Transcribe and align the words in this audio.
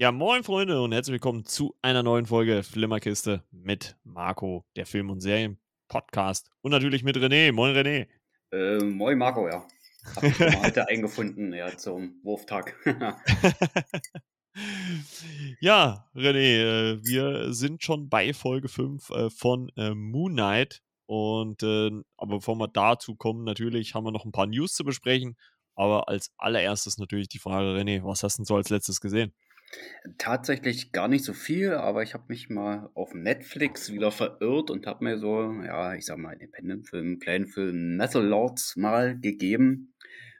Ja, 0.00 0.12
moin 0.12 0.44
Freunde 0.44 0.80
und 0.80 0.92
herzlich 0.92 1.14
willkommen 1.14 1.44
zu 1.44 1.74
einer 1.82 2.04
neuen 2.04 2.24
Folge 2.24 2.62
Flimmerkiste 2.62 3.42
mit 3.50 3.96
Marco, 4.04 4.64
der 4.76 4.86
Film- 4.86 5.10
und 5.10 5.18
Serien-Podcast 5.18 6.48
und 6.60 6.70
natürlich 6.70 7.02
mit 7.02 7.16
René. 7.16 7.50
Moin 7.50 7.74
René. 7.74 8.06
Äh, 8.52 8.78
moin 8.78 9.18
Marco, 9.18 9.48
ja. 9.48 9.66
Hab 10.14 10.24
schon 10.32 10.52
mal 10.52 10.62
heute 10.62 10.86
eingefunden, 10.88 11.52
ja, 11.52 11.76
zum 11.76 12.20
Wurftag. 12.22 12.76
ja, 15.60 16.08
René, 16.14 16.92
äh, 16.92 17.04
wir 17.04 17.52
sind 17.52 17.82
schon 17.82 18.08
bei 18.08 18.32
Folge 18.32 18.68
5 18.68 19.10
äh, 19.10 19.30
von 19.30 19.68
äh, 19.76 19.96
Moon 19.96 20.34
Knight 20.34 20.80
und 21.06 21.64
aber 21.64 22.36
bevor 22.36 22.54
wir 22.54 22.68
dazu 22.68 23.16
kommen, 23.16 23.42
natürlich 23.42 23.96
haben 23.96 24.04
wir 24.04 24.12
noch 24.12 24.24
ein 24.24 24.30
paar 24.30 24.46
News 24.46 24.74
zu 24.74 24.84
besprechen, 24.84 25.36
aber 25.74 26.08
als 26.08 26.30
allererstes 26.36 26.98
natürlich 26.98 27.28
die 27.28 27.40
Frage, 27.40 27.76
René, 27.76 28.04
was 28.04 28.22
hast 28.22 28.36
du 28.36 28.42
denn 28.42 28.46
so 28.46 28.54
als 28.54 28.68
letztes 28.68 29.00
gesehen? 29.00 29.34
Tatsächlich 30.16 30.92
gar 30.92 31.08
nicht 31.08 31.24
so 31.24 31.34
viel, 31.34 31.74
aber 31.74 32.02
ich 32.02 32.14
habe 32.14 32.24
mich 32.28 32.48
mal 32.48 32.90
auf 32.94 33.12
Netflix 33.14 33.92
wieder 33.92 34.10
verirrt 34.10 34.70
und 34.70 34.86
habe 34.86 35.04
mir 35.04 35.18
so, 35.18 35.52
ja, 35.62 35.94
ich 35.94 36.06
sag 36.06 36.18
mal, 36.18 36.32
Independent-Film, 36.32 37.18
kleinen 37.18 37.46
Film 37.46 37.96
Metal 37.96 38.24
Lords 38.24 38.76
mal 38.76 39.18
gegeben 39.18 39.92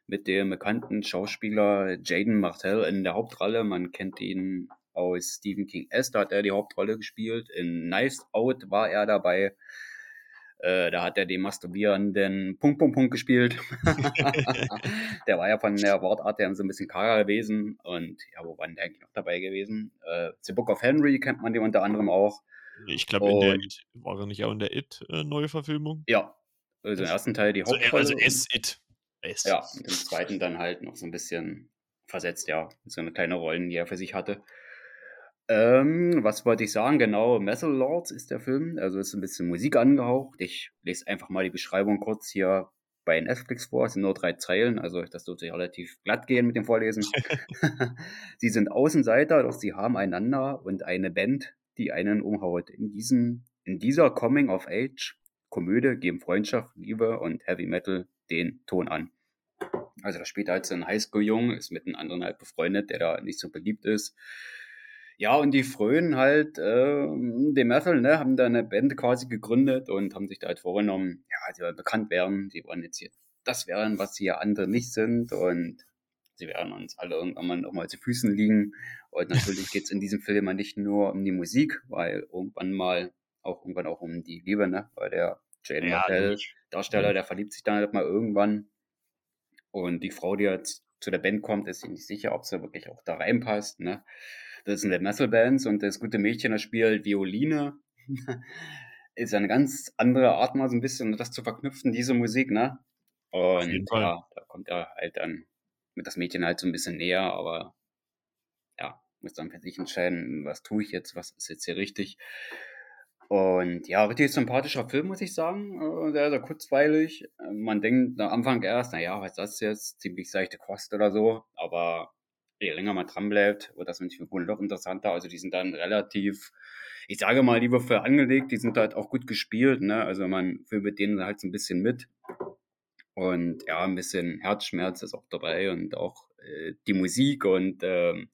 mit 0.06 0.26
dem 0.26 0.48
bekannten 0.48 1.02
Schauspieler 1.02 1.98
Jaden 2.02 2.40
Martell 2.40 2.84
in 2.84 3.04
der 3.04 3.14
Hauptrolle. 3.14 3.62
Man 3.64 3.92
kennt 3.92 4.20
ihn 4.20 4.70
aus 4.94 5.36
Stephen 5.38 5.66
King 5.66 5.86
S, 5.90 6.10
da 6.10 6.20
hat 6.20 6.32
er 6.32 6.42
die 6.42 6.50
Hauptrolle 6.50 6.96
gespielt. 6.96 7.50
In 7.50 7.88
Nice 7.88 8.26
Out 8.32 8.70
war 8.70 8.88
er 8.88 9.04
dabei. 9.04 9.54
Äh, 10.60 10.90
da 10.90 11.04
hat 11.04 11.16
er 11.16 11.26
den 11.26 11.40
masturbierenden 11.40 12.58
Punkt, 12.58 12.78
Punkt, 12.78 12.94
Punkt 12.94 13.12
gespielt. 13.12 13.56
der 15.26 15.38
war 15.38 15.48
ja 15.48 15.58
von 15.58 15.76
der 15.76 16.02
Wortart 16.02 16.38
her 16.40 16.52
so 16.54 16.64
ein 16.64 16.68
bisschen 16.68 16.88
karger 16.88 17.24
gewesen. 17.24 17.78
Und 17.84 18.20
ja, 18.34 18.44
wo 18.44 18.58
waren 18.58 18.74
der 18.74 18.86
eigentlich 18.86 19.02
noch 19.02 19.12
dabei 19.12 19.38
gewesen? 19.38 19.92
Äh, 20.04 20.30
The 20.40 20.52
Book 20.52 20.68
of 20.68 20.82
Henry 20.82 21.20
kennt 21.20 21.42
man 21.42 21.52
den 21.52 21.62
unter 21.62 21.82
anderem 21.82 22.08
auch. 22.08 22.42
Ich 22.86 23.06
glaube, 23.06 23.30
in 23.30 23.40
der 23.40 23.54
It, 23.54 23.82
war 23.94 24.18
er 24.18 24.26
nicht 24.26 24.44
auch 24.44 24.52
in 24.52 24.58
der 24.58 24.74
It-Neuverfilmung? 24.74 26.04
Äh, 26.06 26.12
ja, 26.12 26.34
also 26.82 27.02
im 27.02 27.08
ersten 27.08 27.34
Teil 27.34 27.52
die 27.52 27.62
Hauptrolle. 27.62 27.92
Also, 27.92 28.14
also 28.14 28.18
S-It. 28.18 28.80
S. 29.20 29.44
Ja, 29.44 29.64
und 29.74 29.80
im 29.80 29.92
zweiten 29.92 30.38
dann 30.38 30.58
halt 30.58 30.82
noch 30.82 30.96
so 30.96 31.04
ein 31.04 31.10
bisschen 31.10 31.70
versetzt, 32.06 32.48
ja, 32.48 32.68
so 32.84 33.00
eine 33.00 33.12
kleine 33.12 33.34
Rollen, 33.34 33.68
die 33.68 33.76
er 33.76 33.86
für 33.86 33.96
sich 33.96 34.14
hatte. 34.14 34.42
Ähm, 35.48 36.22
was 36.22 36.44
wollte 36.44 36.64
ich 36.64 36.72
sagen? 36.72 36.98
Genau, 36.98 37.40
Metal 37.40 37.70
Lords 37.72 38.10
ist 38.10 38.30
der 38.30 38.40
Film. 38.40 38.78
Also 38.78 38.98
ist 38.98 39.14
ein 39.14 39.20
bisschen 39.20 39.48
Musik 39.48 39.76
angehaucht. 39.76 40.40
Ich 40.40 40.70
lese 40.82 41.06
einfach 41.06 41.30
mal 41.30 41.44
die 41.44 41.50
Beschreibung 41.50 42.00
kurz 42.00 42.28
hier 42.28 42.68
bei 43.08 43.18
Netflix 43.22 43.64
vor. 43.64 43.86
Es 43.86 43.94
sind 43.94 44.02
nur 44.02 44.12
drei 44.12 44.34
Zeilen, 44.34 44.78
also 44.78 45.02
das 45.02 45.24
dürfte 45.24 45.46
relativ 45.46 45.96
glatt 46.04 46.26
gehen 46.26 46.46
mit 46.46 46.56
dem 46.56 46.66
Vorlesen. 46.66 47.02
sie 48.36 48.50
sind 48.50 48.70
Außenseiter, 48.70 49.42
doch 49.42 49.52
sie 49.52 49.72
haben 49.72 49.96
einander 49.96 50.62
und 50.62 50.84
eine 50.84 51.10
Band, 51.10 51.54
die 51.78 51.90
einen 51.90 52.20
umhaut. 52.20 52.68
In, 52.68 52.90
diesem, 52.90 53.44
in 53.64 53.78
dieser 53.78 54.10
Coming-of-Age-Komödie 54.10 55.96
geben 55.96 56.20
Freundschaft, 56.20 56.76
Liebe 56.76 57.18
und 57.20 57.46
Heavy 57.46 57.64
Metal 57.64 58.06
den 58.30 58.60
Ton 58.66 58.88
an. 58.88 59.10
Also 60.02 60.18
da 60.18 60.26
spielt 60.26 60.50
halt 60.50 60.66
so 60.66 60.74
ein 60.74 60.86
Highschool-Jungen, 60.86 61.56
ist 61.56 61.72
mit 61.72 61.86
einem 61.86 61.96
anderen 61.96 62.22
halt 62.22 62.38
befreundet, 62.38 62.90
der 62.90 62.98
da 62.98 63.20
nicht 63.22 63.38
so 63.38 63.48
beliebt 63.48 63.86
ist. 63.86 64.14
Ja, 65.20 65.34
und 65.34 65.50
die 65.50 65.64
Fröhen 65.64 66.16
halt, 66.16 66.58
äh, 66.58 67.06
dem 67.06 67.68
Metal, 67.68 68.00
ne, 68.00 68.20
haben 68.20 68.36
da 68.36 68.46
eine 68.46 68.62
Band 68.62 68.96
quasi 68.96 69.26
gegründet 69.26 69.90
und 69.90 70.14
haben 70.14 70.28
sich 70.28 70.38
da 70.38 70.46
halt 70.46 70.60
vorgenommen, 70.60 71.24
ja, 71.28 71.54
sie 71.54 71.62
wollen 71.62 71.74
bekannt 71.74 72.08
werden, 72.10 72.50
sie 72.50 72.62
wollen 72.64 72.84
jetzt 72.84 72.98
hier 72.98 73.10
das 73.42 73.66
werden, 73.66 73.98
was 73.98 74.16
hier 74.16 74.40
andere 74.40 74.68
nicht 74.68 74.92
sind 74.92 75.32
und 75.32 75.84
sie 76.36 76.46
werden 76.46 76.72
uns 76.72 76.96
alle 76.98 77.16
irgendwann 77.16 77.46
mal 77.48 77.56
nochmal 77.56 77.88
zu 77.88 77.98
Füßen 77.98 78.32
liegen. 78.32 78.74
Und 79.10 79.30
natürlich 79.50 79.72
geht 79.72 79.84
es 79.84 79.90
in 79.90 79.98
diesem 79.98 80.20
Film 80.20 80.44
nicht 80.54 80.78
nur 80.78 81.10
um 81.10 81.24
die 81.24 81.32
Musik, 81.32 81.82
weil 81.88 82.26
irgendwann 82.32 82.72
mal 82.72 83.12
auch 83.42 83.62
irgendwann 83.62 83.88
auch 83.88 84.00
um 84.00 84.22
die 84.22 84.40
Liebe, 84.44 84.68
ne? 84.68 84.88
Weil 84.94 85.10
der 85.10 85.40
Jane 85.64 85.88
ja, 85.88 85.96
Martell, 85.96 86.38
Darsteller, 86.70 87.12
der 87.12 87.24
verliebt 87.24 87.52
sich 87.52 87.64
dann 87.64 87.76
halt 87.76 87.92
mal 87.92 88.04
irgendwann. 88.04 88.68
Und 89.72 90.00
die 90.04 90.12
Frau, 90.12 90.36
die 90.36 90.44
jetzt 90.44 90.84
zu 91.00 91.10
der 91.10 91.18
Band 91.18 91.42
kommt, 91.42 91.66
ist 91.66 91.80
sich 91.80 91.90
nicht 91.90 92.06
sicher, 92.06 92.34
ob 92.34 92.44
sie 92.44 92.62
wirklich 92.62 92.88
auch 92.88 93.02
da 93.04 93.14
reinpasst, 93.14 93.80
ne? 93.80 94.04
Das 94.64 94.80
sind 94.80 94.90
Metal-Bands 95.02 95.66
und 95.66 95.82
das 95.82 96.00
gute 96.00 96.18
Mädchen, 96.18 96.52
das 96.52 96.62
spielt 96.62 97.04
Violine. 97.04 97.78
ist 99.14 99.34
eine 99.34 99.48
ganz 99.48 99.92
andere 99.96 100.32
Art, 100.34 100.54
mal 100.54 100.68
so 100.68 100.76
ein 100.76 100.80
bisschen 100.80 101.16
das 101.16 101.32
zu 101.32 101.42
verknüpfen, 101.42 101.92
diese 101.92 102.14
Musik, 102.14 102.50
ne? 102.50 102.78
Und 103.30 103.88
ja, 103.92 104.26
da 104.34 104.40
kommt 104.46 104.68
er 104.68 104.90
halt 104.96 105.16
dann 105.16 105.44
mit 105.94 106.06
das 106.06 106.16
Mädchen 106.16 106.44
halt 106.44 106.60
so 106.60 106.66
ein 106.66 106.72
bisschen 106.72 106.96
näher, 106.96 107.22
aber 107.22 107.74
ja, 108.78 109.00
muss 109.20 109.34
dann 109.34 109.50
für 109.50 109.60
sich 109.60 109.78
entscheiden, 109.78 110.44
was 110.44 110.62
tue 110.62 110.82
ich 110.82 110.92
jetzt, 110.92 111.16
was 111.16 111.32
ist 111.32 111.48
jetzt 111.48 111.64
hier 111.64 111.76
richtig. 111.76 112.16
Und 113.28 113.86
ja, 113.88 114.06
richtig 114.06 114.32
sympathischer 114.32 114.88
Film, 114.88 115.08
muss 115.08 115.20
ich 115.20 115.34
sagen. 115.34 115.82
Äh, 115.82 116.12
sehr, 116.12 116.30
sehr 116.30 116.40
kurzweilig. 116.40 117.28
Man 117.52 117.82
denkt 117.82 118.18
am 118.20 118.30
Anfang 118.30 118.62
erst, 118.62 118.92
naja, 118.92 119.20
was 119.20 119.32
ist 119.32 119.38
das 119.38 119.60
jetzt? 119.60 120.00
Ziemlich 120.00 120.30
seichte 120.30 120.56
Kost 120.56 120.94
oder 120.94 121.10
so. 121.12 121.44
Aber 121.54 122.14
je 122.60 122.72
länger 122.72 122.94
man 122.94 123.06
dran 123.06 123.28
bleibt, 123.28 123.72
wird 123.76 123.88
das 123.88 123.98
für 123.98 124.44
noch 124.44 124.60
interessanter. 124.60 125.12
Also 125.12 125.28
die 125.28 125.38
sind 125.38 125.54
dann 125.54 125.74
relativ, 125.74 126.52
ich 127.06 127.18
sage 127.18 127.42
mal, 127.42 127.60
liebevoll 127.60 127.98
angelegt, 127.98 128.52
die 128.52 128.56
sind 128.56 128.76
halt 128.76 128.94
auch 128.94 129.10
gut 129.10 129.26
gespielt, 129.26 129.80
ne? 129.80 130.04
Also 130.04 130.26
man 130.28 130.60
fühlt 130.66 130.84
mit 130.84 130.98
denen 130.98 131.22
halt 131.22 131.40
so 131.40 131.48
ein 131.48 131.52
bisschen 131.52 131.80
mit. 131.80 132.08
Und 133.14 133.64
ja, 133.66 133.84
ein 133.84 133.94
bisschen 133.94 134.38
Herzschmerz 134.40 135.02
ist 135.02 135.14
auch 135.14 135.24
dabei 135.28 135.72
und 135.72 135.96
auch 135.96 136.28
äh, 136.38 136.74
die 136.86 136.94
Musik 136.94 137.44
und 137.44 137.80
ähm, 137.82 138.28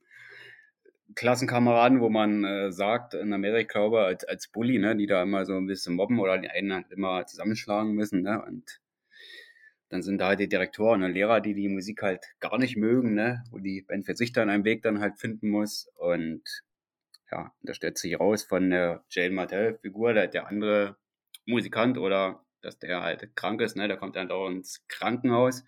Klassenkameraden, 1.14 2.00
wo 2.00 2.08
man 2.10 2.44
äh, 2.44 2.72
sagt, 2.72 3.14
in 3.14 3.32
Amerika, 3.32 3.78
glaube 3.78 4.00
als, 4.02 4.24
als 4.24 4.48
Bully, 4.48 4.78
ne, 4.78 4.96
die 4.96 5.06
da 5.06 5.22
immer 5.22 5.44
so 5.44 5.56
ein 5.56 5.66
bisschen 5.66 5.94
mobben 5.94 6.18
oder 6.18 6.38
die 6.38 6.50
einen 6.50 6.72
halt 6.74 6.90
immer 6.90 7.26
zusammenschlagen 7.26 7.92
müssen, 7.94 8.22
ne, 8.22 8.42
und 8.42 8.80
dann 9.88 10.02
sind 10.02 10.18
da 10.18 10.28
halt 10.28 10.40
die 10.40 10.48
Direktoren 10.48 11.02
und 11.02 11.12
Lehrer, 11.12 11.40
die 11.40 11.54
die 11.54 11.68
Musik 11.68 12.02
halt 12.02 12.24
gar 12.40 12.58
nicht 12.58 12.76
mögen, 12.76 13.14
ne? 13.14 13.44
wo 13.50 13.58
die 13.58 13.82
Band 13.82 14.06
für 14.06 14.16
sich 14.16 14.32
dann 14.32 14.50
einen 14.50 14.64
Weg 14.64 14.82
dann 14.82 15.00
halt 15.00 15.18
finden 15.18 15.50
muss. 15.50 15.88
Und 15.96 16.42
ja, 17.30 17.52
da 17.62 17.74
stellt 17.74 17.98
sich 17.98 18.18
raus 18.18 18.44
von 18.44 18.70
der 18.70 19.04
Jane 19.10 19.34
Martell-Figur, 19.34 20.14
der, 20.14 20.28
der 20.28 20.48
andere 20.48 20.96
Musikant 21.46 21.98
oder 21.98 22.44
dass 22.62 22.78
der 22.78 23.02
halt 23.02 23.36
krank 23.36 23.60
ist, 23.60 23.76
ne? 23.76 23.88
der 23.88 23.96
kommt 23.96 24.16
dann 24.16 24.30
auch 24.30 24.48
ins 24.48 24.84
Krankenhaus. 24.88 25.64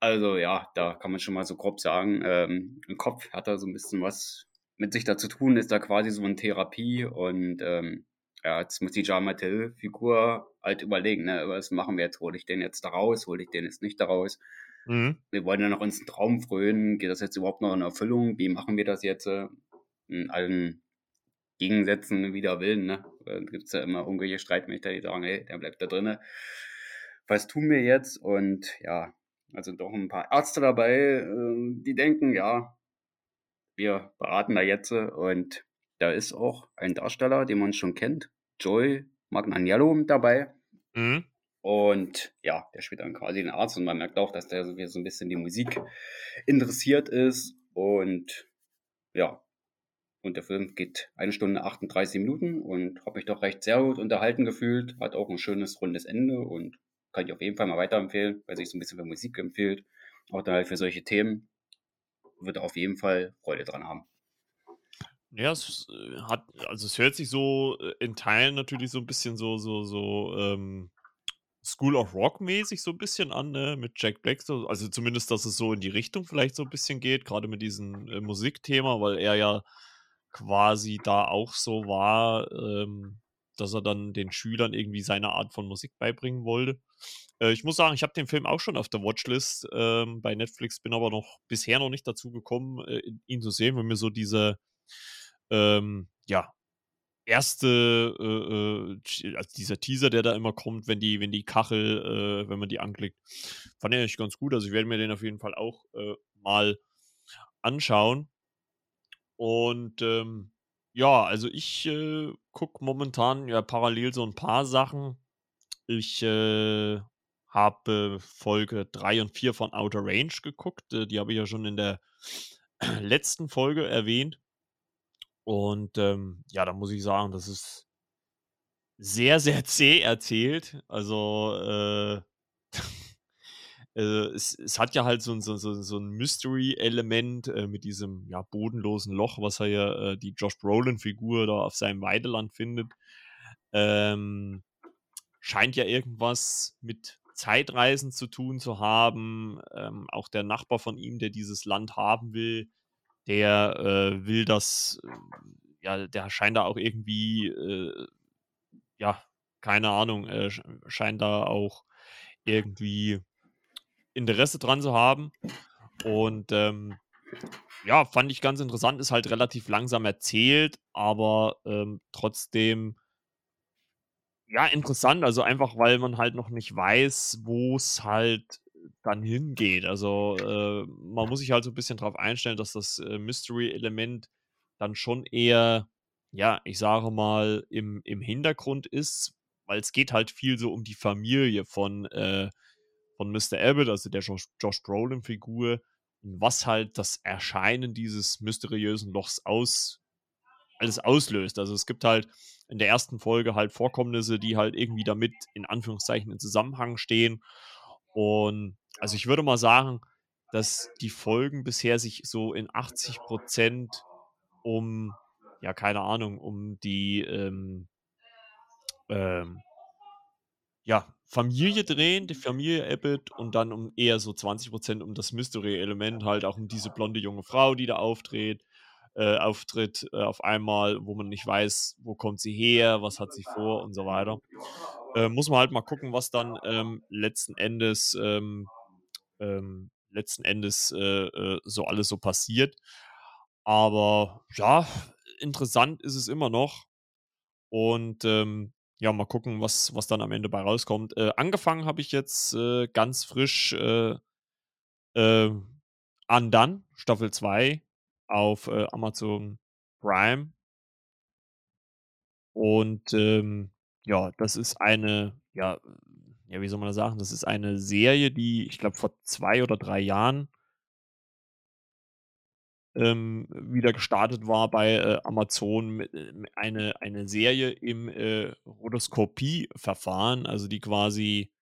Also 0.00 0.38
ja, 0.38 0.68
da 0.74 0.94
kann 0.94 1.10
man 1.10 1.20
schon 1.20 1.34
mal 1.34 1.44
so 1.44 1.56
grob 1.56 1.78
sagen, 1.78 2.22
ähm, 2.24 2.80
im 2.88 2.96
Kopf 2.96 3.30
hat 3.32 3.48
er 3.48 3.58
so 3.58 3.66
ein 3.66 3.74
bisschen 3.74 4.00
was 4.00 4.46
mit 4.78 4.94
sich 4.94 5.04
da 5.04 5.18
zu 5.18 5.28
tun, 5.28 5.58
ist 5.58 5.70
da 5.70 5.78
quasi 5.78 6.10
so 6.10 6.24
eine 6.24 6.36
Therapie 6.36 7.04
und 7.04 7.60
ähm, 7.60 8.06
ja, 8.42 8.60
jetzt 8.60 8.80
muss 8.80 8.92
die 8.92 9.02
Jean 9.02 9.24
Mattel-Figur 9.24 10.49
halt 10.62 10.82
überlegen, 10.82 11.24
ne, 11.24 11.44
was 11.46 11.70
machen 11.70 11.96
wir 11.96 12.04
jetzt? 12.04 12.20
Hole 12.20 12.36
ich 12.36 12.46
den 12.46 12.60
jetzt 12.60 12.84
da 12.84 12.90
raus? 12.90 13.26
Hole 13.26 13.42
ich 13.42 13.50
den 13.50 13.64
jetzt 13.64 13.82
nicht 13.82 14.00
da 14.00 14.06
raus? 14.06 14.38
Mhm. 14.86 15.16
Wir 15.30 15.44
wollen 15.44 15.60
ja 15.60 15.68
noch 15.68 15.80
uns 15.80 15.98
einen 15.98 16.06
Traum 16.06 16.40
frönen. 16.40 16.98
Geht 16.98 17.10
das 17.10 17.20
jetzt 17.20 17.36
überhaupt 17.36 17.62
noch 17.62 17.74
in 17.74 17.82
Erfüllung? 17.82 18.38
Wie 18.38 18.48
machen 18.48 18.76
wir 18.76 18.84
das 18.84 19.02
jetzt? 19.02 19.28
In 20.08 20.30
allen 20.30 20.82
Gegensätzen 21.58 22.32
wider 22.32 22.58
Willen, 22.58 22.86
ne? 22.86 23.04
Gibt 23.50 23.64
es 23.64 23.72
ja 23.72 23.82
immer 23.82 24.00
irgendwelche 24.00 24.38
Streitmächte, 24.38 24.92
die 24.92 25.02
sagen, 25.02 25.22
hey, 25.22 25.44
der 25.44 25.58
bleibt 25.58 25.80
da 25.80 25.86
drinnen. 25.86 26.18
Was 27.28 27.46
tun 27.46 27.70
wir 27.70 27.82
jetzt? 27.82 28.16
Und 28.16 28.66
ja, 28.80 29.14
also 29.52 29.72
doch 29.72 29.92
ein 29.92 30.08
paar 30.08 30.32
Ärzte 30.32 30.60
dabei, 30.60 30.92
äh, 30.92 31.72
die 31.82 31.94
denken, 31.94 32.34
ja, 32.34 32.76
wir 33.76 34.12
beraten 34.18 34.54
da 34.54 34.62
jetzt 34.62 34.92
und 34.92 35.64
da 35.98 36.10
ist 36.10 36.32
auch 36.32 36.68
ein 36.76 36.94
Darsteller, 36.94 37.44
den 37.44 37.58
man 37.58 37.72
schon 37.72 37.94
kennt, 37.94 38.30
Joy 38.58 39.04
Magnagnello 39.30 39.94
mit 39.94 40.10
dabei. 40.10 40.52
Mhm. 40.94 41.24
Und 41.62 42.34
ja, 42.42 42.66
der 42.74 42.80
spielt 42.80 43.00
dann 43.00 43.14
quasi 43.14 43.42
den 43.42 43.50
Arzt 43.50 43.76
und 43.76 43.84
man 43.84 43.98
merkt 43.98 44.18
auch, 44.18 44.32
dass 44.32 44.48
der 44.48 44.64
so, 44.64 44.74
so 44.86 44.98
ein 44.98 45.04
bisschen 45.04 45.28
die 45.28 45.36
Musik 45.36 45.80
interessiert 46.46 47.08
ist. 47.08 47.54
Und 47.74 48.48
ja, 49.12 49.42
und 50.22 50.36
der 50.36 50.42
Film 50.42 50.74
geht 50.74 51.10
eine 51.16 51.32
Stunde 51.32 51.64
38 51.64 52.20
Minuten 52.20 52.60
und 52.60 53.04
habe 53.06 53.18
mich 53.18 53.24
doch 53.24 53.42
recht 53.42 53.62
sehr 53.62 53.82
gut 53.82 53.98
unterhalten 53.98 54.44
gefühlt. 54.44 54.96
Hat 55.00 55.14
auch 55.14 55.30
ein 55.30 55.38
schönes 55.38 55.80
rundes 55.80 56.04
Ende 56.04 56.40
und 56.40 56.78
kann 57.12 57.26
ich 57.26 57.32
auf 57.32 57.40
jeden 57.40 57.56
Fall 57.56 57.66
mal 57.66 57.78
weiterempfehlen, 57.78 58.42
weil 58.46 58.56
sich 58.56 58.70
so 58.70 58.76
ein 58.76 58.80
bisschen 58.80 58.98
für 58.98 59.04
Musik 59.04 59.38
empfiehlt. 59.38 59.84
Auch 60.30 60.42
dann 60.42 60.54
halt 60.54 60.68
für 60.68 60.76
solche 60.76 61.02
Themen. 61.02 61.48
Wird 62.40 62.58
auf 62.58 62.76
jeden 62.76 62.96
Fall 62.96 63.34
Freude 63.42 63.64
dran 63.64 63.84
haben. 63.84 64.09
Ja, 65.32 65.52
es 65.52 65.86
äh, 65.90 66.20
hat, 66.22 66.44
also 66.66 66.86
es 66.86 66.98
hört 66.98 67.14
sich 67.14 67.30
so 67.30 67.78
äh, 67.78 67.94
in 68.00 68.16
Teilen 68.16 68.54
natürlich 68.54 68.90
so 68.90 68.98
ein 68.98 69.06
bisschen 69.06 69.36
so, 69.36 69.58
so, 69.58 69.84
so, 69.84 70.36
ähm, 70.36 70.90
School 71.64 71.96
of 71.96 72.14
Rock 72.14 72.40
mäßig 72.40 72.82
so 72.82 72.92
ein 72.92 72.98
bisschen 72.98 73.32
an, 73.32 73.50
ne, 73.52 73.76
mit 73.76 73.92
Jack 73.96 74.22
Black, 74.22 74.42
so, 74.42 74.66
also 74.66 74.88
zumindest, 74.88 75.30
dass 75.30 75.44
es 75.44 75.56
so 75.56 75.72
in 75.72 75.80
die 75.80 75.88
Richtung 75.88 76.24
vielleicht 76.24 76.56
so 76.56 76.62
ein 76.64 76.70
bisschen 76.70 77.00
geht, 77.00 77.24
gerade 77.24 77.48
mit 77.48 77.62
diesem 77.62 78.08
äh, 78.08 78.20
Musikthema, 78.20 79.00
weil 79.00 79.18
er 79.18 79.34
ja 79.34 79.62
quasi 80.32 80.98
da 81.02 81.26
auch 81.26 81.54
so 81.54 81.86
war, 81.86 82.50
ähm, 82.52 83.20
dass 83.56 83.74
er 83.74 83.82
dann 83.82 84.12
den 84.14 84.32
Schülern 84.32 84.72
irgendwie 84.74 85.02
seine 85.02 85.30
Art 85.30 85.52
von 85.52 85.66
Musik 85.66 85.92
beibringen 85.98 86.44
wollte. 86.44 86.80
Äh, 87.40 87.52
ich 87.52 87.64
muss 87.64 87.76
sagen, 87.76 87.94
ich 87.94 88.02
habe 88.02 88.14
den 88.14 88.26
Film 88.26 88.46
auch 88.46 88.60
schon 88.60 88.76
auf 88.76 88.88
der 88.88 89.02
Watchlist 89.02 89.66
ähm, 89.72 90.22
bei 90.22 90.34
Netflix, 90.34 90.80
bin 90.80 90.94
aber 90.94 91.10
noch 91.10 91.38
bisher 91.48 91.78
noch 91.78 91.90
nicht 91.90 92.06
dazu 92.06 92.30
gekommen, 92.30 92.86
äh, 92.88 93.02
ihn 93.26 93.42
zu 93.42 93.50
sehen, 93.50 93.76
weil 93.76 93.84
mir 93.84 93.96
so 93.96 94.10
diese 94.10 94.58
ähm, 95.50 96.08
ja, 96.26 96.52
erste, 97.30 98.16
äh, 98.18 99.28
äh, 99.28 99.36
also 99.36 99.50
dieser 99.56 99.78
Teaser, 99.78 100.10
der 100.10 100.22
da 100.22 100.34
immer 100.34 100.52
kommt, 100.52 100.88
wenn 100.88 101.00
die, 101.00 101.20
wenn 101.20 101.32
die 101.32 101.44
Kachel, 101.44 102.44
äh, 102.44 102.48
wenn 102.48 102.58
man 102.58 102.68
die 102.68 102.80
anklickt, 102.80 103.16
fand 103.78 103.94
ich 103.94 104.00
eigentlich 104.00 104.16
ganz 104.16 104.36
gut. 104.36 104.52
Also 104.52 104.66
ich 104.66 104.72
werde 104.72 104.88
mir 104.88 104.98
den 104.98 105.12
auf 105.12 105.22
jeden 105.22 105.38
Fall 105.38 105.54
auch 105.54 105.84
äh, 105.94 106.14
mal 106.42 106.78
anschauen. 107.62 108.28
Und 109.36 110.02
ähm, 110.02 110.52
ja, 110.92 111.24
also 111.24 111.48
ich 111.48 111.86
äh, 111.86 112.32
gucke 112.50 112.84
momentan 112.84 113.48
ja 113.48 113.62
parallel 113.62 114.12
so 114.12 114.24
ein 114.26 114.34
paar 114.34 114.66
Sachen. 114.66 115.16
Ich 115.86 116.22
habe 116.22 118.18
Folge 118.20 118.86
3 118.86 119.22
und 119.22 119.36
4 119.36 119.54
von 119.54 119.72
Outer 119.72 120.04
Range 120.04 120.32
geguckt. 120.40 120.84
Die 120.92 121.18
habe 121.18 121.32
ich 121.32 121.38
ja 121.38 121.46
schon 121.46 121.64
in 121.64 121.76
der 121.76 122.00
letzten 123.00 123.48
Folge 123.48 123.88
erwähnt. 123.88 124.38
Und 125.50 125.98
ähm, 125.98 126.44
ja, 126.52 126.64
da 126.64 126.72
muss 126.72 126.92
ich 126.92 127.02
sagen, 127.02 127.32
das 127.32 127.48
ist 127.48 127.88
sehr, 128.98 129.40
sehr 129.40 129.64
zäh 129.64 129.98
erzählt. 129.98 130.80
Also, 130.86 131.56
äh, 131.60 132.22
äh, 133.96 134.26
es, 134.32 134.56
es 134.56 134.78
hat 134.78 134.94
ja 134.94 135.04
halt 135.04 135.22
so 135.22 135.32
ein, 135.32 135.40
so, 135.40 135.56
so, 135.56 135.74
so 135.82 135.98
ein 135.98 136.10
Mystery-Element 136.10 137.48
äh, 137.48 137.66
mit 137.66 137.82
diesem 137.82 138.28
ja, 138.28 138.42
bodenlosen 138.42 139.12
Loch, 139.12 139.38
was 139.40 139.58
er 139.58 139.66
ja, 139.66 140.12
äh, 140.12 140.16
die 140.16 140.34
Josh 140.36 140.56
Brolin-Figur 140.56 141.48
da 141.48 141.54
auf 141.54 141.74
seinem 141.74 142.00
Weideland 142.00 142.54
findet. 142.54 142.92
Ähm, 143.72 144.62
scheint 145.40 145.74
ja 145.74 145.82
irgendwas 145.82 146.78
mit 146.80 147.18
Zeitreisen 147.34 148.12
zu 148.12 148.28
tun 148.28 148.60
zu 148.60 148.78
haben. 148.78 149.60
Ähm, 149.74 150.06
auch 150.12 150.28
der 150.28 150.44
Nachbar 150.44 150.78
von 150.78 150.96
ihm, 150.96 151.18
der 151.18 151.30
dieses 151.30 151.64
Land 151.64 151.96
haben 151.96 152.34
will, 152.34 152.70
der 153.30 153.76
äh, 153.78 154.26
will 154.26 154.44
das, 154.44 154.98
äh, 155.04 155.08
ja, 155.82 156.08
der 156.08 156.28
scheint 156.30 156.56
da 156.56 156.64
auch 156.64 156.76
irgendwie, 156.76 157.46
äh, 157.46 158.08
ja, 158.98 159.22
keine 159.60 159.90
Ahnung, 159.90 160.26
äh, 160.26 160.50
scheint 160.88 161.22
da 161.22 161.44
auch 161.44 161.84
irgendwie 162.44 163.20
Interesse 164.14 164.58
dran 164.58 164.82
zu 164.82 164.92
haben. 164.92 165.30
Und 166.04 166.50
ähm, 166.50 166.98
ja, 167.84 168.04
fand 168.04 168.32
ich 168.32 168.40
ganz 168.40 168.58
interessant, 168.58 169.00
ist 169.00 169.12
halt 169.12 169.30
relativ 169.30 169.68
langsam 169.68 170.04
erzählt, 170.06 170.80
aber 170.92 171.58
ähm, 171.64 172.00
trotzdem 172.10 172.96
ja, 174.48 174.66
interessant. 174.66 175.22
Also 175.22 175.42
einfach, 175.42 175.76
weil 175.76 175.98
man 175.98 176.18
halt 176.18 176.34
noch 176.34 176.50
nicht 176.50 176.74
weiß, 176.74 177.42
wo 177.44 177.76
es 177.76 178.02
halt 178.02 178.60
dann 179.02 179.22
hingeht. 179.22 179.84
Also 179.84 180.36
äh, 180.38 180.86
man 180.86 181.28
muss 181.28 181.40
sich 181.40 181.50
halt 181.50 181.64
so 181.64 181.70
ein 181.70 181.74
bisschen 181.74 181.96
darauf 181.96 182.16
einstellen, 182.16 182.56
dass 182.56 182.72
das 182.72 182.98
äh, 182.98 183.18
Mystery-Element 183.18 184.28
dann 184.78 184.94
schon 184.94 185.24
eher, 185.26 185.88
ja, 186.32 186.60
ich 186.64 186.78
sage 186.78 187.10
mal, 187.10 187.66
im, 187.70 188.00
im 188.04 188.20
Hintergrund 188.20 188.86
ist, 188.86 189.34
weil 189.66 189.80
es 189.80 189.92
geht 189.92 190.12
halt 190.12 190.30
viel 190.30 190.58
so 190.58 190.72
um 190.72 190.84
die 190.84 190.94
Familie 190.94 191.64
von, 191.64 192.06
äh, 192.06 192.50
von 193.16 193.30
Mr. 193.30 193.60
Abbott, 193.60 193.88
also 193.88 194.10
der 194.10 194.22
Josh, 194.22 194.46
Josh 194.60 194.82
Brolin-Figur, 194.82 195.80
was 196.22 196.66
halt 196.66 196.98
das 196.98 197.20
Erscheinen 197.22 197.94
dieses 197.94 198.40
mysteriösen 198.40 199.12
Lochs 199.12 199.40
aus, 199.44 200.00
alles 200.78 200.98
auslöst. 200.98 201.58
Also 201.58 201.74
es 201.74 201.86
gibt 201.86 202.04
halt 202.04 202.28
in 202.68 202.78
der 202.78 202.88
ersten 202.88 203.18
Folge 203.18 203.54
halt 203.54 203.72
Vorkommnisse, 203.72 204.38
die 204.38 204.56
halt 204.56 204.74
irgendwie 204.74 205.04
damit 205.04 205.34
in 205.54 205.66
Anführungszeichen 205.66 206.30
in 206.32 206.38
Zusammenhang 206.38 206.96
stehen. 206.96 207.42
Und 208.12 208.76
also 208.98 209.16
ich 209.16 209.26
würde 209.26 209.42
mal 209.42 209.58
sagen, 209.58 210.00
dass 210.52 210.90
die 211.00 211.10
Folgen 211.10 211.64
bisher 211.64 211.98
sich 211.98 212.22
so 212.24 212.54
in 212.54 212.68
80 212.72 213.20
Prozent 213.20 214.02
um, 214.62 215.14
ja, 215.60 215.72
keine 215.72 216.00
Ahnung, 216.00 216.38
um 216.38 216.78
die 216.80 217.22
ähm, 217.22 217.88
ähm, 219.08 219.60
ja, 220.84 221.06
Familie 221.26 221.84
drehen, 221.84 222.26
die 222.26 222.34
Familie 222.34 222.90
Abbott 222.90 223.30
und 223.38 223.54
dann 223.54 223.72
um 223.72 223.92
eher 223.96 224.18
so 224.18 224.32
20 224.32 224.70
Prozent 224.70 225.02
um 225.02 225.14
das 225.14 225.32
Mystery-Element, 225.32 226.24
halt 226.24 226.44
auch 226.44 226.56
um 226.56 226.66
diese 226.66 226.90
blonde 226.90 227.20
junge 227.20 227.44
Frau, 227.44 227.74
die 227.76 227.86
da 227.86 227.96
auftritt, 227.96 228.64
äh, 229.14 229.36
auftritt 229.36 230.06
äh, 230.12 230.22
auf 230.22 230.42
einmal, 230.42 230.98
wo 231.06 231.14
man 231.14 231.28
nicht 231.28 231.46
weiß, 231.46 231.96
wo 232.02 232.14
kommt 232.14 232.40
sie 232.40 232.52
her, 232.52 233.02
was 233.02 233.20
hat 233.20 233.32
sie 233.32 233.44
vor 233.54 233.82
und 233.82 233.94
so 233.94 234.06
weiter. 234.06 234.38
Äh, 235.14 235.28
muss 235.28 235.48
man 235.48 235.58
halt 235.58 235.72
mal 235.72 235.82
gucken, 235.82 236.12
was 236.12 236.30
dann 236.30 236.58
ähm, 236.64 237.04
letzten 237.08 237.56
Endes 237.56 238.16
ähm, 238.20 238.68
ähm, 239.40 239.90
letzten 240.10 240.44
Endes 240.44 240.92
äh, 240.96 241.26
äh, 241.26 241.60
so 241.64 241.84
alles 241.84 242.08
so 242.08 242.16
passiert. 242.16 242.76
Aber 243.64 244.44
ja, 244.56 244.86
interessant 245.38 246.02
ist 246.02 246.14
es 246.14 246.28
immer 246.28 246.50
noch. 246.50 246.86
Und 247.70 248.24
ähm, 248.24 248.72
ja, 249.00 249.12
mal 249.12 249.26
gucken, 249.26 249.60
was, 249.60 249.94
was 249.94 250.06
dann 250.06 250.20
am 250.20 250.32
Ende 250.32 250.48
bei 250.48 250.60
rauskommt. 250.60 251.16
Äh, 251.16 251.32
angefangen 251.36 251.86
habe 251.86 252.00
ich 252.00 252.12
jetzt 252.12 252.54
äh, 252.54 252.88
ganz 252.88 253.24
frisch 253.24 253.72
äh, 253.72 254.16
äh, 255.14 255.50
Undone, 256.28 256.84
Staffel 256.94 257.30
2 257.30 257.82
auf 258.28 258.66
äh, 258.68 258.86
Amazon 258.92 259.58
Prime. 260.00 260.52
Und 262.52 263.12
ähm, 263.14 263.70
ja, 264.06 264.30
das 264.38 264.56
ist 264.56 264.80
eine, 264.80 265.40
ja, 265.54 265.78
ja, 266.48 266.60
wie 266.60 266.68
soll 266.68 266.78
man 266.78 266.88
das 266.88 266.96
sagen? 266.96 267.18
Das 267.18 267.32
ist 267.32 267.44
eine 267.44 267.78
Serie, 267.78 268.30
die, 268.30 268.66
ich 268.66 268.78
glaube, 268.78 268.96
vor 268.96 269.12
zwei 269.22 269.62
oder 269.62 269.76
drei 269.76 270.00
Jahren 270.00 270.48
ähm, 272.94 273.46
wieder 273.50 273.92
gestartet 273.92 274.46
war 274.46 274.68
bei 274.68 274.94
äh, 274.94 275.20
Amazon 275.24 276.00
äh, 276.00 276.32
eine, 276.56 277.00
eine 277.00 277.28
Serie 277.28 277.70
im 277.70 278.08
äh, 278.08 278.52
Rotoskopie-Verfahren, 278.66 280.46
also 280.46 280.66
die 280.66 280.80
quasi 280.80 281.52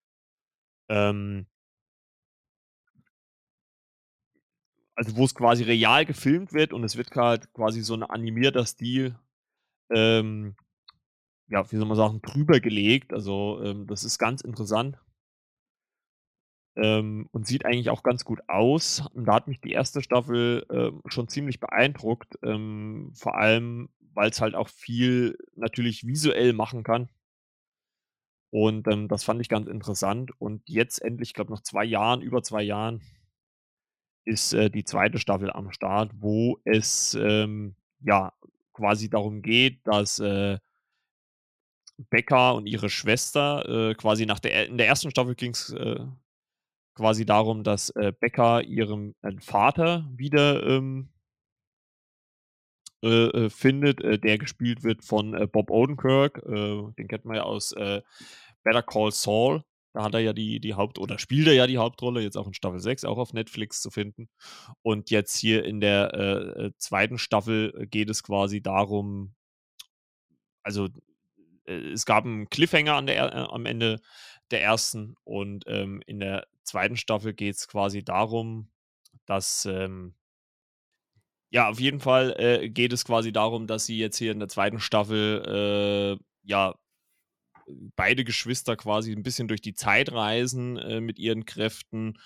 ähm, 0.89 1.47
also 4.95 5.17
wo 5.17 5.25
es 5.25 5.35
quasi 5.35 5.63
real 5.63 6.05
gefilmt 6.05 6.53
wird 6.53 6.73
und 6.73 6.83
es 6.83 6.97
wird 6.97 7.15
halt 7.15 7.53
quasi 7.53 7.83
so 7.83 7.95
ein 7.95 8.03
animierter 8.03 8.67
Stil, 8.67 9.17
ähm, 9.91 10.57
ja, 11.49 11.71
wie 11.71 11.77
soll 11.77 11.87
man 11.87 11.97
sagen, 11.97 12.21
drüber 12.23 12.61
gelegt. 12.61 13.13
Also 13.13 13.61
ähm, 13.63 13.87
das 13.87 14.05
ist 14.05 14.19
ganz 14.19 14.43
interessant. 14.43 14.99
Ähm, 16.77 17.29
und 17.33 17.47
sieht 17.47 17.65
eigentlich 17.65 17.91
auch 17.91 18.03
ganz 18.03 18.25
gut 18.25 18.41
aus. 18.49 19.05
Und 19.15 19.27
da 19.27 19.35
hat 19.35 19.49
mich 19.49 19.61
die 19.61 19.73
erste 19.73 20.03
Staffel 20.03 20.65
äh, 20.71 21.11
schon 21.11 21.29
ziemlich 21.29 21.59
beeindruckt. 21.59 22.39
Ähm, 22.43 23.13
vor 23.15 23.37
allem, 23.37 23.89
weil 24.15 24.31
es 24.31 24.41
halt 24.41 24.55
auch 24.55 24.69
viel 24.69 25.37
natürlich 25.57 26.07
visuell 26.07 26.53
machen 26.53 26.85
kann. 26.85 27.09
Und 28.51 28.87
ähm, 28.89 29.09
das 29.09 29.25
fand 29.25 29.41
ich 29.41 29.49
ganz 29.49 29.67
interessant. 29.67 30.31
Und 30.39 30.63
jetzt 30.69 31.03
endlich, 31.03 31.31
ich 31.31 31.35
glaube, 31.35 31.53
nach 31.53 31.63
zwei 31.63 31.85
Jahren, 31.85 32.23
über 32.23 32.43
zwei 32.43 32.63
Jahren, 32.63 33.03
ist 34.25 34.53
äh, 34.53 34.71
die 34.71 34.85
zweite 34.85 35.19
Staffel 35.19 35.51
am 35.51 35.73
Start, 35.73 36.13
wo 36.15 36.61
es 36.65 37.15
ähm, 37.15 37.75
ja 38.01 38.33
quasi 38.75 39.11
darum 39.11 39.43
geht, 39.43 39.87
dass 39.87 40.19
äh, 40.19 40.59
Becca 42.11 42.53
und 42.53 42.67
ihre 42.67 42.91
Schwester 42.91 43.91
äh, 43.91 43.95
quasi 43.95 44.25
nach 44.27 44.39
der 44.39 44.67
in 44.69 44.79
der 44.79 44.87
ersten 44.87 45.11
Staffel 45.11 45.35
ging 45.35 45.53
es 45.53 45.73
äh, 45.73 46.05
quasi 46.99 47.25
darum, 47.25 47.63
dass 47.63 47.91
äh, 47.91 48.13
Becca 48.19 48.61
ihrem 48.61 49.15
äh, 49.23 49.33
Vater 49.41 50.09
wieder 50.17 50.65
ähm, 50.67 51.11
äh, 53.05 53.27
äh, 53.27 53.51
findet, 53.51 54.01
der 54.03 54.39
gespielt 54.39 54.83
wird 54.83 55.05
von 55.05 55.49
Bob 55.53 55.71
Odenkirk. 55.71 56.43
den 56.45 57.09
kennt 57.09 57.25
man 57.25 57.37
ja 57.37 57.43
aus 57.45 57.73
Better 58.65 58.83
Call 58.83 59.13
Saul. 59.13 59.63
Da 59.95 60.03
hat 60.03 60.15
er 60.15 60.21
ja 60.21 60.33
die, 60.33 60.59
die 60.59 60.75
Haupt- 60.75 60.99
oder 60.99 61.19
spielt 61.19 61.47
er 61.47 61.55
ja 61.55 61.67
die 61.69 61.79
Hauptrolle, 61.79 62.21
jetzt 62.23 62.37
auch 62.37 62.49
in 62.49 62.55
Staffel 62.55 62.81
6, 62.81 63.05
auch 63.05 63.19
auf 63.19 63.33
Netflix 63.33 63.81
zu 63.81 63.91
finden. 63.91 64.29
Und 64.83 65.11
jetzt 65.11 65.37
hier 65.39 65.65
in 65.65 65.81
der 65.81 66.73
zweiten 66.79 67.19
Staffel 67.19 67.87
geht 67.89 68.11
es 68.11 68.25
quasi 68.25 68.61
darum, 68.61 69.35
also 70.65 70.89
es 71.69 72.05
gab 72.07 72.25
einen 72.25 72.49
Cliffhanger 72.49 72.95
an 72.95 73.07
der, 73.07 73.51
am 73.53 73.67
Ende 73.67 74.01
der 74.51 74.63
ersten 74.63 75.15
und 75.25 75.65
ähm, 75.67 76.03
in 76.07 76.21
der 76.21 76.47
zweiten 76.65 76.97
Staffel 76.97 77.35
geht 77.35 77.57
es 77.57 77.69
quasi 77.69 78.03
darum, 78.03 78.71
dass 79.27 79.67
ähm, 79.67 80.15
ja, 81.51 81.69
auf 81.69 81.81
jeden 81.81 82.01
Fall 82.01 82.35
äh, 82.39 82.69
geht 82.69 82.93
es 82.93 83.05
quasi 83.05 83.33
darum, 83.33 83.67
dass 83.67 83.87
sie 83.87 83.99
jetzt 83.99 84.19
hier 84.19 84.33
in 84.33 84.39
der 84.39 84.49
zweiten 84.49 84.81
Staffel 84.81 86.19
äh, 86.19 86.25
ja 86.43 86.75
beide 87.97 88.25
Geschwister 88.25 88.77
quasi 88.77 89.13
ein 89.13 89.23
bisschen 89.23 89.49
durch 89.49 89.61
die 89.61 89.75
Zeit 89.75 90.13
reisen 90.13 90.77
äh, 90.79 91.01
mit 91.01 91.19
ihren 91.19 91.45
Kräften 91.45 92.19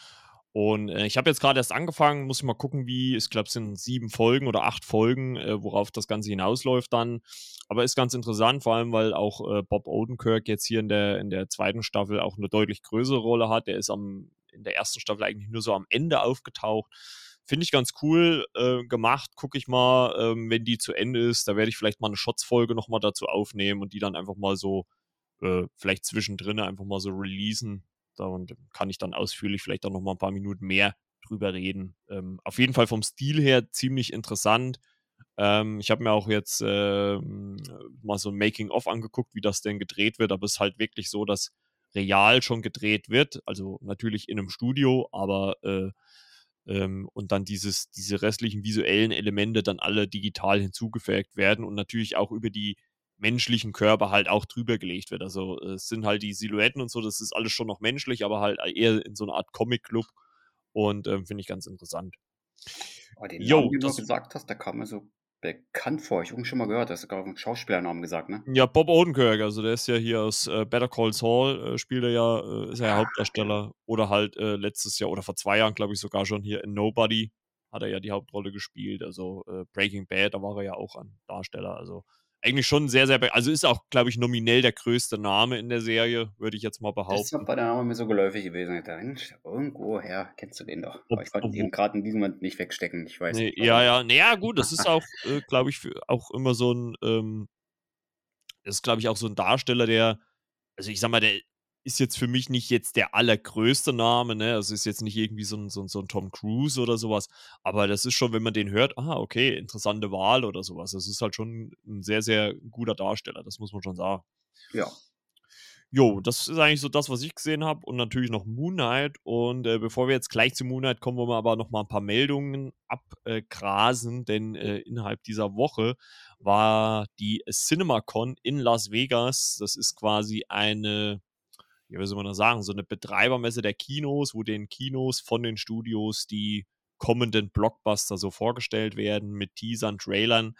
Und 0.52 0.90
äh, 0.90 1.06
ich 1.06 1.16
habe 1.16 1.30
jetzt 1.30 1.40
gerade 1.40 1.58
erst 1.58 1.72
angefangen, 1.72 2.26
muss 2.26 2.38
ich 2.38 2.44
mal 2.44 2.54
gucken, 2.54 2.86
wie, 2.86 3.16
ich 3.16 3.30
glaube, 3.30 3.46
es 3.46 3.54
sind 3.54 3.78
sieben 3.78 4.10
Folgen 4.10 4.46
oder 4.46 4.64
acht 4.64 4.84
Folgen, 4.84 5.36
äh, 5.36 5.62
worauf 5.62 5.90
das 5.90 6.06
Ganze 6.06 6.28
hinausläuft 6.28 6.92
dann. 6.92 7.22
Aber 7.68 7.84
ist 7.84 7.96
ganz 7.96 8.12
interessant, 8.12 8.62
vor 8.62 8.74
allem, 8.74 8.92
weil 8.92 9.14
auch 9.14 9.40
äh, 9.50 9.62
Bob 9.62 9.86
Odenkirk 9.86 10.48
jetzt 10.48 10.66
hier 10.66 10.80
in 10.80 10.88
der, 10.88 11.18
in 11.20 11.30
der 11.30 11.48
zweiten 11.48 11.82
Staffel 11.82 12.20
auch 12.20 12.36
eine 12.36 12.50
deutlich 12.50 12.82
größere 12.82 13.18
Rolle 13.18 13.48
hat. 13.48 13.66
Der 13.66 13.78
ist 13.78 13.88
am, 13.88 14.30
in 14.52 14.62
der 14.62 14.76
ersten 14.76 15.00
Staffel 15.00 15.24
eigentlich 15.24 15.48
nur 15.48 15.62
so 15.62 15.72
am 15.72 15.86
Ende 15.88 16.22
aufgetaucht. 16.22 16.92
Finde 17.46 17.64
ich 17.64 17.70
ganz 17.70 17.92
cool 18.02 18.44
äh, 18.54 18.84
gemacht. 18.84 19.30
Gucke 19.36 19.56
ich 19.56 19.68
mal, 19.68 20.14
ähm, 20.18 20.50
wenn 20.50 20.64
die 20.64 20.76
zu 20.76 20.92
Ende 20.92 21.20
ist, 21.20 21.48
da 21.48 21.56
werde 21.56 21.70
ich 21.70 21.78
vielleicht 21.78 22.02
mal 22.02 22.08
eine 22.08 22.16
Shots-Folge 22.16 22.74
nochmal 22.74 23.00
dazu 23.00 23.24
aufnehmen 23.24 23.80
und 23.80 23.94
die 23.94 24.00
dann 24.00 24.16
einfach 24.16 24.36
mal 24.36 24.56
so 24.56 24.84
äh, 25.40 25.64
vielleicht 25.76 26.04
zwischendrin 26.04 26.60
einfach 26.60 26.84
mal 26.84 27.00
so 27.00 27.10
releasen 27.10 27.84
da 28.16 28.28
kann 28.72 28.90
ich 28.90 28.98
dann 28.98 29.14
ausführlich 29.14 29.62
vielleicht 29.62 29.86
auch 29.86 29.90
noch 29.90 30.00
mal 30.00 30.12
ein 30.12 30.18
paar 30.18 30.30
Minuten 30.32 30.66
mehr 30.66 30.94
drüber 31.26 31.54
reden. 31.54 31.94
Ähm, 32.08 32.40
auf 32.44 32.58
jeden 32.58 32.74
Fall 32.74 32.86
vom 32.86 33.02
Stil 33.02 33.40
her 33.40 33.70
ziemlich 33.70 34.12
interessant. 34.12 34.80
Ähm, 35.36 35.80
ich 35.80 35.90
habe 35.90 36.02
mir 36.02 36.12
auch 36.12 36.28
jetzt 36.28 36.60
äh, 36.60 37.18
mal 37.18 38.18
so 38.18 38.30
ein 38.30 38.38
Making-of 38.38 38.86
angeguckt, 38.86 39.34
wie 39.34 39.40
das 39.40 39.60
denn 39.60 39.78
gedreht 39.78 40.18
wird, 40.18 40.32
aber 40.32 40.44
es 40.44 40.54
ist 40.54 40.60
halt 40.60 40.78
wirklich 40.78 41.10
so, 41.10 41.24
dass 41.24 41.52
real 41.94 42.42
schon 42.42 42.62
gedreht 42.62 43.08
wird, 43.08 43.40
also 43.46 43.78
natürlich 43.82 44.28
in 44.28 44.38
einem 44.38 44.48
Studio, 44.48 45.08
aber 45.12 45.56
äh, 45.62 45.90
ähm, 46.66 47.08
und 47.12 47.32
dann 47.32 47.44
dieses, 47.44 47.90
diese 47.90 48.22
restlichen 48.22 48.64
visuellen 48.64 49.10
Elemente 49.12 49.62
dann 49.62 49.78
alle 49.78 50.08
digital 50.08 50.60
hinzugefügt 50.60 51.36
werden 51.36 51.64
und 51.64 51.74
natürlich 51.74 52.16
auch 52.16 52.30
über 52.30 52.50
die 52.50 52.76
menschlichen 53.22 53.72
Körper 53.72 54.10
halt 54.10 54.28
auch 54.28 54.44
drüber 54.44 54.76
gelegt 54.78 55.10
wird. 55.10 55.22
Also 55.22 55.58
es 55.60 55.86
sind 55.86 56.04
halt 56.04 56.22
die 56.22 56.34
Silhouetten 56.34 56.82
und 56.82 56.90
so, 56.90 57.00
das 57.00 57.20
ist 57.20 57.34
alles 57.34 57.52
schon 57.52 57.68
noch 57.68 57.80
menschlich, 57.80 58.24
aber 58.24 58.40
halt 58.40 58.58
eher 58.74 59.04
in 59.06 59.14
so 59.14 59.24
einer 59.24 59.34
Art 59.34 59.52
Comic-Club 59.52 60.06
und 60.72 61.06
ähm, 61.06 61.24
finde 61.24 61.40
ich 61.40 61.46
ganz 61.46 61.66
interessant. 61.66 62.16
Oh, 63.16 63.26
den 63.26 63.40
jo, 63.40 63.60
Namen, 63.60 63.70
den 63.70 63.80
du 63.80 63.94
gesagt 63.94 64.34
hast, 64.34 64.50
da 64.50 64.54
kam 64.54 64.78
mir 64.78 64.86
so 64.86 65.08
bekannt 65.40 66.02
vor. 66.02 66.22
Ich 66.22 66.32
habe 66.32 66.44
schon 66.44 66.58
mal 66.58 66.66
gehört, 66.66 66.90
das 66.90 67.00
ist 67.00 67.02
sogar 67.02 67.24
einen 67.24 67.36
Schauspielernamen 67.36 68.02
gesagt, 68.02 68.28
ne? 68.28 68.42
Ja, 68.46 68.66
Bob 68.66 68.88
Odenkirk, 68.88 69.40
also 69.40 69.62
der 69.62 69.74
ist 69.74 69.86
ja 69.86 69.96
hier 69.96 70.22
aus 70.22 70.46
äh, 70.46 70.64
Better 70.64 70.88
Call 70.88 71.12
Saul, 71.12 71.74
äh, 71.74 71.78
spielt 71.78 72.04
er 72.04 72.10
ja, 72.10 72.40
äh, 72.40 72.72
ist 72.72 72.80
er 72.80 72.88
ja 72.88 72.96
Hauptdarsteller. 72.96 73.72
Oder 73.86 74.08
halt 74.08 74.36
äh, 74.36 74.56
letztes 74.56 74.98
Jahr 74.98 75.10
oder 75.10 75.22
vor 75.22 75.36
zwei 75.36 75.58
Jahren, 75.58 75.74
glaube 75.74 75.92
ich, 75.92 76.00
sogar 76.00 76.26
schon 76.26 76.42
hier 76.42 76.62
in 76.64 76.74
Nobody 76.74 77.32
hat 77.72 77.82
er 77.82 77.88
ja 77.88 78.00
die 78.00 78.10
Hauptrolle 78.10 78.52
gespielt. 78.52 79.02
Also 79.02 79.44
äh, 79.48 79.64
Breaking 79.72 80.06
Bad, 80.06 80.34
da 80.34 80.42
war 80.42 80.56
er 80.58 80.62
ja 80.62 80.74
auch 80.74 80.94
ein 80.96 81.18
Darsteller. 81.26 81.76
Also 81.76 82.04
eigentlich 82.42 82.66
schon 82.66 82.88
sehr, 82.88 83.06
sehr, 83.06 83.34
also 83.34 83.52
ist 83.52 83.64
auch, 83.64 83.88
glaube 83.90 84.10
ich, 84.10 84.18
nominell 84.18 84.62
der 84.62 84.72
größte 84.72 85.16
Name 85.16 85.58
in 85.58 85.68
der 85.68 85.80
Serie, 85.80 86.32
würde 86.38 86.56
ich 86.56 86.62
jetzt 86.62 86.80
mal 86.80 86.92
behaupten. 86.92 87.22
Deshalb 87.22 87.46
war 87.46 87.54
der 87.54 87.66
Name 87.66 87.84
mir 87.84 87.94
so 87.94 88.06
geläufig 88.06 88.44
gewesen. 88.44 88.76
Ich 88.76 88.84
dachte, 88.84 89.38
irgendwo 89.44 90.00
her 90.00 90.32
kennst 90.36 90.58
du 90.58 90.64
den 90.64 90.82
doch. 90.82 91.00
Aber 91.08 91.22
ich 91.22 91.30
konnte 91.30 91.48
ihn 91.48 91.54
eben 91.54 91.70
gerade 91.70 91.96
in 91.96 92.04
diesem 92.04 92.20
Moment 92.20 92.42
nicht 92.42 92.58
wegstecken. 92.58 93.06
Ich 93.06 93.20
weiß 93.20 93.36
nee, 93.36 93.46
nicht. 93.46 93.58
Ja, 93.58 93.82
ja, 93.82 94.02
naja, 94.02 94.34
gut, 94.34 94.58
das 94.58 94.72
ist 94.72 94.88
auch, 94.88 95.02
äh, 95.24 95.40
glaube 95.48 95.70
ich, 95.70 95.88
auch 96.08 96.30
immer 96.32 96.54
so 96.54 96.74
ein, 96.74 96.96
ähm, 97.02 97.48
das 98.64 98.76
ist, 98.76 98.82
glaube 98.82 99.00
ich, 99.00 99.08
auch 99.08 99.16
so 99.16 99.28
ein 99.28 99.36
Darsteller, 99.36 99.86
der, 99.86 100.18
also 100.76 100.90
ich 100.90 100.98
sag 100.98 101.10
mal, 101.10 101.20
der 101.20 101.38
ist 101.84 101.98
jetzt 101.98 102.16
für 102.16 102.28
mich 102.28 102.48
nicht 102.48 102.70
jetzt 102.70 102.96
der 102.96 103.14
allergrößte 103.14 103.92
Name, 103.92 104.34
ne? 104.34 104.54
Also 104.54 104.74
ist 104.74 104.84
jetzt 104.84 105.02
nicht 105.02 105.16
irgendwie 105.16 105.44
so 105.44 105.56
ein, 105.56 105.68
so, 105.68 105.82
ein, 105.82 105.88
so 105.88 106.00
ein 106.00 106.08
Tom 106.08 106.30
Cruise 106.30 106.80
oder 106.80 106.96
sowas. 106.96 107.28
Aber 107.62 107.86
das 107.88 108.04
ist 108.04 108.14
schon, 108.14 108.32
wenn 108.32 108.42
man 108.42 108.54
den 108.54 108.70
hört, 108.70 108.96
ah, 108.98 109.16
okay, 109.16 109.56
interessante 109.56 110.10
Wahl 110.10 110.44
oder 110.44 110.62
sowas. 110.62 110.92
Das 110.92 111.08
ist 111.08 111.20
halt 111.20 111.34
schon 111.34 111.72
ein 111.86 112.02
sehr, 112.02 112.22
sehr 112.22 112.54
guter 112.54 112.94
Darsteller, 112.94 113.42
das 113.42 113.58
muss 113.58 113.72
man 113.72 113.82
schon 113.82 113.96
sagen. 113.96 114.22
Ja. 114.72 114.90
Jo, 115.94 116.20
das 116.20 116.48
ist 116.48 116.58
eigentlich 116.58 116.80
so 116.80 116.88
das, 116.88 117.10
was 117.10 117.20
ich 117.20 117.34
gesehen 117.34 117.64
habe. 117.64 117.84
Und 117.84 117.96
natürlich 117.96 118.30
noch 118.30 118.46
Moon 118.46 118.74
Knight. 118.74 119.16
Und 119.24 119.66
äh, 119.66 119.78
bevor 119.78 120.08
wir 120.08 120.14
jetzt 120.14 120.30
gleich 120.30 120.54
zu 120.54 120.64
Moon 120.64 120.80
Knight 120.80 121.00
kommen, 121.00 121.18
wollen 121.18 121.28
wir 121.28 121.36
aber 121.36 121.56
noch 121.56 121.70
mal 121.70 121.80
ein 121.80 121.88
paar 121.88 122.00
Meldungen 122.00 122.72
abgrasen. 122.88 124.24
denn 124.24 124.54
äh, 124.54 124.78
innerhalb 124.78 125.22
dieser 125.24 125.54
Woche 125.54 125.96
war 126.38 127.06
die 127.18 127.42
CinemaCon 127.50 128.36
in 128.42 128.58
Las 128.58 128.90
Vegas. 128.90 129.58
Das 129.60 129.76
ist 129.76 129.94
quasi 129.94 130.44
eine 130.48 131.20
ja, 131.92 132.00
wie 132.00 132.06
soll 132.06 132.16
man 132.16 132.26
das 132.26 132.38
sagen, 132.38 132.62
so 132.62 132.72
eine 132.72 132.84
Betreibermesse 132.84 133.60
der 133.60 133.74
Kinos, 133.74 134.34
wo 134.34 134.42
den 134.42 134.68
Kinos 134.68 135.20
von 135.20 135.42
den 135.42 135.58
Studios 135.58 136.26
die 136.26 136.66
kommenden 136.96 137.50
Blockbuster 137.50 138.16
so 138.16 138.30
vorgestellt 138.30 138.96
werden 138.96 139.32
mit 139.32 139.56
Teasern, 139.56 139.98
Trailern. 139.98 140.54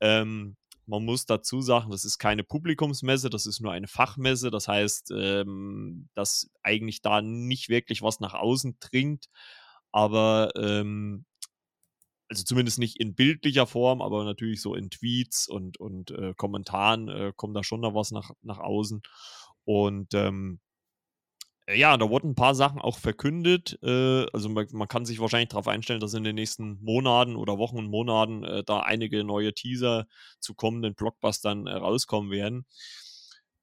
Ähm, 0.00 0.56
man 0.86 1.04
muss 1.04 1.26
dazu 1.26 1.60
sagen, 1.60 1.90
das 1.92 2.04
ist 2.04 2.18
keine 2.18 2.42
Publikumsmesse, 2.42 3.30
das 3.30 3.46
ist 3.46 3.60
nur 3.60 3.70
eine 3.70 3.86
Fachmesse. 3.86 4.50
Das 4.50 4.66
heißt, 4.66 5.12
ähm, 5.16 6.08
dass 6.14 6.50
eigentlich 6.64 7.00
da 7.00 7.22
nicht 7.22 7.68
wirklich 7.68 8.02
was 8.02 8.18
nach 8.18 8.34
außen 8.34 8.78
dringt. 8.80 9.26
Aber 9.92 10.50
ähm, 10.56 11.26
also 12.28 12.42
zumindest 12.42 12.78
nicht 12.80 12.98
in 12.98 13.14
bildlicher 13.14 13.66
Form, 13.66 14.02
aber 14.02 14.24
natürlich 14.24 14.62
so 14.62 14.74
in 14.74 14.90
Tweets 14.90 15.46
und, 15.46 15.78
und 15.78 16.10
äh, 16.10 16.34
Kommentaren 16.36 17.08
äh, 17.08 17.32
kommt 17.36 17.54
da 17.54 17.62
schon 17.62 17.80
noch 17.80 17.94
was 17.94 18.10
nach, 18.10 18.30
nach 18.42 18.58
außen. 18.58 19.02
Und 19.64 20.14
ähm, 20.14 20.58
äh, 20.58 20.71
ja, 21.74 21.96
da 21.96 22.08
wurden 22.08 22.30
ein 22.30 22.34
paar 22.34 22.54
Sachen 22.54 22.80
auch 22.80 22.98
verkündet. 22.98 23.78
Äh, 23.82 24.26
also 24.32 24.48
man, 24.48 24.88
kann 24.88 25.04
sich 25.04 25.20
wahrscheinlich 25.20 25.50
darauf 25.50 25.68
einstellen, 25.68 26.00
dass 26.00 26.14
in 26.14 26.24
den 26.24 26.34
nächsten 26.34 26.82
Monaten 26.82 27.36
oder 27.36 27.58
Wochen 27.58 27.78
und 27.78 27.88
Monaten 27.88 28.44
äh, 28.44 28.64
da 28.64 28.80
einige 28.80 29.24
neue 29.24 29.52
Teaser 29.54 30.06
zu 30.40 30.54
kommenden 30.54 30.94
Blockbustern 30.94 31.66
äh, 31.66 31.72
rauskommen 31.72 32.30
werden. 32.30 32.66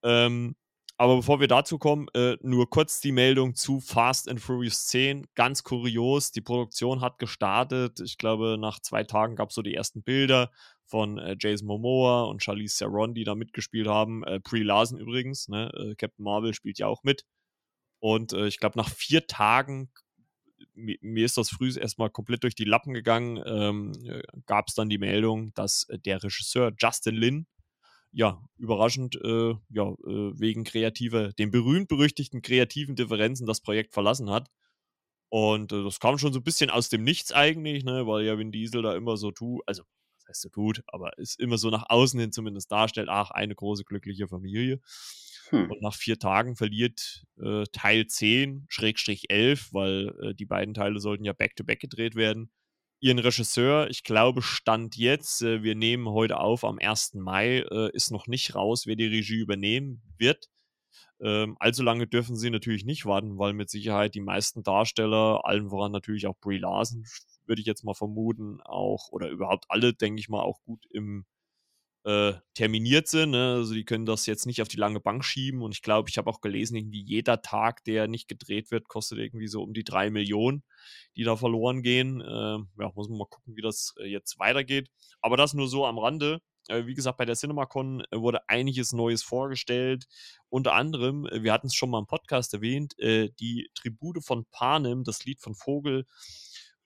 Ähm, 0.03 0.55
aber 0.97 1.15
bevor 1.17 1.39
wir 1.39 1.47
dazu 1.47 1.77
kommen, 1.77 2.07
äh, 2.13 2.37
nur 2.41 2.69
kurz 2.69 2.99
die 2.99 3.13
Meldung 3.13 3.55
zu 3.55 3.79
Fast 3.79 4.27
and 4.27 4.41
Furious 4.41 4.87
10. 4.87 5.27
Ganz 5.33 5.63
kurios, 5.63 6.31
die 6.31 6.41
Produktion 6.41 6.99
hat 6.99 7.19
gestartet. 7.19 8.01
Ich 8.01 8.17
glaube, 8.17 8.57
nach 8.59 8.81
zwei 8.81 9.05
Tagen 9.05 9.37
gab 9.37 9.49
es 9.49 9.55
so 9.55 9.61
die 9.61 9.75
ersten 9.75 10.03
Bilder 10.03 10.51
von 10.85 11.17
äh, 11.17 11.37
Jason 11.39 11.67
Momoa 11.67 12.23
und 12.23 12.43
Charlize 12.43 12.79
Theron, 12.79 13.13
die 13.13 13.23
da 13.23 13.35
mitgespielt 13.35 13.87
haben. 13.87 14.23
Äh, 14.25 14.39
Brie 14.43 14.63
Larson 14.63 14.99
übrigens, 14.99 15.47
ne? 15.47 15.71
Captain 15.97 16.23
Marvel 16.23 16.53
spielt 16.53 16.79
ja 16.79 16.87
auch 16.87 17.03
mit. 17.03 17.23
Und 17.99 18.33
äh, 18.33 18.47
ich 18.47 18.59
glaube, 18.59 18.77
nach 18.77 18.89
vier 18.89 19.27
Tagen, 19.27 19.91
mir 20.73 21.25
ist 21.25 21.37
das 21.37 21.49
früh 21.49 21.71
erstmal 21.77 22.09
komplett 22.09 22.43
durch 22.43 22.55
die 22.55 22.65
Lappen 22.65 22.93
gegangen, 22.93 23.41
ähm, 23.45 23.93
äh, 24.05 24.21
gab 24.45 24.67
es 24.67 24.75
dann 24.75 24.89
die 24.89 24.97
Meldung, 24.97 25.53
dass 25.53 25.83
äh, 25.89 25.99
der 25.99 26.23
Regisseur 26.23 26.73
Justin 26.77 27.15
Lin, 27.15 27.47
ja, 28.11 28.41
überraschend, 28.57 29.15
äh, 29.23 29.53
ja, 29.69 29.89
äh, 29.89 30.39
wegen 30.39 30.63
kreativer, 30.63 31.31
den 31.33 31.51
berühmt-berüchtigten 31.51 32.41
kreativen 32.41 32.95
Differenzen 32.95 33.45
das 33.45 33.61
Projekt 33.61 33.93
verlassen 33.93 34.29
hat. 34.29 34.49
Und 35.29 35.71
äh, 35.71 35.83
das 35.83 35.99
kam 35.99 36.17
schon 36.17 36.33
so 36.33 36.39
ein 36.39 36.43
bisschen 36.43 36.69
aus 36.71 36.89
dem 36.89 37.03
Nichts 37.03 37.31
eigentlich, 37.31 37.83
ne, 37.83 38.07
weil 38.07 38.25
ja 38.25 38.37
Vin 38.37 38.51
Diesel 38.51 38.81
da 38.81 38.95
immer 38.95 39.15
so 39.17 39.31
tut, 39.31 39.61
also 39.67 39.83
was 40.17 40.27
heißt 40.29 40.41
so 40.41 40.49
tut, 40.49 40.83
aber 40.87 41.17
ist 41.17 41.39
immer 41.39 41.57
so 41.57 41.69
nach 41.69 41.85
außen 41.89 42.19
hin 42.19 42.31
zumindest 42.31 42.71
darstellt, 42.71 43.09
ach, 43.09 43.29
eine 43.31 43.53
große 43.53 43.83
glückliche 43.83 44.27
Familie. 44.27 44.81
Hm. 45.49 45.71
Und 45.71 45.81
nach 45.81 45.95
vier 45.95 46.19
Tagen 46.19 46.55
verliert 46.55 47.25
äh, 47.41 47.63
Teil 47.71 48.07
10, 48.07 48.65
Schrägstrich 48.69 49.29
11, 49.29 49.73
weil 49.73 50.15
äh, 50.21 50.33
die 50.35 50.45
beiden 50.45 50.73
Teile 50.73 50.99
sollten 50.99 51.25
ja 51.25 51.33
back-to-back 51.33 51.79
-back 51.79 51.81
gedreht 51.81 52.15
werden, 52.15 52.51
ihren 52.99 53.19
Regisseur. 53.19 53.89
Ich 53.89 54.03
glaube, 54.03 54.41
Stand 54.41 54.95
jetzt, 54.95 55.41
äh, 55.41 55.63
wir 55.63 55.75
nehmen 55.75 56.07
heute 56.09 56.39
auf 56.39 56.63
am 56.63 56.77
1. 56.79 57.15
Mai, 57.15 57.59
äh, 57.59 57.89
ist 57.93 58.11
noch 58.11 58.27
nicht 58.27 58.55
raus, 58.55 58.85
wer 58.85 58.95
die 58.95 59.07
Regie 59.07 59.39
übernehmen 59.39 60.01
wird. 60.17 60.49
Ähm, 61.21 61.57
allzu 61.59 61.83
lange 61.83 62.07
dürfen 62.07 62.35
sie 62.37 62.49
natürlich 62.49 62.85
nicht 62.85 63.05
warten, 63.05 63.37
weil 63.37 63.53
mit 63.53 63.69
Sicherheit 63.69 64.15
die 64.15 64.21
meisten 64.21 64.63
Darsteller, 64.63 65.41
allen 65.43 65.69
voran 65.69 65.91
natürlich 65.91 66.27
auch 66.27 66.37
Brie 66.39 66.59
Larson, 66.59 67.05
würde 67.45 67.61
ich 67.61 67.67
jetzt 67.67 67.83
mal 67.83 67.93
vermuten, 67.93 68.61
auch, 68.61 69.09
oder 69.11 69.29
überhaupt 69.29 69.65
alle, 69.69 69.93
denke 69.93 70.19
ich 70.19 70.29
mal, 70.29 70.41
auch 70.41 70.61
gut 70.63 70.85
im 70.91 71.25
äh, 72.09 72.33
terminiert 72.55 73.07
sind. 73.07 73.31
Ne? 73.31 73.53
Also 73.57 73.75
die 73.75 73.85
können 73.85 74.07
das 74.07 74.25
jetzt 74.25 74.47
nicht 74.47 74.63
auf 74.63 74.67
die 74.67 74.77
lange 74.77 74.99
Bank 74.99 75.23
schieben. 75.23 75.61
Und 75.61 75.75
ich 75.75 75.83
glaube, 75.83 76.09
ich 76.09 76.17
habe 76.17 76.27
auch 76.27 76.41
gelesen, 76.41 76.75
irgendwie 76.75 77.03
jeder 77.03 77.43
Tag, 77.43 77.83
der 77.83 78.07
nicht 78.07 78.27
gedreht 78.27 78.71
wird, 78.71 78.87
kostet 78.87 79.19
irgendwie 79.19 79.47
so 79.47 79.61
um 79.61 79.73
die 79.73 79.83
drei 79.83 80.09
Millionen, 80.09 80.63
die 81.15 81.23
da 81.23 81.35
verloren 81.35 81.83
gehen. 81.83 82.19
Äh, 82.21 82.57
ja, 82.81 82.91
muss 82.95 83.09
man 83.09 83.19
mal 83.19 83.27
gucken, 83.29 83.55
wie 83.55 83.61
das 83.61 83.93
äh, 83.99 84.07
jetzt 84.07 84.39
weitergeht. 84.39 84.89
Aber 85.21 85.37
das 85.37 85.53
nur 85.53 85.67
so 85.67 85.85
am 85.85 85.99
Rande. 85.99 86.41
Äh, 86.67 86.87
wie 86.87 86.95
gesagt, 86.95 87.19
bei 87.19 87.25
der 87.25 87.35
CinemaCon 87.35 88.01
wurde 88.11 88.49
einiges 88.49 88.91
Neues 88.91 89.21
vorgestellt. 89.21 90.07
Unter 90.49 90.73
anderem, 90.73 91.27
wir 91.31 91.53
hatten 91.53 91.67
es 91.67 91.75
schon 91.75 91.91
mal 91.91 91.99
im 91.99 92.07
Podcast 92.07 92.55
erwähnt, 92.55 92.95
die 92.97 93.69
Tribute 93.75 94.25
von 94.25 94.47
Panem, 94.49 95.03
das 95.03 95.23
Lied 95.25 95.39
von 95.41 95.53
Vogel, 95.53 96.07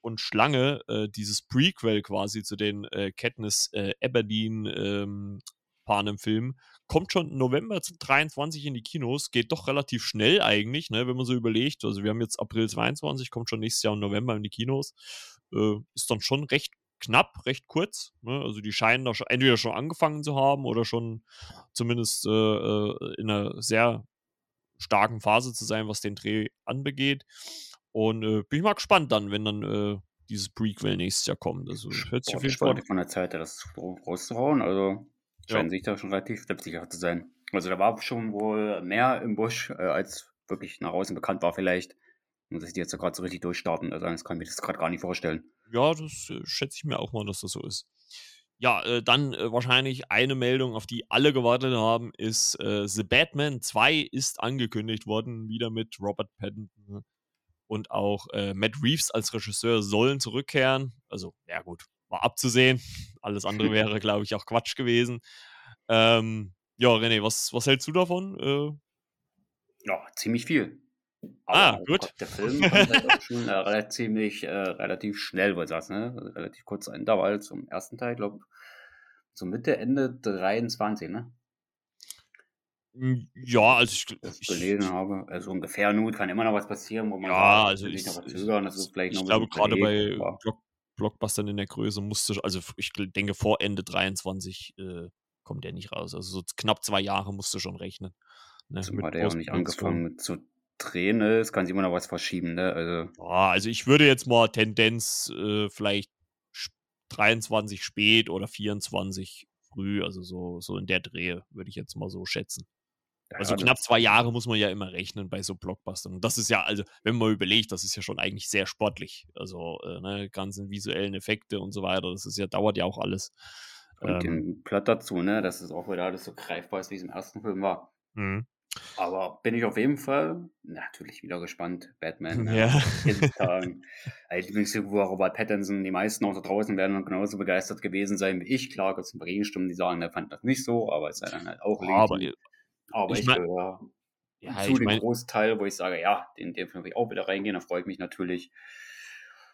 und 0.03 0.19
Schlange, 0.19 0.81
äh, 0.87 1.07
dieses 1.09 1.41
Prequel 1.41 2.01
quasi 2.01 2.43
zu 2.43 2.55
den 2.55 2.83
äh, 2.85 3.11
Katniss 3.11 3.69
äh, 3.73 3.93
Aberdeen 4.03 4.65
ähm, 4.65 5.39
Panem-Filmen, 5.85 6.57
kommt 6.87 7.11
schon 7.11 7.37
November 7.37 7.79
23 7.79 8.65
in 8.65 8.73
die 8.73 8.83
Kinos, 8.83 9.31
geht 9.31 9.51
doch 9.51 9.67
relativ 9.67 10.03
schnell 10.03 10.41
eigentlich, 10.41 10.89
ne, 10.89 11.07
wenn 11.07 11.15
man 11.15 11.25
so 11.25 11.33
überlegt. 11.33 11.83
Also 11.85 12.03
wir 12.03 12.11
haben 12.11 12.21
jetzt 12.21 12.39
April 12.39 12.67
22, 12.69 13.29
kommt 13.31 13.49
schon 13.49 13.59
nächstes 13.59 13.83
Jahr 13.83 13.93
im 13.93 13.99
November 13.99 14.35
in 14.35 14.43
die 14.43 14.49
Kinos. 14.49 14.93
Äh, 15.53 15.77
ist 15.95 16.09
dann 16.09 16.21
schon 16.21 16.43
recht 16.45 16.73
knapp, 16.99 17.45
recht 17.45 17.67
kurz. 17.67 18.13
Ne? 18.21 18.41
Also 18.41 18.61
die 18.61 18.71
scheinen 18.71 19.05
da 19.05 19.13
schon, 19.13 19.27
entweder 19.27 19.57
schon 19.57 19.73
angefangen 19.73 20.23
zu 20.23 20.35
haben 20.35 20.65
oder 20.65 20.85
schon 20.85 21.23
zumindest 21.73 22.25
äh, 22.25 22.29
äh 22.29 23.15
in 23.17 23.29
einer 23.29 23.61
sehr 23.61 24.05
starken 24.77 25.21
Phase 25.21 25.53
zu 25.53 25.65
sein, 25.65 25.87
was 25.87 26.01
den 26.01 26.15
Dreh 26.15 26.47
anbegeht. 26.65 27.25
Und 27.93 28.23
äh, 28.23 28.43
bin 28.49 28.59
ich 28.59 28.63
mal 28.63 28.73
gespannt 28.73 29.11
dann, 29.11 29.31
wenn 29.31 29.45
dann 29.45 29.63
äh, 29.63 29.97
dieses 30.27 30.49
Prequel 30.49 30.97
nächstes 30.97 31.27
Jahr 31.27 31.37
kommt. 31.37 31.69
Also 31.69 31.89
hört 32.09 32.25
sich 32.25 32.35
auf 32.35 32.43
jeden 32.43 32.55
Fall 32.55 32.81
von 32.81 32.97
der 32.97 33.07
Zeit, 33.07 33.33
das 33.35 33.65
rauszuhauen. 33.77 34.61
Also 34.61 35.07
scheinen 35.47 35.67
ja. 35.67 35.69
sich 35.69 35.83
da 35.83 35.97
schon 35.97 36.09
relativ 36.09 36.43
selbstsicher 36.45 36.89
zu 36.89 36.97
sein. 36.97 37.31
Also 37.51 37.69
da 37.69 37.77
war 37.77 38.01
schon 38.01 38.33
wohl 38.33 38.81
mehr 38.81 39.21
im 39.21 39.35
Busch, 39.35 39.69
äh, 39.69 39.83
als 39.83 40.33
wirklich 40.47 40.81
nach 40.81 40.91
außen 40.91 41.13
bekannt 41.13 41.43
war 41.43 41.53
vielleicht. 41.53 41.95
Und 42.49 42.63
dass 42.63 42.73
die 42.73 42.79
jetzt 42.79 42.97
gerade 42.97 43.15
so 43.15 43.21
richtig 43.21 43.41
durchstarten. 43.41 43.93
Also 43.93 44.07
das 44.07 44.23
kann 44.23 44.37
ich 44.37 44.39
mir 44.39 44.45
das 44.45 44.57
gerade 44.57 44.79
gar 44.79 44.89
nicht 44.89 45.01
vorstellen. 45.01 45.43
Ja, 45.71 45.93
das 45.93 46.29
äh, 46.31 46.41
schätze 46.45 46.77
ich 46.77 46.83
mir 46.85 46.97
auch 46.97 47.13
mal, 47.13 47.25
dass 47.25 47.41
das 47.41 47.51
so 47.51 47.61
ist. 47.61 47.87
Ja, 48.57 48.83
äh, 48.85 49.03
dann 49.03 49.33
äh, 49.33 49.51
wahrscheinlich 49.51 50.11
eine 50.11 50.33
Meldung, 50.33 50.73
auf 50.73 50.87
die 50.87 51.09
alle 51.11 51.31
gewartet 51.31 51.73
haben, 51.75 52.11
ist 52.17 52.59
äh, 52.59 52.87
The 52.87 53.03
Batman 53.03 53.61
2 53.61 54.07
ist 54.11 54.41
angekündigt 54.41 55.05
worden, 55.05 55.47
wieder 55.47 55.69
mit 55.69 55.99
Robert 55.99 56.29
Pattinson 56.37 57.03
und 57.67 57.91
auch 57.91 58.27
äh, 58.33 58.53
Matt 58.53 58.75
Reeves 58.83 59.11
als 59.11 59.33
Regisseur 59.33 59.81
sollen 59.81 60.19
zurückkehren. 60.19 60.93
Also, 61.09 61.33
ja 61.47 61.61
gut, 61.61 61.85
war 62.09 62.23
abzusehen. 62.23 62.81
Alles 63.21 63.45
andere 63.45 63.71
wäre, 63.71 63.99
glaube 63.99 64.23
ich, 64.23 64.35
auch 64.35 64.45
Quatsch 64.45 64.75
gewesen. 64.75 65.21
Ähm, 65.87 66.53
ja, 66.77 66.89
René, 66.89 67.21
was, 67.23 67.53
was 67.53 67.67
hältst 67.67 67.87
du 67.87 67.91
davon? 67.91 68.39
Äh, 68.39 69.87
ja, 69.87 70.05
ziemlich 70.15 70.45
viel. 70.45 70.81
Aber 71.45 71.57
ah, 71.57 71.79
gut. 71.85 72.13
Der 72.19 72.27
Film 72.27 72.61
kommt 72.61 72.73
halt 72.73 73.11
auch 73.11 73.21
schon 73.21 73.47
äh, 73.47 73.51
relativ, 73.51 73.89
ziemlich, 73.89 74.43
äh, 74.43 74.51
relativ 74.51 75.19
schnell, 75.19 75.55
weil 75.55 75.67
sagst, 75.67 75.89
ne? 75.89 76.15
Relativ 76.35 76.65
kurz 76.65 76.87
Intervall 76.87 77.41
zum 77.41 77.67
ersten 77.69 77.97
Teil, 77.97 78.15
glaube 78.15 78.39
so 79.33 79.45
Mitte, 79.45 79.77
Ende 79.77 80.13
23, 80.13 81.09
ne? 81.09 81.31
Hm, 82.95 83.27
ja, 83.33 83.77
also 83.77 83.91
ich, 83.91 84.19
das 84.21 84.39
ich 84.39 84.47
gelesen 84.47 84.91
habe. 84.91 85.25
Also 85.27 85.51
ungefähr 85.51 85.93
nur, 85.93 86.11
kann 86.11 86.29
immer 86.29 86.43
noch 86.43 86.53
was 86.53 86.67
passieren, 86.67 87.09
wo 87.11 87.17
man 87.17 87.31
ja, 87.31 87.37
sagt, 87.37 87.67
also 87.69 87.87
ich, 87.87 88.05
noch 88.05 88.13
verzögern, 88.13 88.65
das 88.65 88.77
ist 88.77 88.93
vielleicht 88.93 89.15
ich 89.15 89.25
glaube 89.25 89.47
gerade 89.47 89.75
bei 89.77 90.15
Block, 90.41 90.59
Blockbustern 90.95 91.47
in 91.47 91.57
der 91.57 91.65
Größe 91.65 92.01
musste, 92.01 92.43
also 92.43 92.59
ich 92.77 92.91
denke 92.93 93.33
vor 93.33 93.57
Ende 93.61 93.83
23 93.83 94.75
äh, 94.77 95.09
kommt 95.43 95.63
der 95.63 95.73
nicht 95.73 95.91
raus. 95.91 96.13
Also 96.13 96.39
so 96.39 96.43
knapp 96.55 96.83
zwei 96.83 97.01
Jahre 97.01 97.33
musst 97.33 97.53
du 97.53 97.59
schon 97.59 97.75
rechnen. 97.75 98.13
Ne, 98.69 98.81
Zumal 98.81 99.11
der 99.11 99.21
ja 99.21 99.27
auch 99.27 99.35
nicht 99.35 99.51
angefangen 99.51 100.17
zu 100.17 100.37
drehen, 100.77 101.17
ne? 101.17 101.39
Es 101.39 101.51
kann 101.51 101.65
sich 101.65 101.73
immer 101.73 101.81
noch 101.81 101.91
was 101.91 102.07
verschieben, 102.07 102.53
ne? 102.53 102.73
Also, 102.73 103.11
ja, 103.17 103.49
also 103.49 103.69
ich 103.69 103.87
würde 103.87 104.07
jetzt 104.07 104.27
mal 104.27 104.47
Tendenz 104.49 105.31
äh, 105.35 105.69
vielleicht 105.69 106.11
23 107.09 107.83
spät 107.83 108.29
oder 108.29 108.47
24 108.47 109.47
früh, 109.69 110.03
also 110.03 110.21
so, 110.21 110.61
so 110.61 110.77
in 110.77 110.85
der 110.85 110.99
Drehe, 110.99 111.43
würde 111.51 111.69
ich 111.69 111.75
jetzt 111.75 111.95
mal 111.95 112.09
so 112.09 112.25
schätzen. 112.25 112.65
Ja, 113.33 113.39
also 113.39 113.55
knapp 113.55 113.77
zwei 113.79 113.99
Jahre 113.99 114.31
muss 114.31 114.45
man 114.45 114.57
ja 114.57 114.69
immer 114.69 114.91
rechnen 114.91 115.29
bei 115.29 115.41
so 115.41 115.55
Blockbustern. 115.55 116.13
Und 116.13 116.23
das 116.23 116.37
ist 116.37 116.49
ja, 116.49 116.63
also, 116.63 116.83
wenn 117.03 117.15
man 117.15 117.31
überlegt, 117.31 117.71
das 117.71 117.83
ist 117.83 117.95
ja 117.95 118.01
schon 118.01 118.19
eigentlich 118.19 118.47
sehr 118.49 118.65
sportlich. 118.67 119.27
Also, 119.35 119.79
äh, 119.83 119.99
ne, 119.99 120.29
ganzen 120.29 120.69
visuellen 120.69 121.13
Effekte 121.15 121.59
und 121.59 121.71
so 121.71 121.81
weiter, 121.81 122.11
das 122.11 122.25
ist 122.25 122.37
ja, 122.37 122.47
dauert 122.47 122.77
ja 122.77 122.85
auch 122.85 122.99
alles. 122.99 123.33
Und 123.99 124.09
ähm, 124.09 124.19
den 124.19 124.63
Plot 124.63 124.87
dazu, 124.87 125.21
ne, 125.21 125.41
dass 125.41 125.61
es 125.61 125.71
auch 125.71 125.89
wieder 125.89 126.05
alles 126.05 126.23
so 126.25 126.33
greifbar 126.33 126.79
ist, 126.79 126.91
wie 126.91 126.95
es 126.95 127.03
im 127.03 127.09
ersten 127.09 127.41
Film 127.41 127.61
war. 127.61 127.93
Mhm. 128.13 128.45
Aber 128.97 129.39
bin 129.43 129.53
ich 129.53 129.65
auf 129.65 129.77
jeden 129.77 129.97
Fall 129.97 130.49
natürlich 130.63 131.21
wieder 131.23 131.39
gespannt. 131.39 131.93
Batman. 131.99 132.43
Ne? 132.43 132.57
Ja. 132.57 132.81
Als 134.29 134.47
Lieblingsfigur 134.47 135.03
Robert 135.03 135.35
Pattinson. 135.35 135.83
Die 135.83 135.91
meisten 135.91 136.25
auch 136.25 136.33
da 136.33 136.41
draußen 136.41 136.75
werden 136.75 137.05
genauso 137.05 137.37
begeistert 137.37 137.81
gewesen 137.81 138.17
sein 138.17 138.41
wie 138.41 138.47
ich. 138.47 138.71
Klar, 138.71 138.95
gibt 138.95 139.05
es 139.05 139.13
ein 139.13 139.19
paar 139.19 139.27
Gegenstimmen, 139.27 139.67
die 139.67 139.75
sagen, 139.75 139.99
der 139.99 140.11
fand 140.11 140.31
das 140.31 140.43
nicht 140.43 140.63
so, 140.65 140.91
aber 140.91 141.09
es 141.09 141.19
sei 141.19 141.29
dann 141.29 141.47
halt 141.47 141.61
auch 141.61 141.81
ja, 141.83 141.95
aber, 141.95 142.19
aber 142.93 143.13
ich, 143.13 143.21
ich 143.21 143.27
gehöre 143.27 143.79
ja, 144.39 144.57
zu 144.63 144.73
dem 144.73 144.85
mein... 144.85 144.99
Großteil, 144.99 145.59
wo 145.59 145.65
ich 145.65 145.75
sage, 145.75 145.99
ja, 145.99 146.27
den, 146.37 146.53
den 146.53 146.67
Film 146.67 146.83
will 146.83 146.91
ich 146.91 146.97
auch 146.97 147.09
wieder 147.09 147.27
reingehen. 147.27 147.53
Da 147.53 147.61
freue 147.61 147.81
ich 147.81 147.85
mich 147.85 147.99
natürlich. 147.99 148.51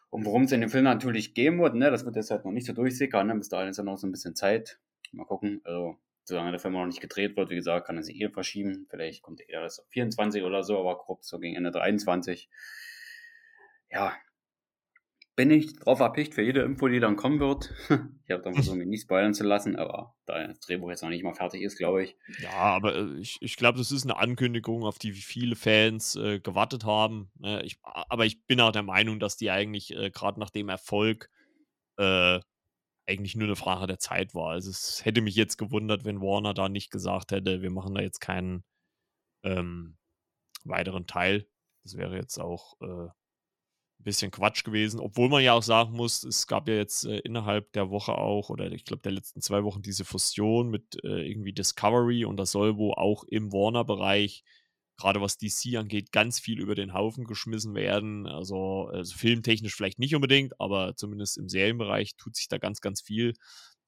Und 0.09 0.25
worum 0.25 0.43
es 0.43 0.51
in 0.51 0.61
dem 0.61 0.69
Film 0.69 0.85
natürlich 0.85 1.35
gehen 1.35 1.59
wird, 1.59 1.75
ne, 1.75 1.91
das 1.91 2.05
wird 2.05 2.15
jetzt 2.15 2.31
halt 2.31 2.43
noch 2.45 2.51
nicht 2.51 2.65
so 2.65 2.73
durchsickern. 2.73 3.27
Ne? 3.27 3.35
Bis 3.35 3.49
dahin 3.49 3.69
ist 3.69 3.77
ja 3.77 3.83
noch 3.83 3.97
so 3.97 4.07
ein 4.07 4.11
bisschen 4.11 4.35
Zeit. 4.35 4.79
Mal 5.11 5.25
gucken. 5.25 5.61
Also 5.63 5.99
solange 6.23 6.51
der 6.51 6.59
Film 6.59 6.73
noch 6.73 6.85
nicht 6.85 7.01
gedreht 7.01 7.37
wird, 7.37 7.49
wie 7.49 7.55
gesagt, 7.55 7.87
kann 7.87 7.97
er 7.97 8.03
sich 8.03 8.19
eh 8.19 8.29
verschieben. 8.29 8.87
Vielleicht 8.89 9.21
kommt 9.21 9.41
er 9.41 9.61
erst 9.61 9.81
auf 9.81 9.87
24 9.89 10.43
oder 10.43 10.63
so, 10.63 10.79
aber 10.79 10.97
grob 10.97 11.23
so 11.23 11.39
gegen 11.39 11.55
Ende 11.55 11.71
23. 11.71 12.49
Ja, 13.91 14.13
bin 15.39 15.51
ich 15.51 15.73
drauf 15.79 16.01
erpicht 16.01 16.33
für 16.33 16.41
jede 16.41 16.63
Info, 16.63 16.89
die 16.89 16.99
dann 16.99 17.15
kommen 17.15 17.39
wird. 17.39 17.73
ich 18.25 18.31
habe 18.31 18.43
dann 18.43 18.55
versucht, 18.55 18.75
mich 18.75 18.87
nicht 18.87 19.03
spoilern 19.03 19.33
zu 19.33 19.45
lassen, 19.45 19.77
aber 19.77 20.13
da 20.25 20.45
das 20.45 20.59
Drehbuch 20.59 20.89
jetzt 20.89 21.01
noch 21.01 21.07
nicht 21.07 21.23
mal 21.23 21.33
fertig 21.33 21.61
ist, 21.61 21.77
glaube 21.77 22.03
ich. 22.03 22.17
Ja, 22.41 22.59
aber 22.59 22.93
äh, 22.93 23.19
ich, 23.21 23.37
ich 23.39 23.55
glaube, 23.55 23.77
das 23.77 23.93
ist 23.93 24.03
eine 24.03 24.17
Ankündigung, 24.17 24.83
auf 24.83 24.99
die 24.99 25.13
viele 25.13 25.55
Fans 25.55 26.17
äh, 26.17 26.41
gewartet 26.41 26.83
haben. 26.83 27.31
Ne? 27.39 27.63
Ich, 27.63 27.79
aber 27.83 28.25
ich 28.25 28.45
bin 28.47 28.59
auch 28.59 28.73
der 28.73 28.83
Meinung, 28.83 29.21
dass 29.21 29.37
die 29.37 29.49
eigentlich 29.49 29.95
äh, 29.95 30.09
gerade 30.09 30.41
nach 30.41 30.49
dem 30.49 30.67
Erfolg 30.67 31.29
äh, 31.95 32.41
eigentlich 33.07 33.37
nur 33.37 33.47
eine 33.47 33.55
Frage 33.55 33.87
der 33.87 33.99
Zeit 33.99 34.35
war. 34.35 34.49
Also 34.49 34.69
es 34.71 35.05
hätte 35.05 35.21
mich 35.21 35.35
jetzt 35.35 35.55
gewundert, 35.55 36.03
wenn 36.03 36.19
Warner 36.19 36.53
da 36.53 36.67
nicht 36.67 36.91
gesagt 36.91 37.31
hätte, 37.31 37.61
wir 37.61 37.71
machen 37.71 37.95
da 37.95 38.01
jetzt 38.01 38.19
keinen 38.19 38.65
ähm, 39.43 39.95
weiteren 40.65 41.07
Teil. 41.07 41.47
Das 41.83 41.95
wäre 41.95 42.17
jetzt 42.17 42.39
auch 42.39 42.73
äh, 42.81 43.07
ein 43.99 44.03
bisschen 44.03 44.31
Quatsch 44.31 44.63
gewesen, 44.63 44.99
obwohl 44.99 45.29
man 45.29 45.43
ja 45.43 45.53
auch 45.53 45.63
sagen 45.63 45.93
muss, 45.93 46.23
es 46.23 46.47
gab 46.47 46.67
ja 46.69 46.75
jetzt 46.75 47.05
äh, 47.05 47.19
innerhalb 47.19 47.71
der 47.73 47.89
Woche 47.89 48.13
auch, 48.17 48.49
oder 48.49 48.71
ich 48.71 48.85
glaube 48.85 49.01
der 49.01 49.11
letzten 49.11 49.41
zwei 49.41 49.63
Wochen 49.63 49.81
diese 49.81 50.05
Fusion 50.05 50.69
mit 50.69 51.03
äh, 51.03 51.27
irgendwie 51.29 51.53
Discovery 51.53 52.25
und 52.25 52.37
das 52.37 52.51
soll 52.51 52.77
wohl 52.77 52.93
auch 52.95 53.23
im 53.25 53.51
Warner-Bereich 53.51 54.43
gerade 54.99 55.21
was 55.21 55.37
DC 55.37 55.77
angeht, 55.77 56.11
ganz 56.11 56.39
viel 56.39 56.59
über 56.59 56.75
den 56.75 56.93
Haufen 56.93 57.23
geschmissen 57.23 57.73
werden. 57.73 58.27
Also, 58.27 58.89
also 58.89 59.15
filmtechnisch 59.15 59.73
vielleicht 59.73 59.97
nicht 59.97 60.13
unbedingt, 60.13 60.59
aber 60.59 60.95
zumindest 60.95 61.37
im 61.37 61.47
Serienbereich 61.49 62.17
tut 62.17 62.35
sich 62.35 62.49
da 62.49 62.57
ganz, 62.57 62.81
ganz 62.81 63.01
viel. 63.01 63.33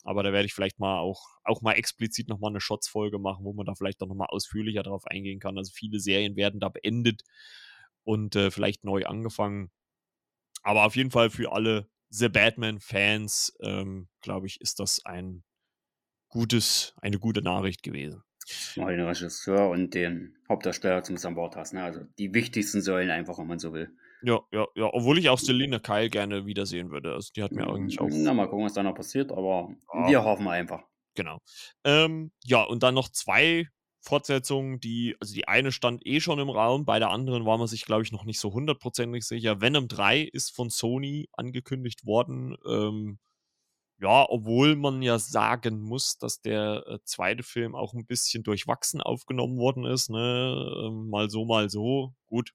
Aber 0.04 0.24
da 0.24 0.34
werde 0.34 0.45
ich 0.45 0.54
vielleicht 0.54 0.80
mal 0.80 1.00
auch, 1.00 1.21
auch 1.43 1.62
mal 1.62 1.74
explizit 1.74 2.28
nochmal 2.28 2.52
eine 2.52 2.62
Shots-Folge 2.62 3.19
machen, 3.19 3.45
wo 3.45 3.54
man 3.54 3.65
da 3.65 3.76
vielleicht 3.76 4.02
auch 4.02 4.08
nochmal 4.08 4.30
ausführlicher 4.32 4.84
darauf 4.84 5.06
eingehen 5.06 5.39
kann. 5.39 5.58
Also 5.58 5.71
viele 5.76 6.00
Serien 6.00 6.36
werden 6.36 6.60
da 6.60 6.69
beendet 6.69 7.24
und 8.04 8.36
äh, 8.36 8.50
vielleicht 8.50 8.84
neu 8.84 9.06
angefangen. 9.06 9.69
Aber 10.63 10.86
auf 10.86 10.95
jeden 10.95 11.12
Fall 11.12 11.30
für 11.30 11.52
alle 11.52 11.89
The 12.10 12.30
Batman-Fans, 12.30 13.58
ähm, 13.62 14.08
glaube 14.21 14.47
ich, 14.47 14.60
ist 14.62 14.80
das 14.80 15.06
ein 15.06 15.43
gutes, 16.30 16.93
eine 17.02 17.19
gute 17.19 17.41
Nachricht 17.41 17.84
gewesen 17.84 18.24
mal 18.76 18.95
den 18.95 19.06
Regisseur 19.06 19.69
und 19.69 19.93
den 19.93 20.36
Hauptdarsteller 20.50 21.04
zum 21.04 21.17
an 21.17 21.36
Bord 21.36 21.56
hast. 21.56 21.74
Ne? 21.74 21.84
Also 21.84 22.02
die 22.17 22.34
wichtigsten 22.34 22.82
Säulen 22.82 23.10
einfach, 23.10 23.38
wenn 23.38 23.47
man 23.47 23.60
so 23.60 23.74
will. 23.74 23.95
Ja, 24.24 24.39
ja, 24.52 24.67
ja. 24.76 24.89
Obwohl 24.93 25.17
ich 25.17 25.30
auch 25.30 25.39
Selina 25.39 25.80
Kyle 25.80 26.10
gerne 26.10 26.45
wiedersehen 26.45 26.91
würde. 26.91 27.13
Also 27.13 27.32
die 27.36 27.41
hat 27.41 27.52
mir 27.52 27.67
eigentlich 27.67 28.00
auch. 28.00 28.08
Na, 28.12 28.34
mal 28.34 28.47
gucken, 28.47 28.65
was 28.65 28.74
da 28.74 28.84
noch 28.84 28.93
passiert, 28.93 29.32
aber 29.32 29.76
ja. 29.93 30.10
wir 30.10 30.24
hoffen 30.24 30.47
einfach. 30.47 30.84
Genau. 31.15 31.39
Ähm, 31.84 32.32
ja, 32.43 32.63
und 32.63 32.84
dann 32.84 32.93
noch 32.93 33.10
zwei 33.10 33.67
Fortsetzungen, 34.02 34.80
die, 34.80 35.16
also 35.20 35.34
die 35.34 35.48
eine 35.48 35.72
stand 35.72 36.06
eh 36.06 36.20
schon 36.20 36.40
im 36.40 36.50
Raum, 36.50 36.86
bei 36.86 37.00
der 37.00 37.12
anderen 37.12 37.46
war 37.46 37.58
man 37.58 37.68
sich, 37.68 37.86
glaube 37.86 38.04
ich, 38.04 38.12
noch 38.12 38.26
nicht 38.26 38.40
so 38.40 38.52
hundertprozentig 38.52 39.26
sicher. 39.26 39.62
Venom 39.62 39.88
3 39.88 40.22
ist 40.22 40.56
von 40.56 40.70
Sony 40.70 41.30
angekündigt 41.34 42.06
worden. 42.06 42.58
Ähm, 42.68 43.20
ja, 44.00 44.26
obwohl 44.28 44.76
man 44.76 45.04
ja 45.04 45.20
sagen 45.20 45.82
muss, 45.82 46.18
dass 46.18 46.42
der 46.42 46.84
äh, 46.88 47.00
zweite 47.04 47.44
Film 47.44 47.76
auch 47.76 47.94
ein 47.94 48.08
bisschen 48.08 48.44
durchwachsen 48.44 49.00
aufgenommen 49.00 49.58
worden 49.60 49.86
ist, 49.86 50.10
ne? 50.10 50.74
Ähm, 50.86 51.10
mal 51.10 51.30
so, 51.30 51.46
mal 51.46 51.70
so. 51.70 52.16
Gut, 52.26 52.54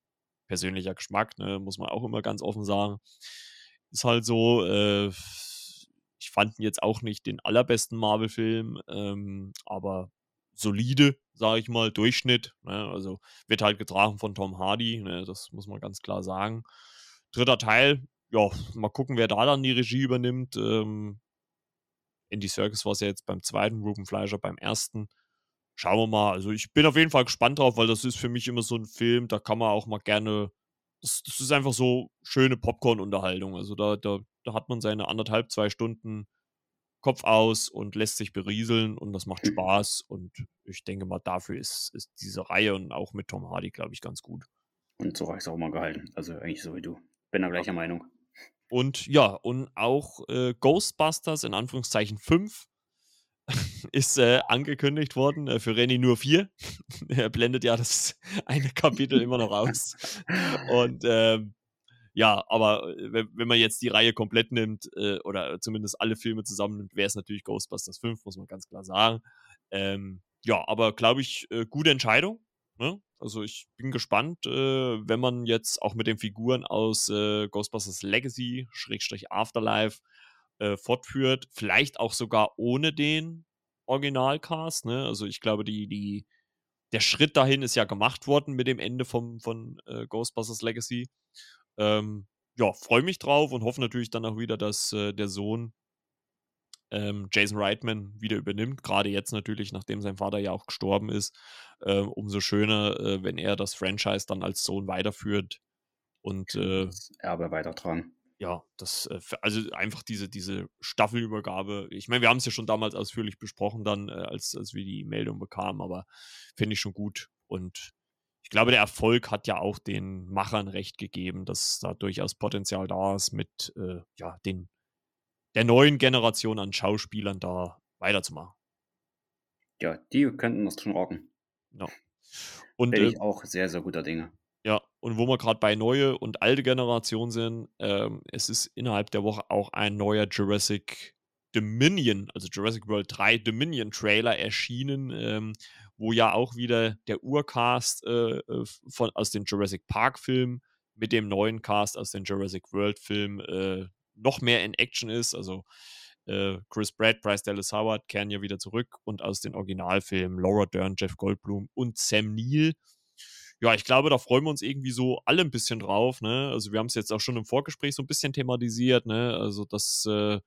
persönlicher 0.48 0.94
Geschmack, 0.96 1.38
ne? 1.38 1.60
Muss 1.60 1.78
man 1.78 1.88
auch 1.88 2.04
immer 2.04 2.20
ganz 2.22 2.42
offen 2.42 2.64
sagen. 2.64 2.98
Ist 3.92 4.02
halt 4.04 4.24
so, 4.24 4.64
äh, 4.66 5.08
ich 6.18 6.30
fand 6.32 6.58
ihn 6.58 6.64
jetzt 6.64 6.82
auch 6.82 7.02
nicht 7.02 7.26
den 7.26 7.38
allerbesten 7.40 7.96
Marvel-Film, 7.96 8.80
ähm, 8.88 9.52
aber 9.66 10.10
solide, 10.52 11.16
sage 11.36 11.60
ich 11.60 11.68
mal, 11.68 11.90
Durchschnitt. 11.90 12.54
Ne? 12.62 12.88
Also 12.88 13.20
wird 13.46 13.62
halt 13.62 13.78
getragen 13.78 14.18
von 14.18 14.34
Tom 14.34 14.58
Hardy, 14.58 15.02
ne? 15.02 15.24
das 15.24 15.52
muss 15.52 15.66
man 15.66 15.80
ganz 15.80 16.00
klar 16.00 16.22
sagen. 16.22 16.64
Dritter 17.32 17.58
Teil, 17.58 18.06
ja, 18.30 18.50
mal 18.74 18.88
gucken, 18.88 19.16
wer 19.16 19.28
da 19.28 19.44
dann 19.44 19.62
die 19.62 19.72
Regie 19.72 20.00
übernimmt. 20.00 20.56
Ähm, 20.56 21.20
Andy 22.30 22.48
Circus 22.48 22.84
war 22.84 22.92
es 22.92 23.00
ja 23.00 23.08
jetzt 23.08 23.26
beim 23.26 23.42
zweiten, 23.42 23.82
Ruben 23.82 24.06
Fleischer 24.06 24.38
beim 24.38 24.58
ersten. 24.58 25.08
Schauen 25.76 25.98
wir 25.98 26.06
mal. 26.06 26.32
Also 26.32 26.50
ich 26.50 26.72
bin 26.72 26.86
auf 26.86 26.96
jeden 26.96 27.10
Fall 27.10 27.24
gespannt 27.24 27.58
drauf, 27.58 27.76
weil 27.76 27.86
das 27.86 28.04
ist 28.04 28.16
für 28.16 28.28
mich 28.28 28.48
immer 28.48 28.62
so 28.62 28.76
ein 28.76 28.86
Film, 28.86 29.28
da 29.28 29.38
kann 29.38 29.58
man 29.58 29.70
auch 29.70 29.86
mal 29.86 29.98
gerne. 29.98 30.50
Das, 31.02 31.22
das 31.22 31.40
ist 31.40 31.52
einfach 31.52 31.74
so 31.74 32.10
schöne 32.22 32.56
Popcorn-Unterhaltung. 32.56 33.54
Also 33.56 33.74
da, 33.74 33.96
da, 33.96 34.20
da 34.44 34.54
hat 34.54 34.68
man 34.68 34.80
seine 34.80 35.08
anderthalb, 35.08 35.50
zwei 35.52 35.68
Stunden 35.70 36.26
Kopf 37.06 37.22
aus 37.22 37.68
und 37.68 37.94
lässt 37.94 38.16
sich 38.16 38.32
berieseln 38.32 38.98
und 38.98 39.12
das 39.12 39.26
macht 39.26 39.44
mhm. 39.44 39.52
Spaß. 39.52 40.02
Und 40.08 40.32
ich 40.64 40.82
denke 40.82 41.06
mal, 41.06 41.20
dafür 41.20 41.56
ist, 41.56 41.94
ist 41.94 42.10
diese 42.20 42.50
Reihe 42.50 42.74
und 42.74 42.90
auch 42.90 43.12
mit 43.12 43.28
Tom 43.28 43.48
Hardy, 43.48 43.70
glaube 43.70 43.94
ich, 43.94 44.00
ganz 44.00 44.22
gut. 44.22 44.44
Und 44.98 45.16
so 45.16 45.28
habe 45.28 45.36
ich 45.36 45.44
es 45.44 45.48
auch 45.48 45.56
mal 45.56 45.70
gehalten. 45.70 46.10
Also 46.16 46.32
eigentlich 46.32 46.62
so 46.62 46.74
wie 46.74 46.82
du. 46.82 46.98
Bin 47.30 47.42
da 47.42 47.48
gleicher 47.48 47.68
ja. 47.68 47.72
Meinung. 47.74 48.02
Und 48.68 49.06
ja, 49.06 49.26
und 49.26 49.70
auch 49.76 50.28
äh, 50.28 50.52
Ghostbusters 50.58 51.44
in 51.44 51.54
Anführungszeichen 51.54 52.18
5 52.18 52.66
ist 53.92 54.18
äh, 54.18 54.40
angekündigt 54.48 55.14
worden, 55.14 55.46
äh, 55.46 55.60
für 55.60 55.74
René 55.74 56.00
nur 56.00 56.16
4. 56.16 56.50
er 57.08 57.30
blendet 57.30 57.62
ja 57.62 57.76
das 57.76 58.18
eine 58.46 58.70
Kapitel 58.70 59.20
immer 59.20 59.38
noch 59.38 59.52
aus. 59.52 59.94
Und 60.72 61.04
ähm, 61.04 61.54
ja, 62.16 62.42
aber 62.48 62.96
äh, 62.96 63.12
wenn, 63.12 63.28
wenn 63.34 63.46
man 63.46 63.58
jetzt 63.58 63.82
die 63.82 63.88
Reihe 63.88 64.14
komplett 64.14 64.50
nimmt, 64.50 64.88
äh, 64.96 65.18
oder 65.20 65.60
zumindest 65.60 66.00
alle 66.00 66.16
Filme 66.16 66.44
zusammen 66.44 66.78
nimmt, 66.78 66.96
wäre 66.96 67.06
es 67.06 67.14
natürlich 67.14 67.44
Ghostbusters 67.44 67.98
5, 67.98 68.24
muss 68.24 68.38
man 68.38 68.46
ganz 68.46 68.66
klar 68.66 68.84
sagen. 68.84 69.20
Ähm, 69.70 70.22
ja, 70.42 70.66
aber 70.66 70.94
glaube 70.94 71.20
ich, 71.20 71.46
äh, 71.50 71.66
gute 71.66 71.90
Entscheidung. 71.90 72.40
Ne? 72.78 72.98
Also 73.18 73.42
ich 73.42 73.66
bin 73.76 73.90
gespannt, 73.90 74.46
äh, 74.46 74.50
wenn 74.50 75.20
man 75.20 75.44
jetzt 75.44 75.82
auch 75.82 75.94
mit 75.94 76.06
den 76.06 76.16
Figuren 76.16 76.64
aus 76.64 77.10
äh, 77.10 77.48
Ghostbusters 77.48 78.02
Legacy, 78.02 78.66
Schrägstrich 78.72 79.30
Afterlife, 79.30 80.00
äh, 80.58 80.78
fortführt. 80.78 81.48
Vielleicht 81.52 82.00
auch 82.00 82.14
sogar 82.14 82.54
ohne 82.56 82.94
den 82.94 83.44
Originalcast. 83.84 84.86
Ne? 84.86 85.04
Also 85.04 85.26
ich 85.26 85.42
glaube, 85.42 85.64
die, 85.64 85.86
die, 85.86 86.24
der 86.92 87.00
Schritt 87.00 87.36
dahin 87.36 87.60
ist 87.60 87.74
ja 87.74 87.84
gemacht 87.84 88.26
worden 88.26 88.54
mit 88.54 88.68
dem 88.68 88.78
Ende 88.78 89.04
vom, 89.04 89.38
von 89.38 89.82
äh, 89.84 90.06
Ghostbusters 90.06 90.62
Legacy. 90.62 91.10
Ähm, 91.78 92.26
ja, 92.56 92.72
freue 92.72 93.02
mich 93.02 93.18
drauf 93.18 93.52
und 93.52 93.62
hoffe 93.64 93.80
natürlich 93.80 94.10
dann 94.10 94.24
auch 94.24 94.38
wieder, 94.38 94.56
dass 94.56 94.92
äh, 94.92 95.12
der 95.12 95.28
Sohn 95.28 95.72
ähm, 96.90 97.28
Jason 97.32 97.58
Reitman 97.58 98.14
wieder 98.20 98.36
übernimmt. 98.36 98.82
Gerade 98.82 99.08
jetzt 99.08 99.32
natürlich, 99.32 99.72
nachdem 99.72 100.00
sein 100.00 100.16
Vater 100.16 100.38
ja 100.38 100.52
auch 100.52 100.66
gestorben 100.66 101.10
ist. 101.10 101.36
Äh, 101.80 101.98
umso 102.00 102.40
schöner, 102.40 102.98
äh, 102.98 103.22
wenn 103.22 103.38
er 103.38 103.56
das 103.56 103.74
Franchise 103.74 104.26
dann 104.26 104.42
als 104.42 104.62
Sohn 104.62 104.86
weiterführt 104.86 105.60
und 106.22 106.54
äh, 106.54 106.86
das 106.86 107.12
Erbe 107.18 107.50
weitertragen. 107.50 108.16
Ja, 108.38 108.62
das, 108.76 109.06
äh, 109.06 109.20
also 109.40 109.70
einfach 109.72 110.02
diese, 110.02 110.28
diese 110.28 110.68
Staffelübergabe. 110.80 111.88
Ich 111.90 112.08
meine, 112.08 112.22
wir 112.22 112.28
haben 112.28 112.36
es 112.38 112.44
ja 112.44 112.52
schon 112.52 112.66
damals 112.66 112.94
ausführlich 112.94 113.38
besprochen, 113.38 113.84
dann, 113.84 114.08
äh, 114.08 114.12
als, 114.12 114.54
als 114.56 114.74
wir 114.74 114.84
die 114.84 115.04
Meldung 115.04 115.38
bekamen, 115.38 115.80
aber 115.80 116.06
finde 116.56 116.74
ich 116.74 116.80
schon 116.80 116.94
gut. 116.94 117.28
Und 117.46 117.92
ich 118.46 118.50
glaube, 118.50 118.70
der 118.70 118.78
Erfolg 118.78 119.32
hat 119.32 119.48
ja 119.48 119.58
auch 119.58 119.80
den 119.80 120.26
Machern 120.26 120.68
recht 120.68 120.98
gegeben, 120.98 121.46
dass 121.46 121.80
da 121.80 121.94
durchaus 121.94 122.36
Potenzial 122.36 122.86
da 122.86 123.16
ist, 123.16 123.32
mit 123.32 123.72
äh, 123.74 124.02
ja, 124.20 124.38
den 124.46 124.68
der 125.56 125.64
neuen 125.64 125.98
Generation 125.98 126.60
an 126.60 126.72
Schauspielern 126.72 127.40
da 127.40 127.82
weiterzumachen. 127.98 128.54
Ja, 129.82 129.98
die 130.12 130.26
könnten 130.26 130.64
das 130.64 130.80
schon 130.80 130.92
rocken. 130.92 131.32
Ja. 131.72 131.86
Und 132.76 132.92
Bin 132.92 133.02
äh, 133.02 133.08
ich 133.08 133.20
auch 133.20 133.44
sehr, 133.44 133.68
sehr 133.68 133.80
guter 133.80 134.04
Dinge. 134.04 134.30
Ja, 134.64 134.80
und 135.00 135.16
wo 135.18 135.26
wir 135.26 135.38
gerade 135.38 135.58
bei 135.58 135.74
neue 135.74 136.16
und 136.16 136.40
alte 136.40 136.62
Generation 136.62 137.32
sind, 137.32 137.68
ähm, 137.80 138.22
es 138.30 138.48
ist 138.48 138.66
innerhalb 138.76 139.10
der 139.10 139.24
Woche 139.24 139.50
auch 139.50 139.72
ein 139.72 139.96
neuer 139.96 140.28
Jurassic 140.30 141.16
Dominion, 141.50 142.30
also 142.32 142.46
Jurassic 142.46 142.86
World 142.86 143.08
3 143.08 143.38
Dominion 143.38 143.90
Trailer 143.90 144.38
erschienen, 144.38 145.10
ähm, 145.10 145.52
wo 145.96 146.12
ja 146.12 146.32
auch 146.32 146.56
wieder 146.56 146.96
der 147.06 147.22
Urcast 147.22 148.04
äh, 148.06 148.38
äh 148.38 148.64
von, 148.88 149.10
aus 149.14 149.30
dem 149.30 149.44
Jurassic 149.44 149.86
Park 149.86 150.18
Film 150.18 150.60
mit 150.94 151.12
dem 151.12 151.28
neuen 151.28 151.62
Cast 151.62 151.96
aus 151.96 152.10
dem 152.10 152.24
Jurassic 152.24 152.72
World 152.72 152.98
Film 152.98 153.40
äh, 153.40 153.86
noch 154.14 154.40
mehr 154.40 154.64
in 154.64 154.74
Action 154.74 155.10
ist. 155.10 155.34
Also 155.34 155.64
äh, 156.26 156.58
Chris 156.70 156.92
Pratt, 156.92 157.20
Bryce 157.20 157.42
Dallas 157.42 157.72
Howard 157.72 158.08
kehren 158.08 158.30
ja 158.30 158.42
wieder 158.42 158.58
zurück 158.58 158.98
und 159.04 159.22
aus 159.22 159.40
den 159.40 159.54
Originalfilmen 159.54 160.40
Laura 160.40 160.66
Dern, 160.66 160.96
Jeff 160.98 161.16
Goldblum 161.16 161.68
und 161.74 161.98
Sam 161.98 162.34
Neill. 162.34 162.72
Ja, 163.60 163.74
ich 163.74 163.84
glaube, 163.84 164.10
da 164.10 164.18
freuen 164.18 164.44
wir 164.44 164.50
uns 164.50 164.60
irgendwie 164.60 164.90
so 164.90 165.20
alle 165.24 165.42
ein 165.42 165.50
bisschen 165.50 165.78
drauf. 165.78 166.20
Ne? 166.20 166.50
Also 166.50 166.72
wir 166.72 166.78
haben 166.78 166.86
es 166.86 166.94
jetzt 166.94 167.12
auch 167.12 167.20
schon 167.20 167.36
im 167.36 167.46
Vorgespräch 167.46 167.94
so 167.94 168.02
ein 168.02 168.06
bisschen 168.06 168.32
thematisiert. 168.32 169.06
Ne? 169.06 169.34
Also 169.34 169.64
das, 169.64 170.04
äh, 170.06 170.40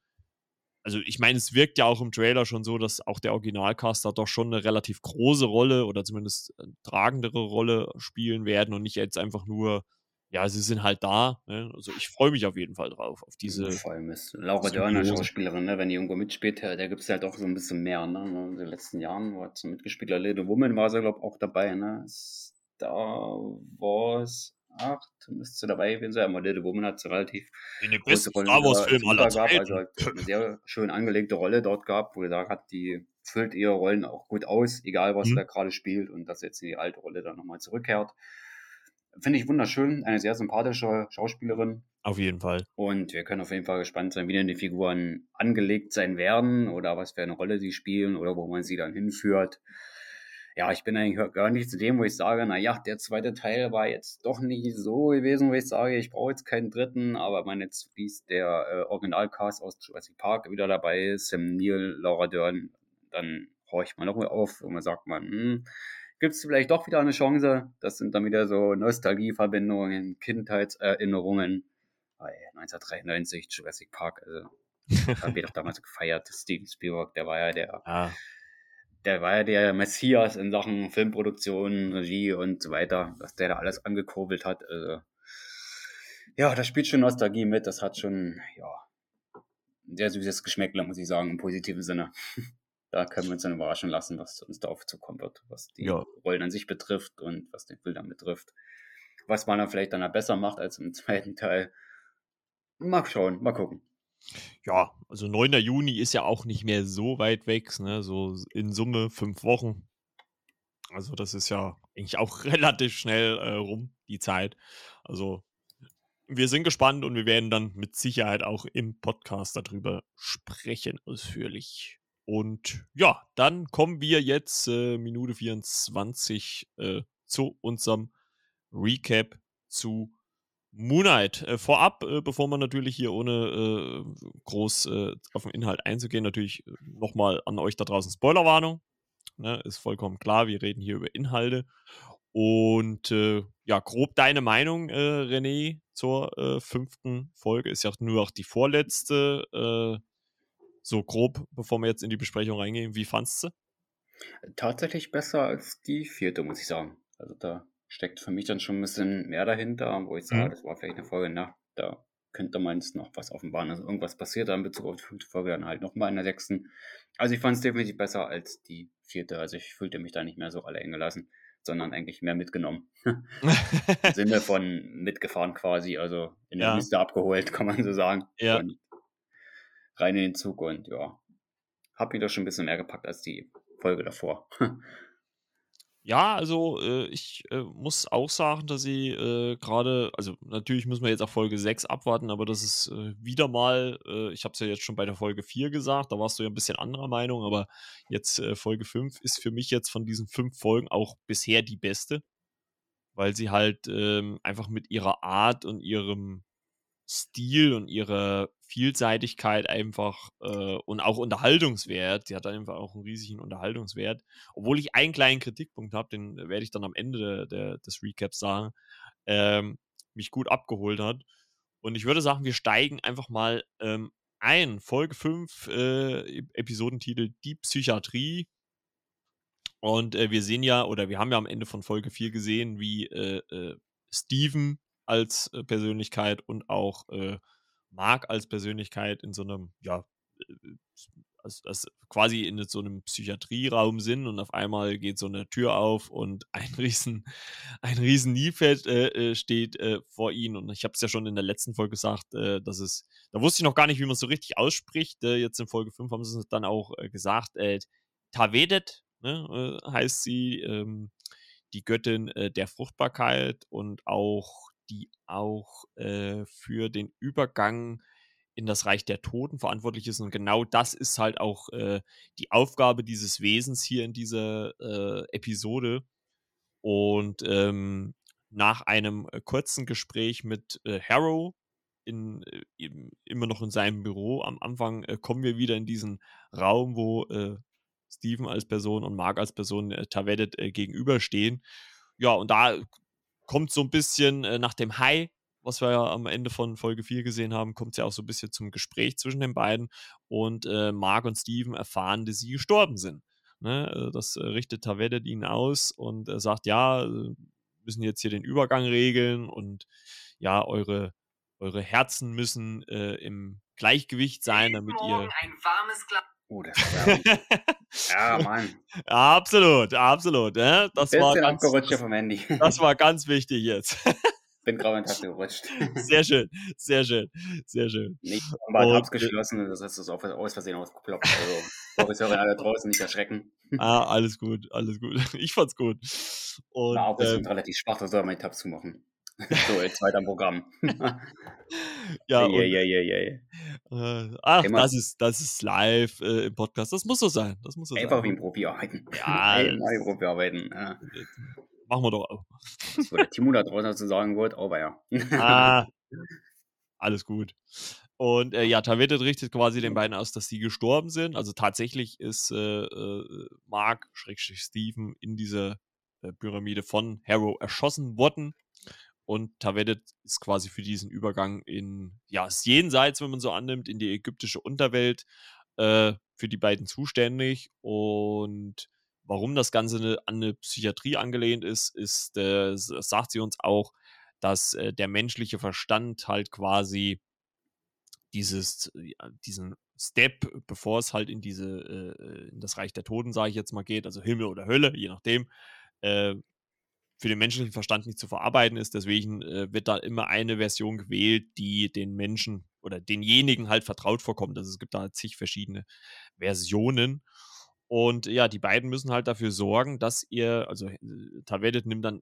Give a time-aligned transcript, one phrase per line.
[0.83, 4.13] also ich meine, es wirkt ja auch im Trailer schon so, dass auch der Originalcaster
[4.13, 9.17] doch schon eine relativ große Rolle oder zumindest tragendere Rolle spielen werden und nicht jetzt
[9.17, 9.83] einfach nur
[10.31, 11.39] ja, sie sind halt da.
[11.47, 11.71] Ne?
[11.73, 13.71] Also ich freue mich auf jeden Fall drauf, auf diese.
[13.71, 15.77] Vor allem ist Laura Dörner Schauspielerin, ne?
[15.77, 18.05] wenn die irgendwo mitspielt, da gibt es halt auch so ein bisschen mehr.
[18.05, 18.25] Ne?
[18.51, 21.37] In den letzten Jahren, wo hat sie mitgespielt, Little Woman war sie, glaube ich, auch
[21.39, 21.73] dabei.
[21.73, 22.05] Ne?
[22.07, 23.39] Star
[23.79, 27.49] Wars 8 müsste dabei gewesen sein, aber Little Woman hat relativ
[27.81, 29.59] in den besten Star Wars Film aller Zeiten.
[29.59, 34.05] Also eine sehr schön angelegte Rolle dort gab, wo gesagt hat, die füllt ihre Rollen
[34.05, 35.35] auch gut aus, egal was mhm.
[35.35, 38.11] da gerade spielt und dass jetzt in die alte Rolle dann nochmal zurückkehrt.
[39.19, 41.83] Finde ich wunderschön, eine sehr sympathische Schauspielerin.
[42.03, 42.63] Auf jeden Fall.
[42.75, 46.69] Und wir können auf jeden Fall gespannt sein, wie denn die Figuren angelegt sein werden
[46.69, 49.59] oder was für eine Rolle sie spielen oder wo man sie dann hinführt.
[50.59, 53.71] Ja, ich bin eigentlich gar nicht zu dem, wo ich sage, naja, der zweite Teil
[53.71, 57.45] war jetzt doch nicht so gewesen, wo ich sage, ich brauche jetzt keinen dritten, aber
[57.45, 62.27] wenn jetzt fließt der äh, Originalcast aus Jurassic Park wieder dabei ist, Sam Neill, Laura
[62.27, 62.71] Dern,
[63.09, 65.63] dann horcht man noch mal auf und man sagt man, hm,
[66.19, 67.71] gibt es vielleicht doch wieder eine Chance.
[67.79, 71.63] Das sind dann wieder so Nostalgieverbindungen, Kindheitserinnerungen.
[72.19, 74.49] Oh, 1993, Jurassic Park, also
[75.23, 76.27] haben wir doch damals gefeiert.
[76.29, 78.11] Steven Spielberg, der war ja der, ah.
[79.05, 83.55] Der war ja der Messias in Sachen Filmproduktion, Regie und so weiter, was der da
[83.55, 84.63] alles angekurbelt hat.
[84.69, 85.01] Also,
[86.37, 87.67] ja, das spielt schon Nostalgie mit.
[87.67, 88.71] Das hat schon, ja,
[89.87, 92.11] ein sehr süßes Geschmäckle, muss ich sagen, im positiven Sinne
[92.91, 95.85] da können wir uns dann überraschen lassen, was uns da auf zukommen wird, was die
[95.85, 96.05] ja.
[96.25, 98.53] Rollen an sich betrifft und was den Film dann betrifft.
[99.27, 101.71] Was man dann vielleicht dann besser macht als im zweiten Teil.
[102.79, 103.81] Mal schauen, mal gucken.
[104.65, 105.53] Ja, also 9.
[105.53, 108.03] Juni ist ja auch nicht mehr so weit weg, ne?
[108.03, 109.87] so in Summe fünf Wochen.
[110.91, 114.57] Also das ist ja eigentlich auch relativ schnell äh, rum, die Zeit.
[115.03, 115.43] Also
[116.27, 121.99] wir sind gespannt und wir werden dann mit Sicherheit auch im Podcast darüber sprechen, ausführlich.
[122.25, 128.13] Und ja, dann kommen wir jetzt äh, Minute 24 äh, zu unserem
[128.71, 130.11] Recap zu
[130.79, 131.41] Moonlight.
[131.41, 136.23] Äh, vorab, äh, bevor man natürlich hier ohne äh, groß äh, auf den Inhalt einzugehen,
[136.23, 138.81] natürlich nochmal an euch da draußen Spoilerwarnung.
[139.35, 141.65] Ne, ist vollkommen klar, wir reden hier über Inhalte.
[142.31, 147.71] Und ja, grob deine Meinung, René, zur fünften Folge.
[147.71, 150.01] Ist ja nur auch die vorletzte
[150.83, 153.49] so grob, bevor wir jetzt in die Besprechung reingehen, wie fandest du?
[154.55, 156.97] Tatsächlich besser als die vierte, muss ich sagen.
[157.17, 160.49] Also da steckt für mich dann schon ein bisschen mehr dahinter, wo ich sage, mhm.
[160.51, 163.71] das war vielleicht eine Folge, na, da könnte man jetzt noch was offenbaren.
[163.71, 166.23] Also irgendwas passiert da in Bezug auf die fünfte Folge, dann halt nochmal in der
[166.23, 166.71] sechsten.
[167.17, 169.39] Also ich fand es definitiv besser als die vierte.
[169.39, 171.31] Also ich fühlte mich da nicht mehr so allein gelassen,
[171.63, 172.89] sondern eigentlich mehr mitgenommen.
[173.03, 176.75] Im Sinne von mitgefahren quasi, also in der ja.
[176.75, 178.25] Liste abgeholt, kann man so sagen.
[178.37, 178.59] Ja.
[178.59, 178.77] Und
[179.97, 181.19] rein in den Zug und ja,
[181.95, 184.47] hab mich da schon ein bisschen mehr gepackt als die Folge davor.
[186.09, 191.03] Ja, also äh, ich äh, muss auch sagen, dass sie äh, gerade, also natürlich müssen
[191.03, 194.53] wir jetzt auf Folge 6 abwarten, aber das ist äh, wieder mal, äh, ich habe
[194.53, 196.77] es ja jetzt schon bei der Folge 4 gesagt, da warst du ja ein bisschen
[196.77, 197.67] anderer Meinung, aber
[198.09, 201.77] jetzt äh, Folge 5 ist für mich jetzt von diesen fünf Folgen auch bisher die
[201.77, 202.23] beste,
[203.13, 206.43] weil sie halt ähm, einfach mit ihrer Art und ihrem
[207.07, 212.27] Stil und ihrer Vielseitigkeit einfach äh, und auch Unterhaltungswert.
[212.27, 214.21] Sie hat einfach auch einen riesigen Unterhaltungswert.
[214.53, 218.03] Obwohl ich einen kleinen Kritikpunkt habe, den werde ich dann am Ende der, der, des
[218.03, 218.71] Recaps sagen,
[219.25, 219.79] ähm,
[220.13, 221.23] mich gut abgeholt hat.
[221.81, 224.79] Und ich würde sagen, wir steigen einfach mal ähm, ein.
[224.79, 228.47] Folge 5, äh, Episodentitel Die Psychiatrie.
[229.79, 232.79] Und äh, wir sehen ja, oder wir haben ja am Ende von Folge 4 gesehen,
[232.79, 233.77] wie äh, äh,
[234.13, 234.77] Steven
[235.07, 237.05] als äh, Persönlichkeit und auch
[237.91, 240.05] äh, Mark als Persönlichkeit in so einem, ja,
[241.43, 245.75] als, als quasi in so einem Psychiatrieraum sind und auf einmal geht so eine Tür
[245.75, 247.25] auf und ein riesen,
[247.81, 250.57] ein riesen Niefeld äh, steht äh, vor ihnen.
[250.57, 253.41] Und ich habe es ja schon in der letzten Folge gesagt, äh, dass es, da
[253.41, 255.91] wusste ich noch gar nicht, wie man es so richtig ausspricht, äh, jetzt in Folge
[255.91, 257.51] 5 haben sie es dann auch gesagt,
[258.31, 261.11] Tavedet ne, heißt sie, ähm,
[261.73, 268.01] die Göttin der Fruchtbarkeit und auch die auch äh, für den Übergang
[268.55, 270.19] in das Reich der Toten verantwortlich ist.
[270.19, 272.01] Und genau das ist halt auch äh,
[272.39, 276.03] die Aufgabe dieses Wesens hier in dieser äh, Episode.
[276.81, 278.15] Und ähm,
[278.49, 281.53] nach einem äh, kurzen Gespräch mit äh, Harrow,
[282.05, 282.43] in,
[282.77, 282.89] äh,
[283.23, 286.21] immer noch in seinem Büro, am Anfang kommen wir wieder in diesen
[286.51, 287.27] Raum, wo
[288.11, 291.63] Steven als Person und Mark als Person äh, Tavedet gegenüberstehen.
[292.17, 292.77] Ja, und da
[293.49, 295.27] kommt so ein bisschen äh, nach dem High,
[295.63, 298.21] was wir ja am Ende von Folge 4 gesehen haben, kommt es ja auch so
[298.21, 299.89] ein bisschen zum Gespräch zwischen den beiden.
[300.27, 303.23] Und äh, Mark und Steven erfahren, dass sie gestorben sind.
[303.59, 303.91] Ne?
[303.91, 307.07] Äh, das äh, richtet Tavedet ihnen aus und äh, sagt, ja,
[307.83, 309.87] müssen jetzt hier den Übergang regeln und
[310.37, 311.15] ja, eure,
[311.59, 315.15] eure Herzen müssen im Gleichgewicht sein, damit ihr.
[315.17, 318.69] Ein warmes Glas Oh, das war ja, Mann.
[319.05, 320.57] absolut, absolut.
[320.57, 322.41] Ja, das, war ganz, das, vom Handy.
[322.59, 323.97] das war ganz wichtig jetzt.
[324.63, 325.65] Bin gerade in gerutscht.
[325.95, 327.29] Sehr schön, sehr schön,
[327.65, 328.19] sehr schön.
[328.21, 331.23] Nicht, aber hab's geschlossen, das heißt, es ist aus Versehen ausgeploppt.
[331.25, 331.63] Also,
[331.97, 333.51] Professorin alle draußen nicht erschrecken.
[333.77, 335.15] Ah, alles gut, alles gut.
[335.35, 335.97] Ich fand's gut.
[336.71, 339.05] Und, Na, auch ähm, relativ schwach, da soll man die Tabs zumachen.
[339.37, 340.65] so, jetzt weiter am Programm.
[342.27, 343.39] Ja, yeah, yeah, yeah, yeah.
[343.91, 346.93] Äh, ach, das ist, das ist live äh, im Podcast.
[346.93, 347.57] Das muss so sein.
[347.63, 348.23] Das muss so Einfach sein.
[348.23, 349.05] wie ein Profi arbeiten.
[349.15, 350.69] Ja, Einfach wie ein Profi arbeiten.
[350.73, 350.99] Ja.
[351.87, 352.45] Machen wir doch auch.
[352.97, 355.01] Was der Timo da draußen dazu sagen wollte, aber ja.
[355.31, 355.87] ah,
[356.97, 357.55] alles gut.
[358.17, 361.35] Und äh, ja, Tavetet richtet quasi den beiden aus, dass sie gestorben sind.
[361.35, 365.79] Also tatsächlich ist äh, äh Mark, Schrägstrich Steven, in dieser
[366.21, 368.53] äh, Pyramide von Harrow erschossen worden.
[369.29, 373.87] Und Tavedet ist quasi für diesen Übergang in, ja, ist jenseits, wenn man so annimmt,
[373.87, 375.27] in die ägyptische Unterwelt
[375.77, 377.69] äh, für die beiden zuständig.
[377.81, 378.89] Und
[379.25, 383.93] warum das Ganze eine, an eine Psychiatrie angelehnt ist, ist, äh, sagt sie uns auch,
[384.39, 387.21] dass äh, der menschliche Verstand halt quasi
[388.33, 388.91] dieses,
[389.45, 393.55] diesen Step, bevor es halt in diese, äh, in das Reich der Toten, sage ich
[393.55, 395.51] jetzt mal, geht, also Himmel oder Hölle, je nachdem,
[396.01, 396.33] äh,
[397.19, 398.93] für den menschlichen Verstand nicht zu verarbeiten ist.
[398.93, 404.21] Deswegen äh, wird da immer eine Version gewählt, die den Menschen oder denjenigen halt vertraut
[404.21, 404.57] vorkommt.
[404.57, 405.85] Also es gibt da zig verschiedene
[406.37, 407.21] Versionen.
[407.87, 410.97] Und ja, die beiden müssen halt dafür sorgen, dass ihr, also äh,
[411.45, 412.21] Tavedet nimmt dann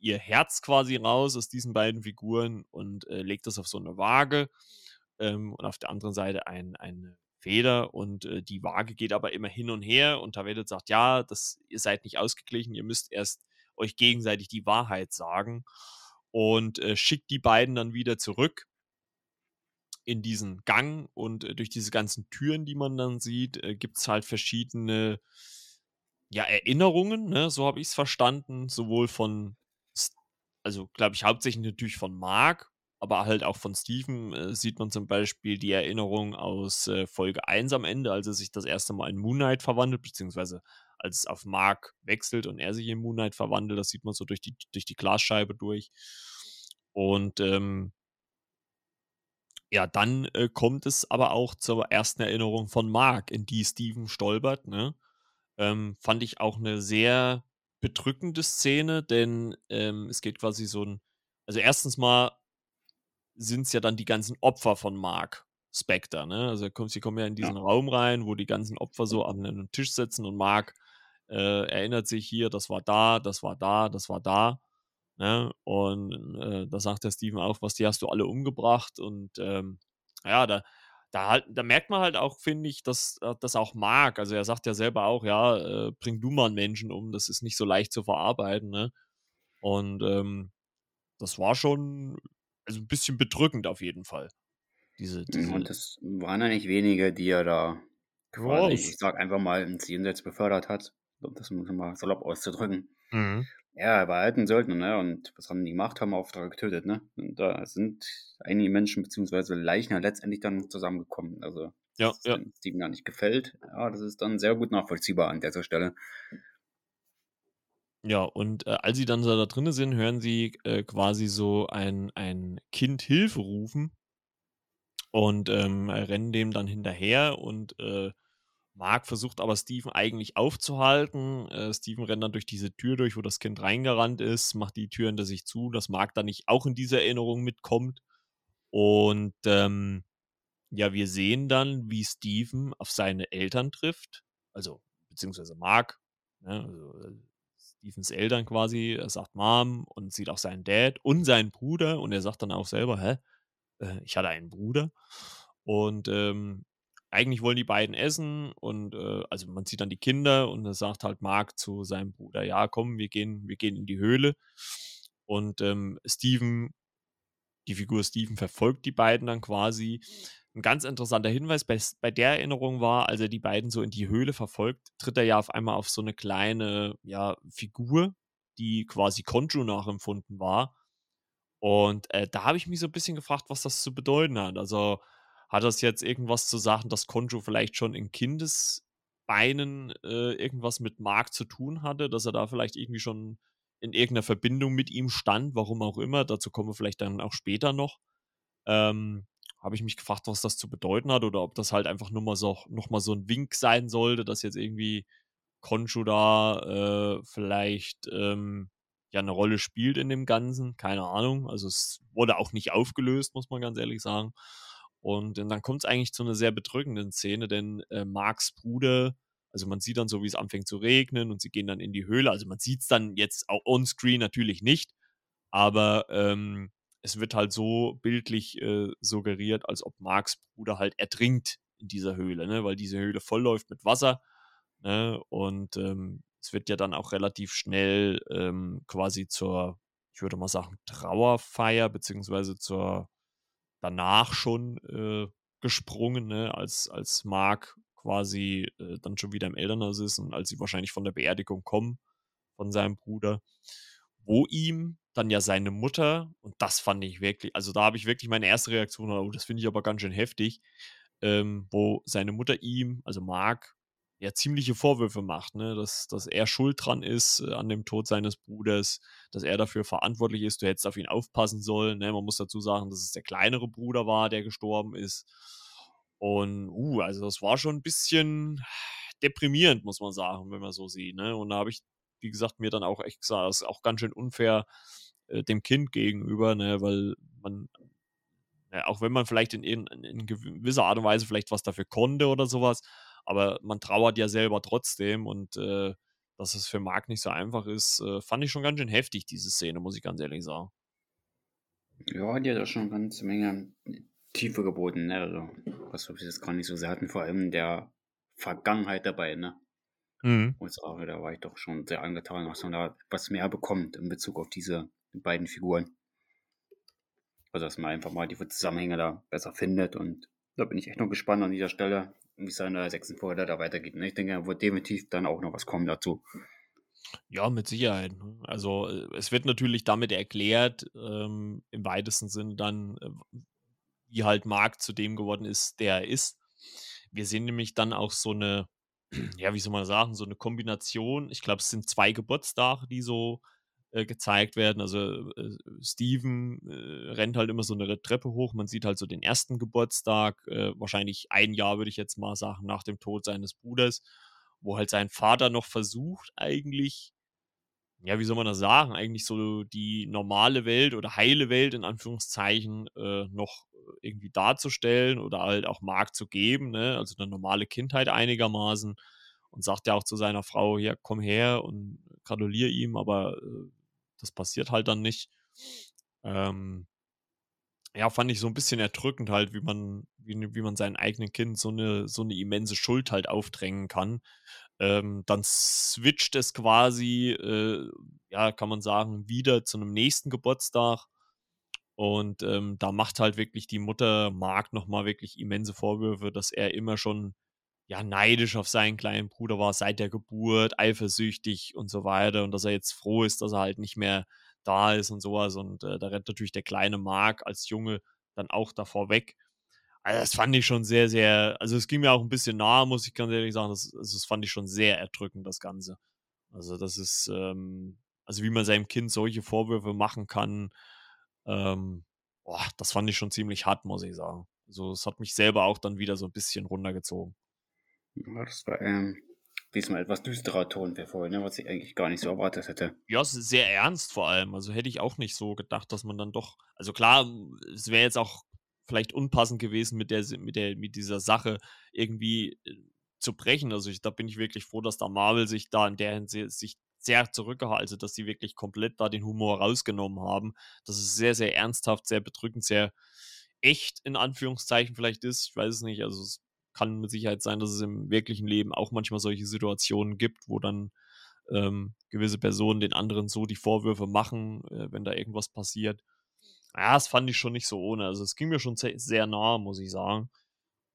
[0.00, 3.96] ihr Herz quasi raus aus diesen beiden Figuren und äh, legt das auf so eine
[3.96, 4.50] Waage.
[5.20, 9.32] Ähm, und auf der anderen Seite ein, eine Feder und äh, die Waage geht aber
[9.32, 13.12] immer hin und her und Tavedet sagt, ja, das, ihr seid nicht ausgeglichen, ihr müsst
[13.12, 13.44] erst
[13.76, 15.64] euch gegenseitig die Wahrheit sagen
[16.30, 18.66] und äh, schickt die beiden dann wieder zurück
[20.04, 23.98] in diesen Gang und äh, durch diese ganzen Türen, die man dann sieht, äh, gibt
[23.98, 25.20] es halt verschiedene
[26.30, 27.50] ja, Erinnerungen, ne?
[27.50, 29.56] so habe ich es verstanden, sowohl von,
[30.64, 32.71] also glaube ich hauptsächlich natürlich von Mark,
[33.02, 37.48] aber halt auch von Steven äh, sieht man zum Beispiel die Erinnerung aus äh, Folge
[37.48, 40.62] 1 am Ende, als er sich das erste Mal in Moonlight verwandelt, beziehungsweise
[41.00, 43.76] als es auf Mark wechselt und er sich in Moonlight verwandelt.
[43.80, 45.90] Das sieht man so durch die, durch die Glasscheibe durch.
[46.92, 47.92] Und ähm,
[49.72, 54.06] ja, dann äh, kommt es aber auch zur ersten Erinnerung von Mark, in die Steven
[54.06, 54.68] stolpert.
[54.68, 54.94] Ne?
[55.56, 57.44] Ähm, fand ich auch eine sehr
[57.80, 61.00] bedrückende Szene, denn ähm, es geht quasi so ein.
[61.46, 62.30] Also, erstens mal
[63.34, 66.48] sind es ja dann die ganzen Opfer von Mark Spectre, ne?
[66.48, 67.62] Also kommt, sie kommen ja in diesen ja.
[67.62, 70.74] Raum rein, wo die ganzen Opfer so an einen Tisch sitzen und Mark
[71.28, 74.60] äh, erinnert sich hier, das war da, das war da, das war da.
[75.16, 75.52] Ne?
[75.64, 78.98] Und äh, da sagt der Steven auch, was die hast du alle umgebracht.
[79.00, 79.78] Und ähm,
[80.24, 80.62] ja, da,
[81.10, 84.18] da, halt, da merkt man halt auch, finde ich, dass das auch mag.
[84.18, 85.56] Also er sagt ja selber auch, ja,
[85.88, 88.70] äh, bring du mal einen Menschen um, das ist nicht so leicht zu verarbeiten.
[88.70, 88.92] Ne?
[89.60, 90.52] Und ähm,
[91.18, 92.18] das war schon
[92.66, 94.28] also ein bisschen bedrückend auf jeden Fall.
[94.98, 97.82] Diese, diese Und das waren ja nicht wenige, die er da
[98.32, 100.92] quasi, ich sag einfach mal, ins Jenseits befördert hat.
[101.20, 102.88] Um das mal salopp auszudrücken.
[103.10, 103.46] Mhm.
[103.74, 104.98] Ja, er war halt ein Söldner, ne?
[104.98, 106.00] Und was haben die gemacht?
[106.00, 107.00] Haben Auftrag getötet, ne?
[107.16, 108.04] Und da sind
[108.40, 109.54] einige Menschen bzw.
[109.54, 111.42] Leichen ja letztendlich dann zusammengekommen.
[111.42, 112.38] Also, ja, ja.
[112.58, 115.94] Steven da nicht gefällt, ja, das ist dann sehr gut nachvollziehbar an dieser Stelle.
[118.04, 121.68] Ja, und äh, als sie dann so da drinnen sind, hören sie äh, quasi so
[121.68, 123.92] ein, ein Kind Hilfe rufen
[125.12, 128.10] und ähm, rennen dem dann hinterher und äh,
[128.74, 131.46] Mark versucht aber Steven eigentlich aufzuhalten.
[131.48, 134.88] Äh, Steven rennt dann durch diese Tür durch, wo das Kind reingerannt ist, macht die
[134.88, 138.00] Tür hinter sich zu, dass Mark dann nicht auch in diese Erinnerung mitkommt.
[138.70, 140.04] Und ähm,
[140.70, 146.00] ja, wir sehen dann, wie Steven auf seine Eltern trifft, also beziehungsweise Mark,
[146.40, 146.94] ne, also
[147.82, 152.12] Stevens Eltern quasi, er sagt Mom und sieht auch seinen Dad und seinen Bruder und
[152.12, 153.16] er sagt dann auch selber, hä,
[153.80, 154.92] äh, ich hatte einen Bruder.
[155.64, 156.64] Und ähm,
[157.10, 160.74] eigentlich wollen die beiden essen und äh, also man sieht dann die Kinder und er
[160.74, 164.34] sagt halt Mark zu seinem Bruder, ja komm, wir gehen, wir gehen in die Höhle.
[165.26, 166.70] Und ähm, Steven,
[167.68, 170.00] die Figur Steven verfolgt die beiden dann quasi.
[170.54, 173.90] Ein ganz interessanter Hinweis bei, bei der Erinnerung war, als er die beiden so in
[173.90, 178.14] die Höhle verfolgt, tritt er ja auf einmal auf so eine kleine ja, Figur,
[178.58, 180.74] die quasi Conjo nachempfunden war.
[181.58, 184.58] Und äh, da habe ich mich so ein bisschen gefragt, was das zu bedeuten hat.
[184.58, 185.00] Also
[185.48, 190.98] hat das jetzt irgendwas zu sagen, dass Conjo vielleicht schon in Kindesbeinen äh, irgendwas mit
[190.98, 193.38] Mark zu tun hatte, dass er da vielleicht irgendwie schon
[193.80, 196.24] in irgendeiner Verbindung mit ihm stand, warum auch immer.
[196.24, 197.98] Dazu kommen wir vielleicht dann auch später noch.
[198.66, 199.26] Ähm,
[199.62, 202.22] habe ich mich gefragt, was das zu bedeuten hat oder ob das halt einfach nur
[202.22, 205.06] mal so, noch mal so ein Wink sein sollte, dass jetzt irgendwie
[205.60, 208.70] Conjo da äh, vielleicht ähm,
[209.12, 210.76] ja eine Rolle spielt in dem Ganzen.
[210.76, 211.48] Keine Ahnung.
[211.48, 214.32] Also es wurde auch nicht aufgelöst, muss man ganz ehrlich sagen.
[215.00, 219.16] Und dann kommt es eigentlich zu einer sehr bedrückenden Szene, denn äh, Marks Bruder,
[219.52, 221.92] also man sieht dann so, wie es anfängt zu regnen und sie gehen dann in
[221.92, 222.30] die Höhle.
[222.30, 224.92] Also man sieht es dann jetzt auch on-screen natürlich nicht,
[225.50, 226.70] aber ähm,
[227.02, 232.16] es wird halt so bildlich äh, suggeriert, als ob Marks Bruder halt ertrinkt in dieser
[232.16, 232.64] Höhle, ne?
[232.64, 234.22] weil diese Höhle vollläuft mit Wasser.
[234.80, 235.20] Ne?
[235.28, 239.80] Und ähm, es wird ja dann auch relativ schnell ähm, quasi zur,
[240.14, 243.08] ich würde mal sagen, Trauerfeier, beziehungsweise zur
[243.80, 245.26] danach schon äh,
[245.60, 246.54] gesprungen, ne?
[246.54, 250.92] als, als Mark quasi äh, dann schon wieder im Elternhaus ist und als sie wahrscheinlich
[250.92, 251.98] von der Beerdigung kommen
[252.56, 253.40] von seinem Bruder,
[254.24, 258.06] wo ihm dann ja seine Mutter, und das fand ich wirklich, also da habe ich
[258.06, 260.60] wirklich meine erste Reaktion, oh, das finde ich aber ganz schön heftig,
[261.20, 263.74] ähm, wo seine Mutter ihm, also Mark,
[264.22, 265.74] ja ziemliche Vorwürfe macht, ne?
[265.74, 269.00] dass, dass er schuld dran ist äh, an dem Tod seines Bruders,
[269.32, 271.98] dass er dafür verantwortlich ist, du hättest auf ihn aufpassen sollen.
[271.98, 272.12] Ne?
[272.12, 275.26] Man muss dazu sagen, dass es der kleinere Bruder war, der gestorben ist.
[276.18, 278.60] Und, uh, also das war schon ein bisschen
[279.24, 281.16] deprimierend, muss man sagen, wenn man so sieht.
[281.16, 281.34] Ne?
[281.34, 281.80] Und da habe ich,
[282.22, 284.66] wie gesagt, mir dann auch echt gesagt, das ist auch ganz schön unfair
[285.28, 286.80] äh, dem Kind gegenüber, ne?
[286.80, 287.68] weil man
[288.72, 291.84] ja, auch wenn man vielleicht in, in, in, gewisser Art und Weise vielleicht was dafür
[291.84, 292.80] konnte oder sowas,
[293.26, 295.94] aber man trauert ja selber trotzdem und äh,
[296.38, 299.26] dass es für Marc nicht so einfach ist, äh, fand ich schon ganz schön heftig,
[299.26, 300.70] diese Szene, muss ich ganz ehrlich sagen.
[302.06, 303.72] Ja, die hat auch schon eine ganze Menge
[304.32, 305.20] Tiefe geboten, ne?
[305.20, 305.50] Also,
[305.90, 307.92] was wir jetzt gar nicht so sehr hatten, vor allem der
[308.34, 309.54] Vergangenheit dabei, ne?
[310.22, 310.54] Mhm.
[310.58, 313.96] Und auch, da war ich doch schon sehr angetan, dass man da was mehr bekommt
[313.96, 315.96] in Bezug auf diese beiden Figuren.
[317.52, 320.98] Also, dass man einfach mal die Zusammenhänge da besser findet und da bin ich echt
[320.98, 323.94] noch gespannt an dieser Stelle, wie es in der sechsten Folge da weitergeht.
[323.94, 324.08] Und ne?
[324.08, 326.22] ich denke, da wird definitiv dann auch noch was kommen dazu.
[327.28, 328.12] Ja, mit Sicherheit.
[328.12, 328.38] Ne?
[328.44, 333.10] Also äh, es wird natürlich damit erklärt, ähm, im weitesten Sinne dann, äh,
[334.08, 336.38] wie halt Mark zu dem geworden ist, der er ist.
[337.10, 338.68] Wir sehen nämlich dann auch so eine,
[339.36, 341.30] ja, wie soll man sagen, so eine Kombination.
[341.30, 343.40] Ich glaube, es sind zwei Geburtstage, die so
[343.92, 344.80] äh, gezeigt werden.
[344.80, 348.54] Also äh, Steven äh, rennt halt immer so eine Treppe hoch.
[348.54, 352.34] Man sieht halt so den ersten Geburtstag, äh, wahrscheinlich ein Jahr, würde ich jetzt mal
[352.34, 354.02] sagen, nach dem Tod seines Bruders,
[354.60, 357.12] wo halt sein Vater noch versucht, eigentlich,
[358.02, 361.84] ja, wie soll man das sagen, eigentlich so die normale Welt oder heile Welt in
[361.84, 363.66] Anführungszeichen äh, noch
[364.02, 366.96] irgendwie darzustellen oder halt auch Mark zu geben, ne?
[366.98, 368.96] also eine normale Kindheit einigermaßen.
[369.50, 373.70] und sagt ja auch zu seiner Frau, ja, komm her und gratuliere ihm, aber äh,
[374.20, 375.30] das passiert halt dann nicht.
[376.24, 376.86] Ähm,
[377.94, 381.32] ja, fand ich so ein bisschen erdrückend halt, wie man wie wie man seinem eigenen
[381.32, 384.20] Kind so eine so eine immense Schuld halt aufdrängen kann.
[384.82, 387.88] Ähm, dann switcht es quasi, äh,
[388.30, 391.06] ja, kann man sagen, wieder zu einem nächsten Geburtstag
[391.96, 396.50] und, ähm, da macht halt wirklich die Mutter Mark noch mal wirklich immense Vorwürfe, dass
[396.52, 397.34] er immer schon,
[397.88, 402.52] ja, neidisch auf seinen kleinen Bruder war seit der Geburt, eifersüchtig und so weiter und
[402.52, 404.26] dass er jetzt froh ist, dass er halt nicht mehr
[404.64, 408.00] da ist und sowas und, äh, da rennt natürlich der kleine Mark als Junge
[408.36, 409.36] dann auch davor weg.
[410.04, 412.86] Also, das fand ich schon sehr, sehr also, es ging mir auch ein bisschen nahe,
[412.86, 413.70] muss ich ganz ehrlich sagen.
[413.70, 415.98] Das also, das fand ich schon sehr erdrückend, das Ganze.
[416.50, 420.70] Also, das ist, ähm also, wie man seinem Kind solche Vorwürfe machen kann,
[421.44, 422.04] ähm,
[422.44, 424.46] boah, das fand ich schon ziemlich hart, muss ich sagen.
[424.68, 427.34] Also, es hat mich selber auch dann wieder so ein bisschen runtergezogen.
[428.14, 429.20] Ja, das war, ähm,
[429.74, 432.94] diesmal etwas düsterer Ton wie vorhin, ne, was ich eigentlich gar nicht so erwartet hätte.
[433.08, 434.54] Ja, es ist sehr ernst vor allem.
[434.54, 437.26] Also, hätte ich auch nicht so gedacht, dass man dann doch also, klar,
[437.72, 438.44] es wäre jetzt auch
[438.86, 441.58] vielleicht unpassend gewesen, mit der mit der mit dieser Sache
[441.92, 442.74] irgendwie, äh,
[443.20, 443.72] zu brechen.
[443.72, 446.50] Also, ich da bin ich wirklich froh, dass da Marvel sich da in der Hinsicht
[446.52, 450.54] sich sehr zurückgehalten also, dass sie wirklich komplett da den Humor rausgenommen haben.
[450.86, 452.92] Das ist sehr, sehr ernsthaft, sehr bedrückend, sehr
[453.60, 455.48] echt in Anführungszeichen vielleicht ist.
[455.48, 456.02] Ich weiß es nicht.
[456.02, 456.40] Also, es
[456.74, 460.58] kann mit Sicherheit sein, dass es im wirklichen Leben auch manchmal solche Situationen gibt, wo
[460.58, 460.90] dann,
[461.52, 466.02] ähm, gewisse Personen den anderen so die Vorwürfe machen, äh, wenn da irgendwas passiert.
[466.76, 468.06] Ja, das fand ich schon nicht so ohne.
[468.06, 470.30] Also, es ging mir schon se sehr nah, muss ich sagen.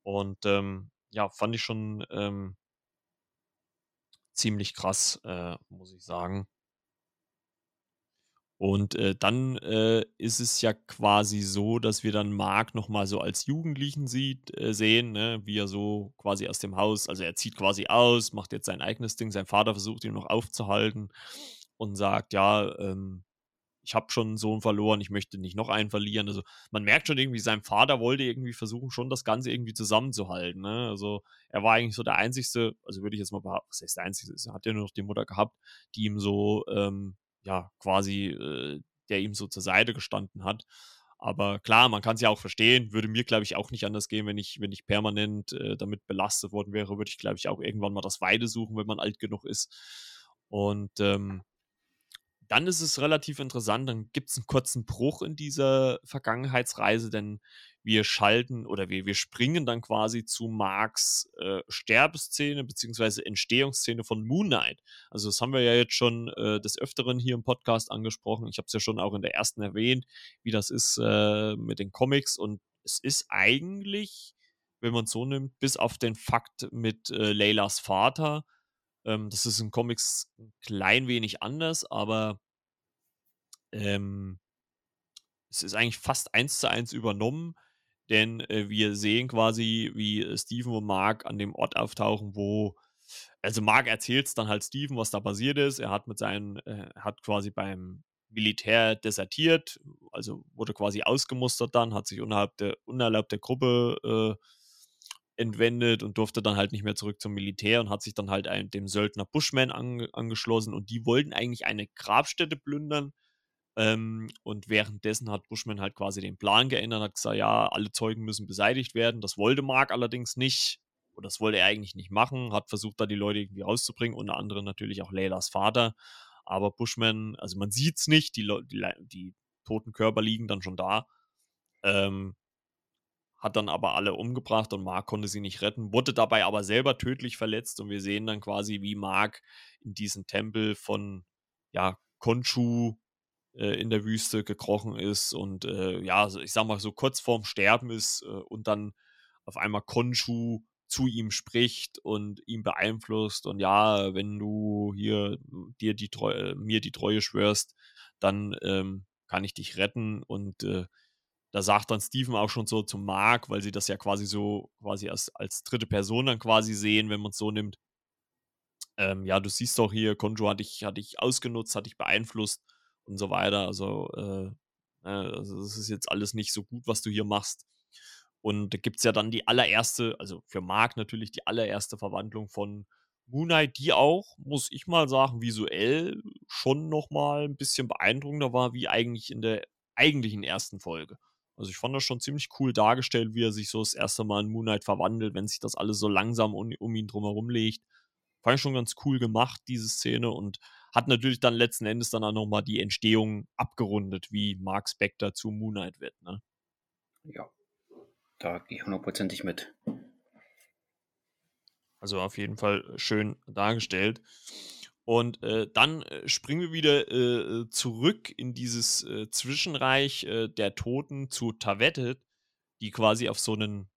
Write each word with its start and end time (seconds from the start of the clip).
Und, 0.04 0.46
ähm, 0.46 0.92
ja, 1.12 1.30
fand 1.30 1.56
ich 1.56 1.62
schon, 1.64 2.06
ähm, 2.12 2.58
ziemlich 4.34 4.74
krass, 4.74 5.20
äh, 5.26 5.56
muss 5.70 5.92
ich 5.92 6.04
sagen. 6.04 6.48
Und, 8.60 8.96
äh, 8.96 9.14
dann, 9.16 9.58
äh, 9.58 10.04
ist 10.18 10.40
es 10.40 10.62
ja 10.62 10.74
quasi 10.74 11.42
so, 11.42 11.78
dass 11.78 12.04
wir 12.04 12.12
dann 12.12 12.32
Mark 12.32 12.74
noch 12.74 12.90
mal 12.90 13.06
so 13.06 13.20
als 13.22 13.46
Jugendlichen 13.46 14.08
sieht 14.08 14.58
äh, 14.60 14.74
sehen, 14.74 15.12
ne, 15.12 15.40
wie 15.46 15.60
er 15.60 15.68
so 15.68 16.12
quasi 16.18 16.48
aus 16.48 16.58
dem 16.58 16.76
Haus 16.76 17.08
also, 17.08 17.24
er 17.24 17.36
zieht 17.36 17.56
quasi 17.56 17.86
aus, 17.88 18.34
macht 18.34 18.54
jetzt 18.54 18.66
sein 18.66 18.82
eigenes 18.82 19.16
Ding. 19.16 19.30
Sein 19.32 19.46
Vater 19.46 19.74
versucht 19.76 20.04
ihn 20.06 20.14
noch 20.14 20.26
aufzuhalten 20.26 21.10
und 21.78 21.96
sagt: 21.98 22.34
„Ja, 22.34 22.76
ähm, 22.80 23.24
ich 23.88 23.96
habe 23.96 24.12
schon 24.12 24.34
'n 24.34 24.38
Sohn 24.38 24.62
verloren, 24.62 25.02
ich 25.02 25.10
möchte 25.10 25.38
nicht 25.40 25.56
noch 25.58 25.70
einen 25.70 25.90
verlieren. 25.92 26.28
Also, 26.28 26.44
man 26.72 26.84
merkt 26.84 27.08
schon 27.08 27.18
irgendwie, 27.18 27.40
sein 27.40 27.64
Vater 27.64 28.00
wollte 28.02 28.24
irgendwie 28.24 28.54
versuchen, 28.54 28.92
schon 28.92 29.10
das 29.10 29.24
Ganze 29.26 29.52
irgendwie 29.52 29.74
zusammenzuhalten, 29.74 30.62
ne? 30.62 30.90
Also, 30.90 31.24
er 31.50 31.64
war 31.64 31.76
eigentlich 31.76 31.96
so 31.96 32.04
der 32.04 32.16
Einzigste 32.18 32.74
also, 32.86 33.02
würde 33.04 33.16
ich 33.16 33.20
jetzt 33.20 33.32
mal 33.32 33.42
behaupten 33.42 33.70
was 33.72 33.82
heißt 33.82 33.98
der 33.98 34.04
Einzige? 34.06 34.34
Er 34.48 34.54
hat 34.54 34.66
ja 34.66 34.74
nur 34.74 34.84
noch 34.84 34.92
die 34.92 35.04
Mutter 35.04 35.26
gehabt, 35.26 35.56
die 35.96 36.06
ihm 36.06 36.20
so, 36.20 36.66
ähm, 36.70 37.16
ja, 37.44 37.72
quasi, 37.80 38.28
äh 38.28 38.82
der 39.10 39.22
ihm 39.22 39.34
so 39.34 39.48
zur 39.48 39.62
Seite 39.64 39.94
gestanden 39.94 40.44
hat. 40.44 40.66
Aber 41.20 41.60
klar, 41.60 41.90
man 41.90 42.02
kann's 42.02 42.22
ja 42.22 42.30
auch 42.30 42.40
verstehen, 42.40 42.94
würde 42.94 43.08
mir, 43.08 43.24
glaube 43.24 43.44
ich, 43.44 43.56
auch 43.56 43.72
nicht 43.72 43.86
anders 43.86 44.08
gehen, 44.10 44.26
wenn 44.28 44.38
ich 44.38 44.60
wenn 44.62 44.72
ich 44.74 44.86
permanent, 44.86 45.54
äh, 45.54 45.78
damit 45.78 46.06
belastet 46.08 46.52
worden 46.52 46.74
wäre, 46.74 46.98
würde 46.98 47.10
ich, 47.10 47.18
glaube 47.18 47.38
ich, 47.38 47.48
auch 47.50 47.62
irgendwann 47.62 47.94
mal 47.94 48.02
das 48.02 48.22
Weite 48.22 48.48
suchen, 48.48 48.76
wenn 48.78 48.86
man 48.88 49.00
alt 49.00 49.18
genug 49.20 49.46
ist. 49.46 49.74
Und, 50.50 50.92
ähm 51.00 51.42
dann 52.48 52.68
ist 52.68 52.82
es 52.82 53.02
relativ 53.02 53.40
interessant, 53.40 53.90
dann 53.90 54.10
gibt 54.14 54.30
es 54.30 54.38
einen 54.38 54.48
kurzen 54.48 54.86
Bruch 54.86 55.22
in 55.22 55.36
dieser 55.36 56.00
Vergangenheitsreise, 56.04 57.10
denn 57.10 57.40
wir 57.84 58.04
schalten 58.04 58.66
oder 58.66 58.90
wir 58.90 59.06
wir 59.06 59.16
springen 59.16 59.66
dann 59.66 59.82
quasi 59.82 60.26
zu 60.26 60.48
Marks, 60.48 61.30
äh, 61.40 61.62
Sterbeszene 61.70 62.64
beziehungsweise 62.66 63.26
Entstehungsszene 63.26 64.04
von 64.04 64.26
Moon 64.26 64.48
Knight. 64.48 64.82
Also, 65.10 65.30
das 65.30 65.40
haben 65.40 65.54
wir 65.54 65.62
ja 65.62 65.74
jetzt 65.74 65.94
schon, 65.94 66.28
äh, 66.36 66.60
des 66.60 66.78
Öfteren 66.78 67.18
hier 67.18 67.34
im 67.36 67.44
Podcast 67.44 67.92
angesprochen. 67.92 68.48
Ich 68.50 68.58
habe 68.58 68.66
es 68.66 68.74
ja 68.74 68.82
schon 68.82 69.00
auch 69.00 69.14
in 69.14 69.22
der 69.22 69.36
ersten 69.36 69.62
erwähnt, 69.62 70.06
wie 70.44 70.52
das 70.52 70.70
ist, 70.70 71.00
äh, 71.02 71.56
mit 71.56 71.80
den 71.80 71.92
Comics 71.92 72.38
und 72.38 72.62
es 72.84 73.00
ist 73.02 73.26
eigentlich, 73.30 74.34
wenn 74.82 74.94
man's 74.94 75.12
so 75.12 75.26
nimmt, 75.26 75.58
bis 75.60 75.78
auf 75.78 75.98
den 75.98 76.16
Fakt 76.16 76.68
mit, 76.72 77.10
äh, 77.10 77.34
Leylas 77.34 77.80
Vater 77.80 78.44
ähm, 79.08 79.30
das 79.32 79.46
ist 79.48 79.60
in 79.62 79.72
Comics 79.72 80.30
'n 80.40 80.54
klein 80.62 81.08
wenig 81.10 81.44
anders, 81.44 81.86
aber, 81.92 82.40
ähm, 83.72 84.40
es 85.50 85.64
ist 85.64 85.74
eigentlich 85.76 85.98
fast 85.98 86.34
eins 86.34 86.60
zu 86.60 86.70
eins 86.70 86.94
übernommen, 86.94 87.56
denn, 88.10 88.42
äh, 88.42 88.70
wir 88.70 88.96
sehen 88.96 89.28
quasi, 89.28 89.92
wie, 89.96 90.22
äh, 90.24 90.38
Steven 90.38 90.74
und 90.74 90.86
Mark 90.86 91.26
an 91.26 91.38
dem 91.40 91.56
Ort 91.56 91.76
auftauchen, 91.78 92.36
wo 92.36 92.76
also, 93.42 93.62
Mark 93.62 93.88
erzählt's 93.88 94.34
dann 94.36 94.48
halt 94.50 94.64
Steven, 94.66 94.98
was 94.98 95.12
da 95.12 95.20
passiert 95.22 95.58
ist. 95.60 95.80
Er 95.80 95.92
hat 95.92 96.08
mit 96.08 96.20
seinen 96.20 96.58
äh, 96.68 96.90
hat 96.98 97.24
quasi 97.24 97.52
beim 97.52 98.04
Militär 98.30 98.96
desertiert, 98.96 99.80
also, 100.12 100.44
wurde 100.54 100.74
quasi 100.74 101.04
ausgemustert 101.04 101.76
dann, 101.76 101.94
hat 101.94 102.08
sich 102.08 102.20
innerhalb 102.20 102.58
der 102.58 102.78
unerlaubt 102.86 103.32
der 103.34 103.40
Gruppe, 103.40 103.98
äh 104.40 104.44
entwendet 105.38 106.04
und 106.04 106.18
durfte 106.18 106.42
dann 106.42 106.58
halt 106.58 106.72
nicht 106.72 106.84
mehr 106.84 106.96
zurück 106.96 107.22
zum 107.22 107.34
Militär 107.34 107.80
und 107.80 107.90
hat 107.90 108.02
sich 108.02 108.14
dann 108.14 108.30
halt 108.30 108.48
ein, 108.48 108.70
dem 108.70 108.88
Söldner 108.88 109.26
Bushman 109.26 109.72
ange 109.72 110.10
angeschlossen 110.14 110.74
und 110.74 110.90
die 110.90 111.06
wollten 111.06 111.34
eigentlich 111.34 111.66
eine 111.66 111.88
Grabstätte 111.88 112.58
plündern. 112.58 113.14
Ähm, 113.78 114.30
und 114.44 114.70
währenddessen 114.70 115.30
hat 115.30 115.48
Bushman 115.50 115.80
halt 115.82 115.96
quasi 115.96 116.22
den 116.22 116.38
Plan 116.38 116.70
geändert, 116.70 117.02
hat 117.02 117.16
gesagt, 117.16 117.38
ja, 117.38 117.68
alle 117.68 117.92
Zeugen 117.92 118.24
müssen 118.24 118.48
beseitigt 118.48 118.96
werden. 118.96 119.22
Das 119.22 119.38
wollte 119.38 119.62
Mark 119.62 119.92
allerdings 119.92 120.36
nicht. 120.36 120.80
Oder 121.14 121.28
das 121.28 121.40
wollte 121.40 121.60
er 121.60 121.68
eigentlich 121.68 121.96
nicht 121.96 122.12
machen, 122.12 122.54
hat 122.54 122.70
versucht, 122.70 123.00
da 123.00 123.06
die 123.06 123.16
Leute 123.16 123.40
irgendwie 123.40 123.62
rauszubringen, 123.62 124.18
unter 124.18 124.38
anderem 124.38 124.66
natürlich 124.66 125.02
auch 125.02 125.12
Leylas 125.12 125.50
Vater. 125.50 125.96
Aber 126.46 126.72
Bushman, 126.72 127.36
also 127.38 127.58
man 127.58 127.72
sieht 127.72 127.98
es 128.00 128.08
nicht, 128.08 128.36
die, 128.36 128.48
die, 128.66 128.84
die 129.00 129.36
toten 129.66 129.92
Körper 129.94 130.22
liegen 130.22 130.48
dann 130.48 130.62
schon 130.62 130.78
da. 130.78 131.08
Ähm, 131.84 132.36
hat 133.38 133.56
dann 133.56 133.70
aber 133.70 133.96
alle 133.96 134.14
umgebracht 134.14 134.74
und 134.74 134.84
Mark 134.84 135.06
konnte 135.06 135.28
sie 135.28 135.42
nicht 135.42 135.62
retten, 135.62 135.94
wurde 135.94 136.14
dabei 136.14 136.46
aber 136.46 136.64
selber 136.64 136.98
tödlich 136.98 137.38
verletzt 137.38 137.80
und 137.80 137.90
wir 137.90 138.02
sehen 138.02 138.26
dann 138.26 138.42
quasi, 138.42 138.82
wie 138.82 138.96
Mark 138.96 139.42
in 139.82 139.94
diesen 139.94 140.26
Tempel 140.26 140.76
von 140.76 141.24
ja, 141.72 142.00
Konshu 142.18 142.96
äh, 143.54 143.80
in 143.80 143.90
der 143.90 144.04
Wüste 144.06 144.44
gekrochen 144.44 144.98
ist 144.98 145.34
und 145.34 145.66
äh, 145.66 146.00
ja, 146.02 146.28
ich 146.28 146.52
sag 146.52 146.66
mal 146.66 146.80
so 146.80 146.92
kurz 146.92 147.20
vorm 147.20 147.44
Sterben 147.44 147.92
ist 147.92 148.24
äh, 148.24 148.28
und 148.28 148.68
dann 148.68 148.94
auf 149.46 149.58
einmal 149.58 149.82
Konshu 149.84 150.62
zu 150.88 151.06
ihm 151.06 151.32
spricht 151.32 152.00
und 152.00 152.42
ihn 152.48 152.64
beeinflusst 152.64 153.46
und 153.46 153.60
ja, 153.60 154.14
wenn 154.14 154.40
du 154.40 154.94
hier 154.96 155.38
dir 155.82 155.94
die 155.94 156.10
Treue, 156.10 156.56
mir 156.56 156.82
die 156.82 156.92
Treue 156.92 157.22
schwörst, 157.22 157.76
dann 158.20 158.56
ähm, 158.62 159.06
kann 159.28 159.44
ich 159.44 159.54
dich 159.54 159.78
retten 159.78 160.24
und 160.24 160.64
äh, 160.64 160.86
da 161.52 161.62
sagt 161.62 161.92
dann 161.92 162.02
Steven 162.02 162.36
auch 162.36 162.50
schon 162.50 162.68
so 162.68 162.84
zum 162.84 163.06
Mark, 163.06 163.50
weil 163.50 163.62
sie 163.62 163.72
das 163.72 163.88
ja 163.88 163.98
quasi 163.98 164.26
so, 164.26 164.70
quasi 164.82 165.10
als, 165.10 165.34
als 165.36 165.64
dritte 165.64 165.88
Person 165.88 166.26
dann 166.28 166.40
quasi 166.40 166.74
sehen, 166.74 167.10
wenn 167.10 167.22
man 167.22 167.32
es 167.32 167.38
so 167.38 167.52
nimmt. 167.52 167.78
Ähm, 168.98 169.26
ja, 169.26 169.40
du 169.40 169.50
siehst 169.50 169.78
doch 169.80 169.92
hier, 169.94 170.16
Konjo 170.16 170.50
hat 170.50 170.60
dich, 170.60 170.84
hat 170.84 170.98
dich 170.98 171.20
ausgenutzt, 171.20 171.76
hat 171.76 171.86
dich 171.86 171.98
beeinflusst 171.98 172.64
und 173.06 173.18
so 173.18 173.30
weiter. 173.30 173.68
Also, 173.68 174.10
äh, 174.16 174.52
ne, 175.04 175.34
also 175.36 175.62
das 175.62 175.78
ist 175.78 175.90
jetzt 175.90 176.12
alles 176.12 176.34
nicht 176.34 176.52
so 176.54 176.64
gut, 176.64 176.88
was 176.88 177.02
du 177.02 177.10
hier 177.10 177.24
machst. 177.26 177.66
Und 178.42 178.74
da 178.74 178.78
gibt 178.78 178.98
es 178.98 179.04
ja 179.04 179.12
dann 179.12 179.32
die 179.32 179.48
allererste, 179.48 180.16
also 180.20 180.42
für 180.48 180.62
Mark 180.62 180.98
natürlich 180.98 181.32
die 181.32 181.46
allererste 181.48 181.98
Verwandlung 181.98 182.50
von 182.50 182.86
Moonlight, 183.28 183.78
die 183.78 183.94
auch, 183.94 184.38
muss 184.38 184.70
ich 184.72 184.88
mal 184.88 185.10
sagen, 185.10 185.42
visuell 185.42 186.22
schon 186.48 186.90
nochmal 186.90 187.46
ein 187.46 187.58
bisschen 187.58 187.88
beeindruckender 187.88 188.54
war, 188.54 188.74
wie 188.74 188.88
eigentlich 188.88 189.32
in 189.32 189.42
der 189.42 189.64
eigentlichen 189.96 190.44
ersten 190.44 190.80
Folge. 190.80 191.18
Also 191.58 191.72
ich 191.72 191.78
fand 191.78 191.96
das 191.96 192.04
schon 192.04 192.20
ziemlich 192.22 192.50
cool 192.60 192.74
dargestellt, 192.74 193.34
wie 193.34 193.44
er 193.44 193.52
sich 193.52 193.70
so 193.70 193.80
das 193.80 193.94
erste 193.96 194.24
Mal 194.24 194.42
in 194.44 194.50
Moonlight 194.52 194.86
verwandelt, 194.86 195.34
wenn 195.34 195.48
sich 195.48 195.60
das 195.60 195.76
alles 195.76 196.00
so 196.00 196.08
langsam 196.08 196.56
um, 196.56 196.72
um 196.80 196.96
ihn 196.96 197.08
drumherum 197.08 197.50
legt. 197.50 197.84
fand 198.44 198.56
ich 198.56 198.62
schon 198.62 198.74
ganz 198.76 198.96
cool 199.06 199.20
gemacht, 199.20 199.62
diese 199.68 199.90
Szene, 199.90 200.32
und 200.32 200.60
hat 200.94 201.08
natürlich 201.08 201.40
dann 201.40 201.54
letzten 201.56 201.86
Endes 201.86 202.10
dann 202.12 202.24
auch 202.24 202.32
nochmal 202.32 202.64
die 202.64 202.80
Entstehung 202.82 203.48
abgerundet, 203.58 204.32
wie 204.32 204.56
Mark 204.56 204.90
Spector 204.90 205.34
zu 205.34 205.52
Moon 205.52 205.74
Knight 205.76 206.00
wird, 206.00 206.22
ne? 206.22 206.42
Ja, 207.26 207.50
da 208.40 208.60
gehe 208.60 208.78
ich 208.78 208.86
hundertprozentig 208.86 209.44
mit. 209.44 209.76
Also 212.00 212.22
auf 212.22 212.38
jeden 212.38 212.58
Fall 212.58 212.84
schön 212.98 213.36
dargestellt. 213.48 214.22
Und 215.08 215.42
äh, 215.42 215.70
dann 215.74 216.02
äh, 216.02 216.28
springen 216.28 216.60
wir 216.60 216.74
wieder 216.74 217.10
äh, 217.10 217.70
zurück 217.70 218.30
in 218.36 218.54
dieses 218.54 219.06
äh, 219.06 219.30
Zwischenreich 219.30 220.26
äh, 220.26 220.50
der 220.50 220.76
Toten 220.76 221.32
zu 221.32 221.54
Tavettet, 221.54 222.22
die 222.82 222.92
quasi 222.92 223.30
auf 223.30 223.40
so 223.40 223.54
einen, 223.54 223.90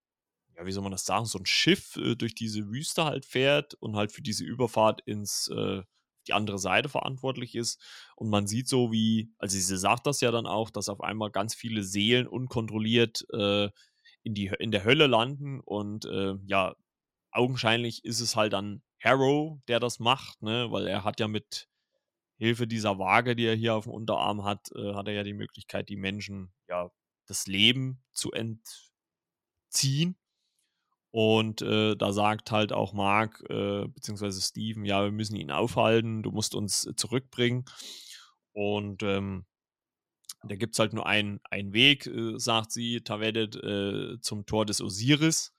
ja, 0.55 0.65
wie 0.67 0.71
soll 0.71 0.85
man 0.85 0.93
das 0.93 1.05
sagen, 1.05 1.25
so 1.25 1.41
ein 1.41 1.47
Schiff 1.47 1.97
äh, 1.97 2.15
durch 2.15 2.37
diese 2.37 2.69
Wüste 2.69 3.07
halt 3.07 3.27
fährt 3.27 3.75
und 3.75 3.97
halt 3.97 4.13
für 4.13 4.23
diese 4.23 4.45
Überfahrt 4.45 5.01
ins 5.05 5.51
die 6.29 6.33
andere 6.33 6.61
Seite 6.61 6.89
verantwortlich 6.89 7.57
ist. 7.57 7.83
Und 8.15 8.31
man 8.31 8.47
sieht 8.47 8.69
so, 8.69 8.93
wie, 8.93 9.33
also 9.39 9.59
sie 9.59 9.79
sagt 9.79 10.07
das 10.07 10.21
ja 10.21 10.31
dann 10.31 10.47
auch, 10.47 10.71
dass 10.71 10.89
auf 10.89 11.01
einmal 11.01 11.33
ganz 11.33 11.57
viele 11.57 11.83
Seelen 11.83 12.29
unkontrolliert 12.29 13.23
in, 13.33 14.35
die, 14.35 14.53
in 14.61 14.71
der 14.71 14.85
Hölle 14.85 15.07
landen 15.07 15.61
und 15.61 16.05
ja, 16.47 16.77
augenscheinlich 17.33 18.05
ist 18.05 18.21
es 18.21 18.37
halt 18.37 18.53
dann 18.53 18.83
Harrow, 19.03 19.61
der 19.69 19.81
das 19.81 19.99
macht, 19.99 20.43
ne? 20.43 20.71
weil 20.71 20.87
er 20.87 21.05
hat 21.05 21.21
ja 21.21 21.29
mit 21.29 21.69
Hilfe 22.37 22.67
dieser 22.67 22.99
Waage, 22.99 23.37
die 23.37 23.47
er 23.47 23.55
hier 23.55 23.75
auf 23.75 23.85
dem 23.85 23.93
Unterarm 23.93 24.45
hat, 24.45 24.71
äh, 24.75 24.95
hat 24.95 25.09
er 25.09 25.15
ja 25.15 25.23
die 25.23 25.35
Möglichkeit, 25.35 25.89
die 25.89 25.97
Menschen 25.97 26.53
ja 26.69 26.91
das 27.27 27.47
Leben 27.47 28.03
zu 28.13 28.33
entziehen. 28.33 30.17
Und 31.13 31.61
äh, 31.63 31.97
da 31.97 32.13
sagt 32.13 32.51
halt 32.51 32.73
auch 32.73 32.93
Mark 32.93 33.43
äh, 33.51 33.87
beziehungsweise 33.89 34.41
Steven, 34.41 34.85
ja, 34.85 35.03
wir 35.03 35.11
müssen 35.11 35.37
ihn 35.37 35.51
aufhalten, 35.51 36.23
du 36.23 36.31
musst 36.31 36.55
uns 36.55 36.89
zurückbringen. 36.97 37.65
Und 38.53 39.03
ähm, 39.03 39.45
da 40.45 40.55
gibt 40.57 40.75
es 40.75 40.79
halt 40.79 40.93
nur 40.93 41.07
einen, 41.07 41.41
einen 41.51 41.73
Weg, 41.73 42.07
äh, 42.07 42.39
sagt 42.39 42.71
sie, 42.73 43.01
Tavedet, 43.01 43.57
äh, 43.57 44.21
zum 44.21 44.47
Tor 44.47 44.67
des 44.67 44.81
Osiris 44.81 45.53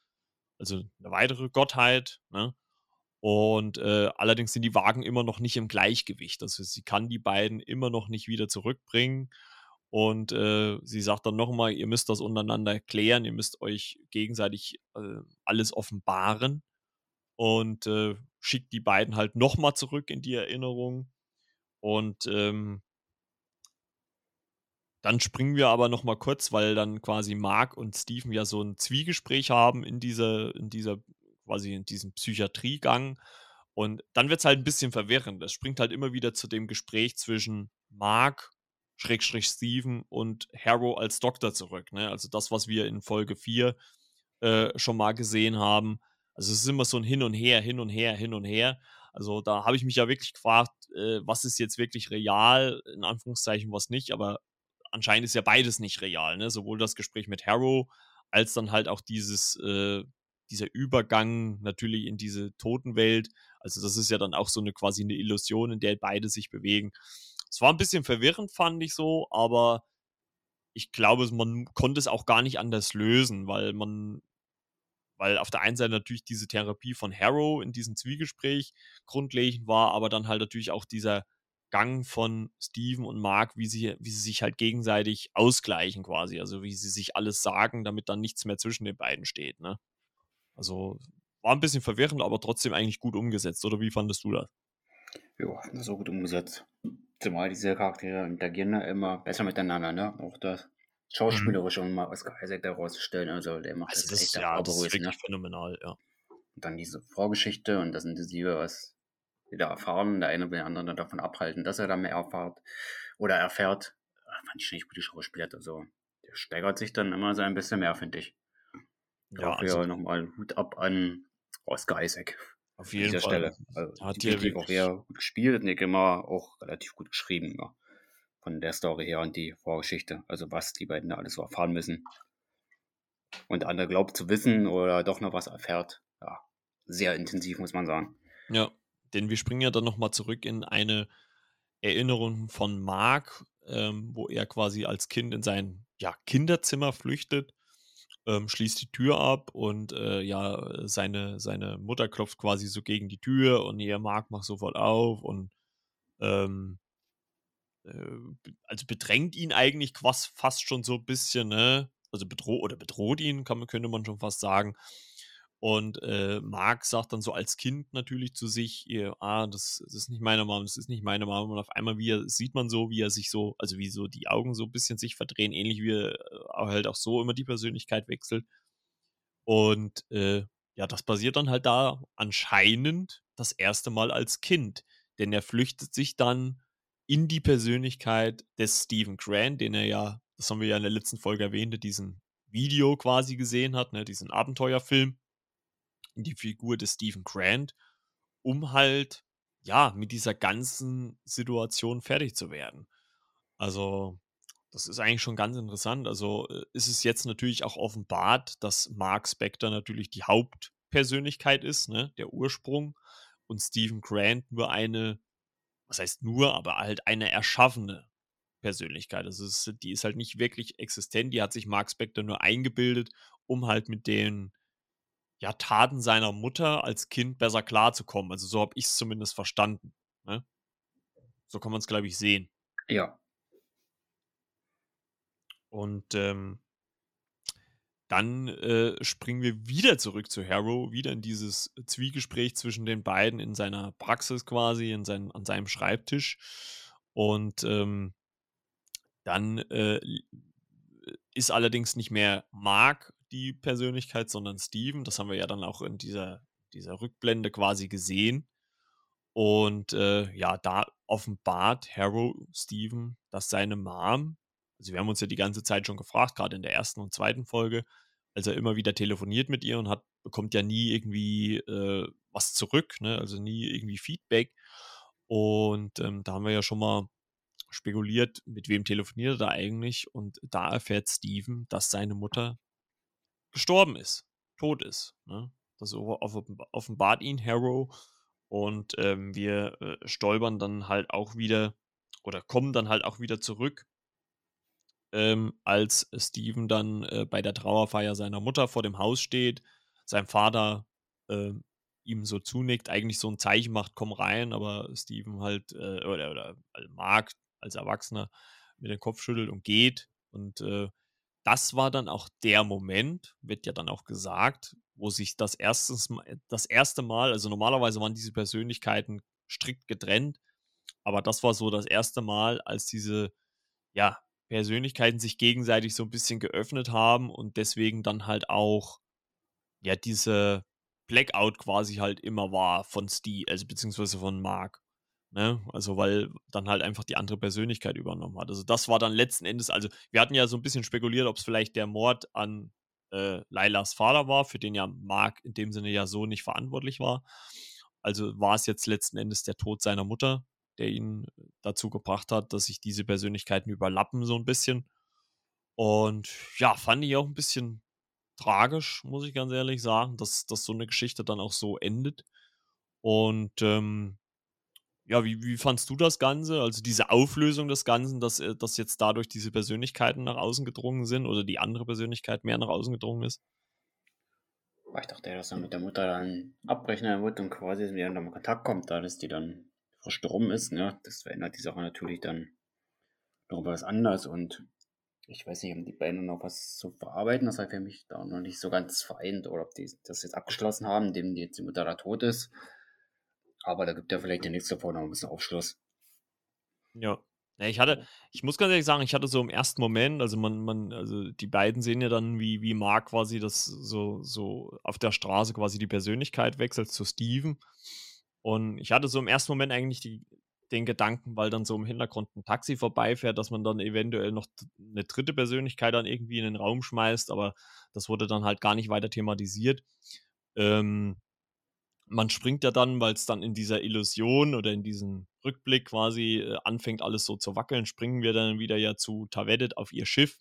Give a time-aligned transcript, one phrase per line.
[0.61, 2.21] also eine weitere Gottheit.
[2.29, 2.53] Ne?
[3.21, 6.41] Und äh, allerdings sind die Wagen immer noch nicht im Gleichgewicht.
[6.41, 9.29] Also sie kann die beiden immer noch nicht wieder zurückbringen.
[9.91, 14.79] Und äh, sie sagt dann nochmal, ihr müsst das untereinander klären, ihr müsst euch gegenseitig
[14.95, 16.63] äh, alles offenbaren.
[17.35, 21.11] Und äh, schickt die beiden halt nochmal zurück in die Erinnerung.
[21.79, 22.81] Und ähm,
[25.03, 28.61] dann springen wir aber noch mal kurz, weil dann quasi Mark und Steven ja so
[28.63, 30.97] ein Zwiegespräch haben in dieser, in dieser,
[31.51, 33.19] quasi in diesem Psychiatriegang.
[33.73, 35.43] Und dann wird es halt ein bisschen verwirrend.
[35.43, 38.51] Es springt halt immer wieder zu dem Gespräch zwischen Mark,
[38.95, 41.91] Schrägstrich Steven und Harrow als Doktor zurück.
[41.91, 42.09] Ne?
[42.09, 43.75] Also das, was wir in Folge 4
[44.39, 45.99] äh, schon mal gesehen haben.
[46.35, 48.79] Also es ist immer so ein Hin und Her, hin und her, hin und her.
[49.13, 53.03] Also da habe ich mich ja wirklich gefragt, äh, was ist jetzt wirklich real, in
[53.03, 54.11] Anführungszeichen, was nicht.
[54.11, 54.39] Aber
[54.91, 56.49] anscheinend ist ja beides nicht real, ne?
[56.49, 57.87] Sowohl das Gespräch mit Harrow
[58.29, 60.03] als dann halt auch dieses, äh,
[60.51, 63.29] dieser Übergang natürlich in diese Totenwelt.
[63.59, 66.49] Also das ist ja dann auch so eine quasi eine Illusion, in der beide sich
[66.49, 66.91] bewegen.
[67.49, 69.83] Es war ein bisschen verwirrend, fand ich so, aber
[70.73, 74.21] ich glaube, man konnte es auch gar nicht anders lösen, weil man,
[75.17, 78.73] weil auf der einen Seite natürlich diese Therapie von Harrow in diesem Zwiegespräch
[79.05, 81.25] grundlegend war, aber dann halt natürlich auch dieser
[81.71, 86.39] Gang von Steven und Mark, wie sie, wie sie sich halt gegenseitig ausgleichen quasi.
[86.39, 89.59] Also wie sie sich alles sagen, damit dann nichts mehr zwischen den beiden steht.
[89.61, 89.77] Ne?
[90.61, 90.99] Also
[91.41, 93.65] war ein bisschen verwirrend, aber trotzdem eigentlich gut umgesetzt.
[93.65, 94.47] Oder wie fandest du das?
[95.39, 96.67] Ja, das auch gut umgesetzt.
[97.19, 100.13] Zumal diese Charaktere interagieren immer besser miteinander, ne?
[100.19, 100.69] Auch das
[101.09, 101.85] schauspielerisch, mhm.
[101.85, 103.29] um mal Oscar Isaac da rauszustellen.
[103.29, 105.11] Also der macht also das, das echt ja, das ist wirklich ne?
[105.25, 105.97] phänomenal, ja.
[106.29, 108.95] Und dann diese Vorgeschichte und das Intensive, was
[109.49, 110.19] wieder erfahren.
[110.19, 112.59] Der eine will den anderen davon abhalten, dass er da mehr erfahrt
[113.17, 113.95] oder erfährt.
[114.27, 115.55] Ach, fand ich nicht gut gespielt.
[115.55, 115.85] Also,
[116.21, 118.35] der steigert sich dann immer so ein bisschen mehr, finde ich.
[119.31, 121.25] Ja, also, nochmal Hut ab an
[121.65, 122.37] Oscar Isaac.
[122.77, 123.21] Auf jeden Fall.
[123.21, 123.57] Stelle.
[123.75, 127.55] Also, hat die auch sehr gut gespielt und ich immer auch relativ gut geschrieben.
[127.59, 127.75] Ja.
[128.41, 130.23] Von der Story her und die Vorgeschichte.
[130.27, 132.03] Also, was die beiden da alles so erfahren müssen.
[133.47, 136.01] Und der andere glaubt zu wissen oder doch noch was erfährt.
[136.21, 136.39] Ja,
[136.85, 138.15] sehr intensiv, muss man sagen.
[138.49, 138.71] Ja,
[139.13, 141.07] denn wir springen ja dann nochmal zurück in eine
[141.81, 147.53] Erinnerung von Mark, ähm, wo er quasi als Kind in sein ja, Kinderzimmer flüchtet,
[148.27, 153.09] ähm, schließt die Tür ab und äh, ja, seine, seine Mutter klopft quasi so gegen
[153.09, 155.51] die Tür und ihr Mark macht sofort auf und
[156.19, 156.79] ähm,
[157.85, 157.91] äh,
[158.63, 161.89] also bedrängt ihn eigentlich fast schon so ein bisschen, ne?
[162.11, 164.75] Also bedroht oder bedroht ihn, kann, könnte man schon fast sagen.
[165.63, 168.87] Und äh, Mark sagt dann so als Kind natürlich zu sich,
[169.19, 171.51] ah, das, das, ist nicht meine Mom, das ist nicht meine Mom.
[171.51, 174.07] Und auf einmal wie er, sieht man so, wie er sich so, also wie so
[174.07, 177.35] die Augen so ein bisschen sich verdrehen, ähnlich wie er äh, halt auch so immer
[177.35, 178.47] die Persönlichkeit wechselt.
[179.45, 180.45] Und äh,
[180.75, 184.83] ja, das passiert dann halt da anscheinend das erste Mal als Kind.
[185.19, 186.59] Denn er flüchtet sich dann
[187.05, 190.91] in die Persönlichkeit des Stephen Grant, den er ja, das haben wir ja in der
[190.91, 195.20] letzten Folge erwähnt, diesen Video quasi gesehen hat, ne, diesen Abenteuerfilm
[196.15, 197.75] in die Figur des Stephen Grant,
[198.41, 199.23] um halt,
[199.61, 202.87] ja, mit dieser ganzen Situation fertig zu werden.
[203.57, 204.19] Also,
[204.71, 206.07] das ist eigentlich schon ganz interessant.
[206.07, 211.89] Also äh, ist es jetzt natürlich auch offenbart, dass Mark Spector natürlich die Hauptpersönlichkeit ist,
[211.89, 212.97] ne, der Ursprung,
[213.47, 215.19] und Stephen Grant nur eine,
[215.87, 218.09] was heißt nur, aber halt eine erschaffene
[218.61, 219.25] Persönlichkeit.
[219.25, 223.09] Also ist, die ist halt nicht wirklich existent, die hat sich Mark Spector nur eingebildet,
[223.47, 224.53] um halt mit den
[225.41, 228.31] ja, Taten seiner Mutter als Kind besser klarzukommen.
[228.31, 229.93] Also, so habe ich's zumindest verstanden,
[230.25, 230.45] ne?
[231.47, 232.49] So kann man's, glaube ich, sehen.
[232.87, 233.17] Ja.
[235.71, 236.59] Und, ähm
[238.11, 243.39] dann, äh, springen wir wieder zurück zu Harrow, wieder in dieses Zwiegespräch zwischen den beiden
[243.39, 246.37] in seiner Praxis quasi, in sein an seinem Schreibtisch.
[247.13, 248.13] Und, ähm
[249.25, 250.23] dann, äh, l
[251.33, 255.03] ist allerdings nicht mehr Mark die Persönlichkeit, sondern Steven.
[255.03, 256.41] Das haben wir ja dann auch in dieser
[256.73, 258.47] dieser Rückblende quasi gesehen.
[259.33, 264.37] Und, äh, ja, da offenbart Harrow Steven, dass seine Mom
[264.81, 266.97] also, wir haben uns ja die ganze Zeit schon gefragt, grade in der 1.
[266.97, 267.45] und 2.
[267.45, 267.85] Folge,
[268.33, 272.53] als er immer wieder telefoniert mit ihr und hat bekommt ja nie irgendwie, äh, was
[272.53, 274.51] zurück, ne, also, nie irgendwie Feedback.
[275.27, 277.07] Und, ähm, da haben wir ja schon mal
[277.69, 280.07] spekuliert, mit wem telefoniert er da eigentlich?
[280.13, 282.57] Und da erfährt Steven, dass seine Mutter
[283.51, 284.25] gestorben ist,
[284.57, 285.51] tot ist, ne?
[285.79, 287.89] Das offenbart ihn Harrow
[288.49, 291.73] und, ähm, wir, äh, stolpern dann halt auch wieder
[292.23, 293.85] oder kommen dann halt auch wieder zurück
[295.13, 299.61] ähm, als Steven dann, äh, bei der Trauerfeier seiner Mutter vor dem Haus steht,
[300.05, 300.85] sein Vater,
[301.29, 301.63] ähm,
[302.03, 306.31] ihm so zunickt, eigentlich so 'n Zeichen macht: „Komm rein“, aber Steven halt, äh oder
[306.31, 306.55] oder
[306.89, 308.29] Mark als Erwachsener
[308.79, 310.09] mit dem Kopf schüttelt und geht.
[310.31, 310.89] Und, äh,
[311.45, 316.09] das war dann auch der Moment, wird ja dann auch gesagt, wo sich das erstes
[316.09, 317.01] Ma das 1.
[317.01, 319.21] Mal also, normalerweise waren diese Persönlichkeiten
[319.51, 320.39] strikt getrennt,
[321.05, 322.21] aber das war so das 1.
[322.21, 323.33] Mal, als diese,
[323.95, 324.19] ja,
[324.49, 328.99] Persönlichkeiten sich gegenseitig so 'n bisschen geöffnet haben und deswegen dann halt auch,
[329.81, 330.65] ja, diese
[331.07, 334.80] Blackout quasi halt immer war von Ste also, beziehungsweise von Mark,
[335.31, 335.61] ne?
[335.73, 338.49] Also, weil dann halt einfach die andere Persönlichkeit übernommen hat.
[338.49, 341.43] Also, das war dann letzten Endes also, wir hatten ja so 'n bisschen spekuliert, ob's
[341.43, 342.71] vielleicht der Mord an,
[343.11, 346.99] äh, Lilahs Vater war, für den ja Mark in dem Sinne ja so nicht verantwortlich
[346.99, 347.23] war.
[348.03, 350.45] Also, war's jetzt letzten Endes der Tod seiner Mutter,
[350.79, 351.27] der ihn
[351.61, 354.89] dazu gebracht hat, dass sich diese Persönlichkeiten überlappen so 'n bisschen.
[355.77, 356.29] Und
[356.59, 357.81] ja, fand ich auch 'n bisschen
[358.37, 362.25] tragisch, muss ich ganz ehrlich sagen, dass dass so 'ne Geschichte dann auch so endet.
[363.03, 364.17] Und, ähm,
[365.11, 366.61] ja, wie wie fandst du das Ganze?
[366.61, 371.05] Also, diese Auflösung des Ganzen, dass, äh dass jetzt dadurch diese Persönlichkeiten nach außen gedrungen
[371.05, 373.41] sind oder die andere Persönlichkeit mehr nach außen gedrungen ist?
[374.99, 378.63] Ich dachte, dass er mit der Mutter dann abbrechen wird und quasi wieder in Kontakt
[378.63, 380.99] kommt, da dass die dann verstorben ist, ne?
[381.03, 382.49] Das verändert die Sache natürlich dann
[383.49, 384.65] noch was anders und
[385.27, 387.47] ich weiß nicht, haben die beiden noch was zu verarbeiten?
[387.47, 390.35] Das hat für mich da noch nicht so ganz vereint oder ob die das jetzt
[390.35, 392.51] abgeschlossen haben, indem jetzt die Mutter da tot ist.
[393.63, 395.75] Aber da gibt ja vielleicht der nächste Folge noch 'n bisschen Aufschluss.
[396.95, 397.19] Ja.
[397.57, 397.99] Ich hatte
[398.31, 399.81] ich muss ganz ehrlich sagen, ich hatte so im 1.
[399.81, 403.65] Moment also, man man also, die beiden sehen ja dann, wie wie Mark quasi das
[403.65, 407.59] so so auf der Straße quasi die Persönlichkeit wechselt zu Steven.
[408.41, 409.51] Und ich hatte so im 1.
[409.51, 410.23] Moment eigentlich die
[410.71, 414.47] den Gedanken, weil dann so im Hintergrund 'n Taxi vorbeifährt, dass man dann eventuell noch
[414.47, 415.33] d 'ne 3.
[415.33, 417.53] Persönlichkeit dann irgendwie in den Raum schmeißt, aber
[417.93, 419.83] das wurde dann halt gar nicht weiter thematisiert.
[420.55, 421.17] Ähm,
[422.11, 426.57] man springt ja dann, weil's dann in dieser Illusion oder in diesem Rückblick quasi, äh,
[426.65, 430.39] anfängt alles so zu wackeln, springen wir dann wieder ja zu Tavedet auf ihr Schiff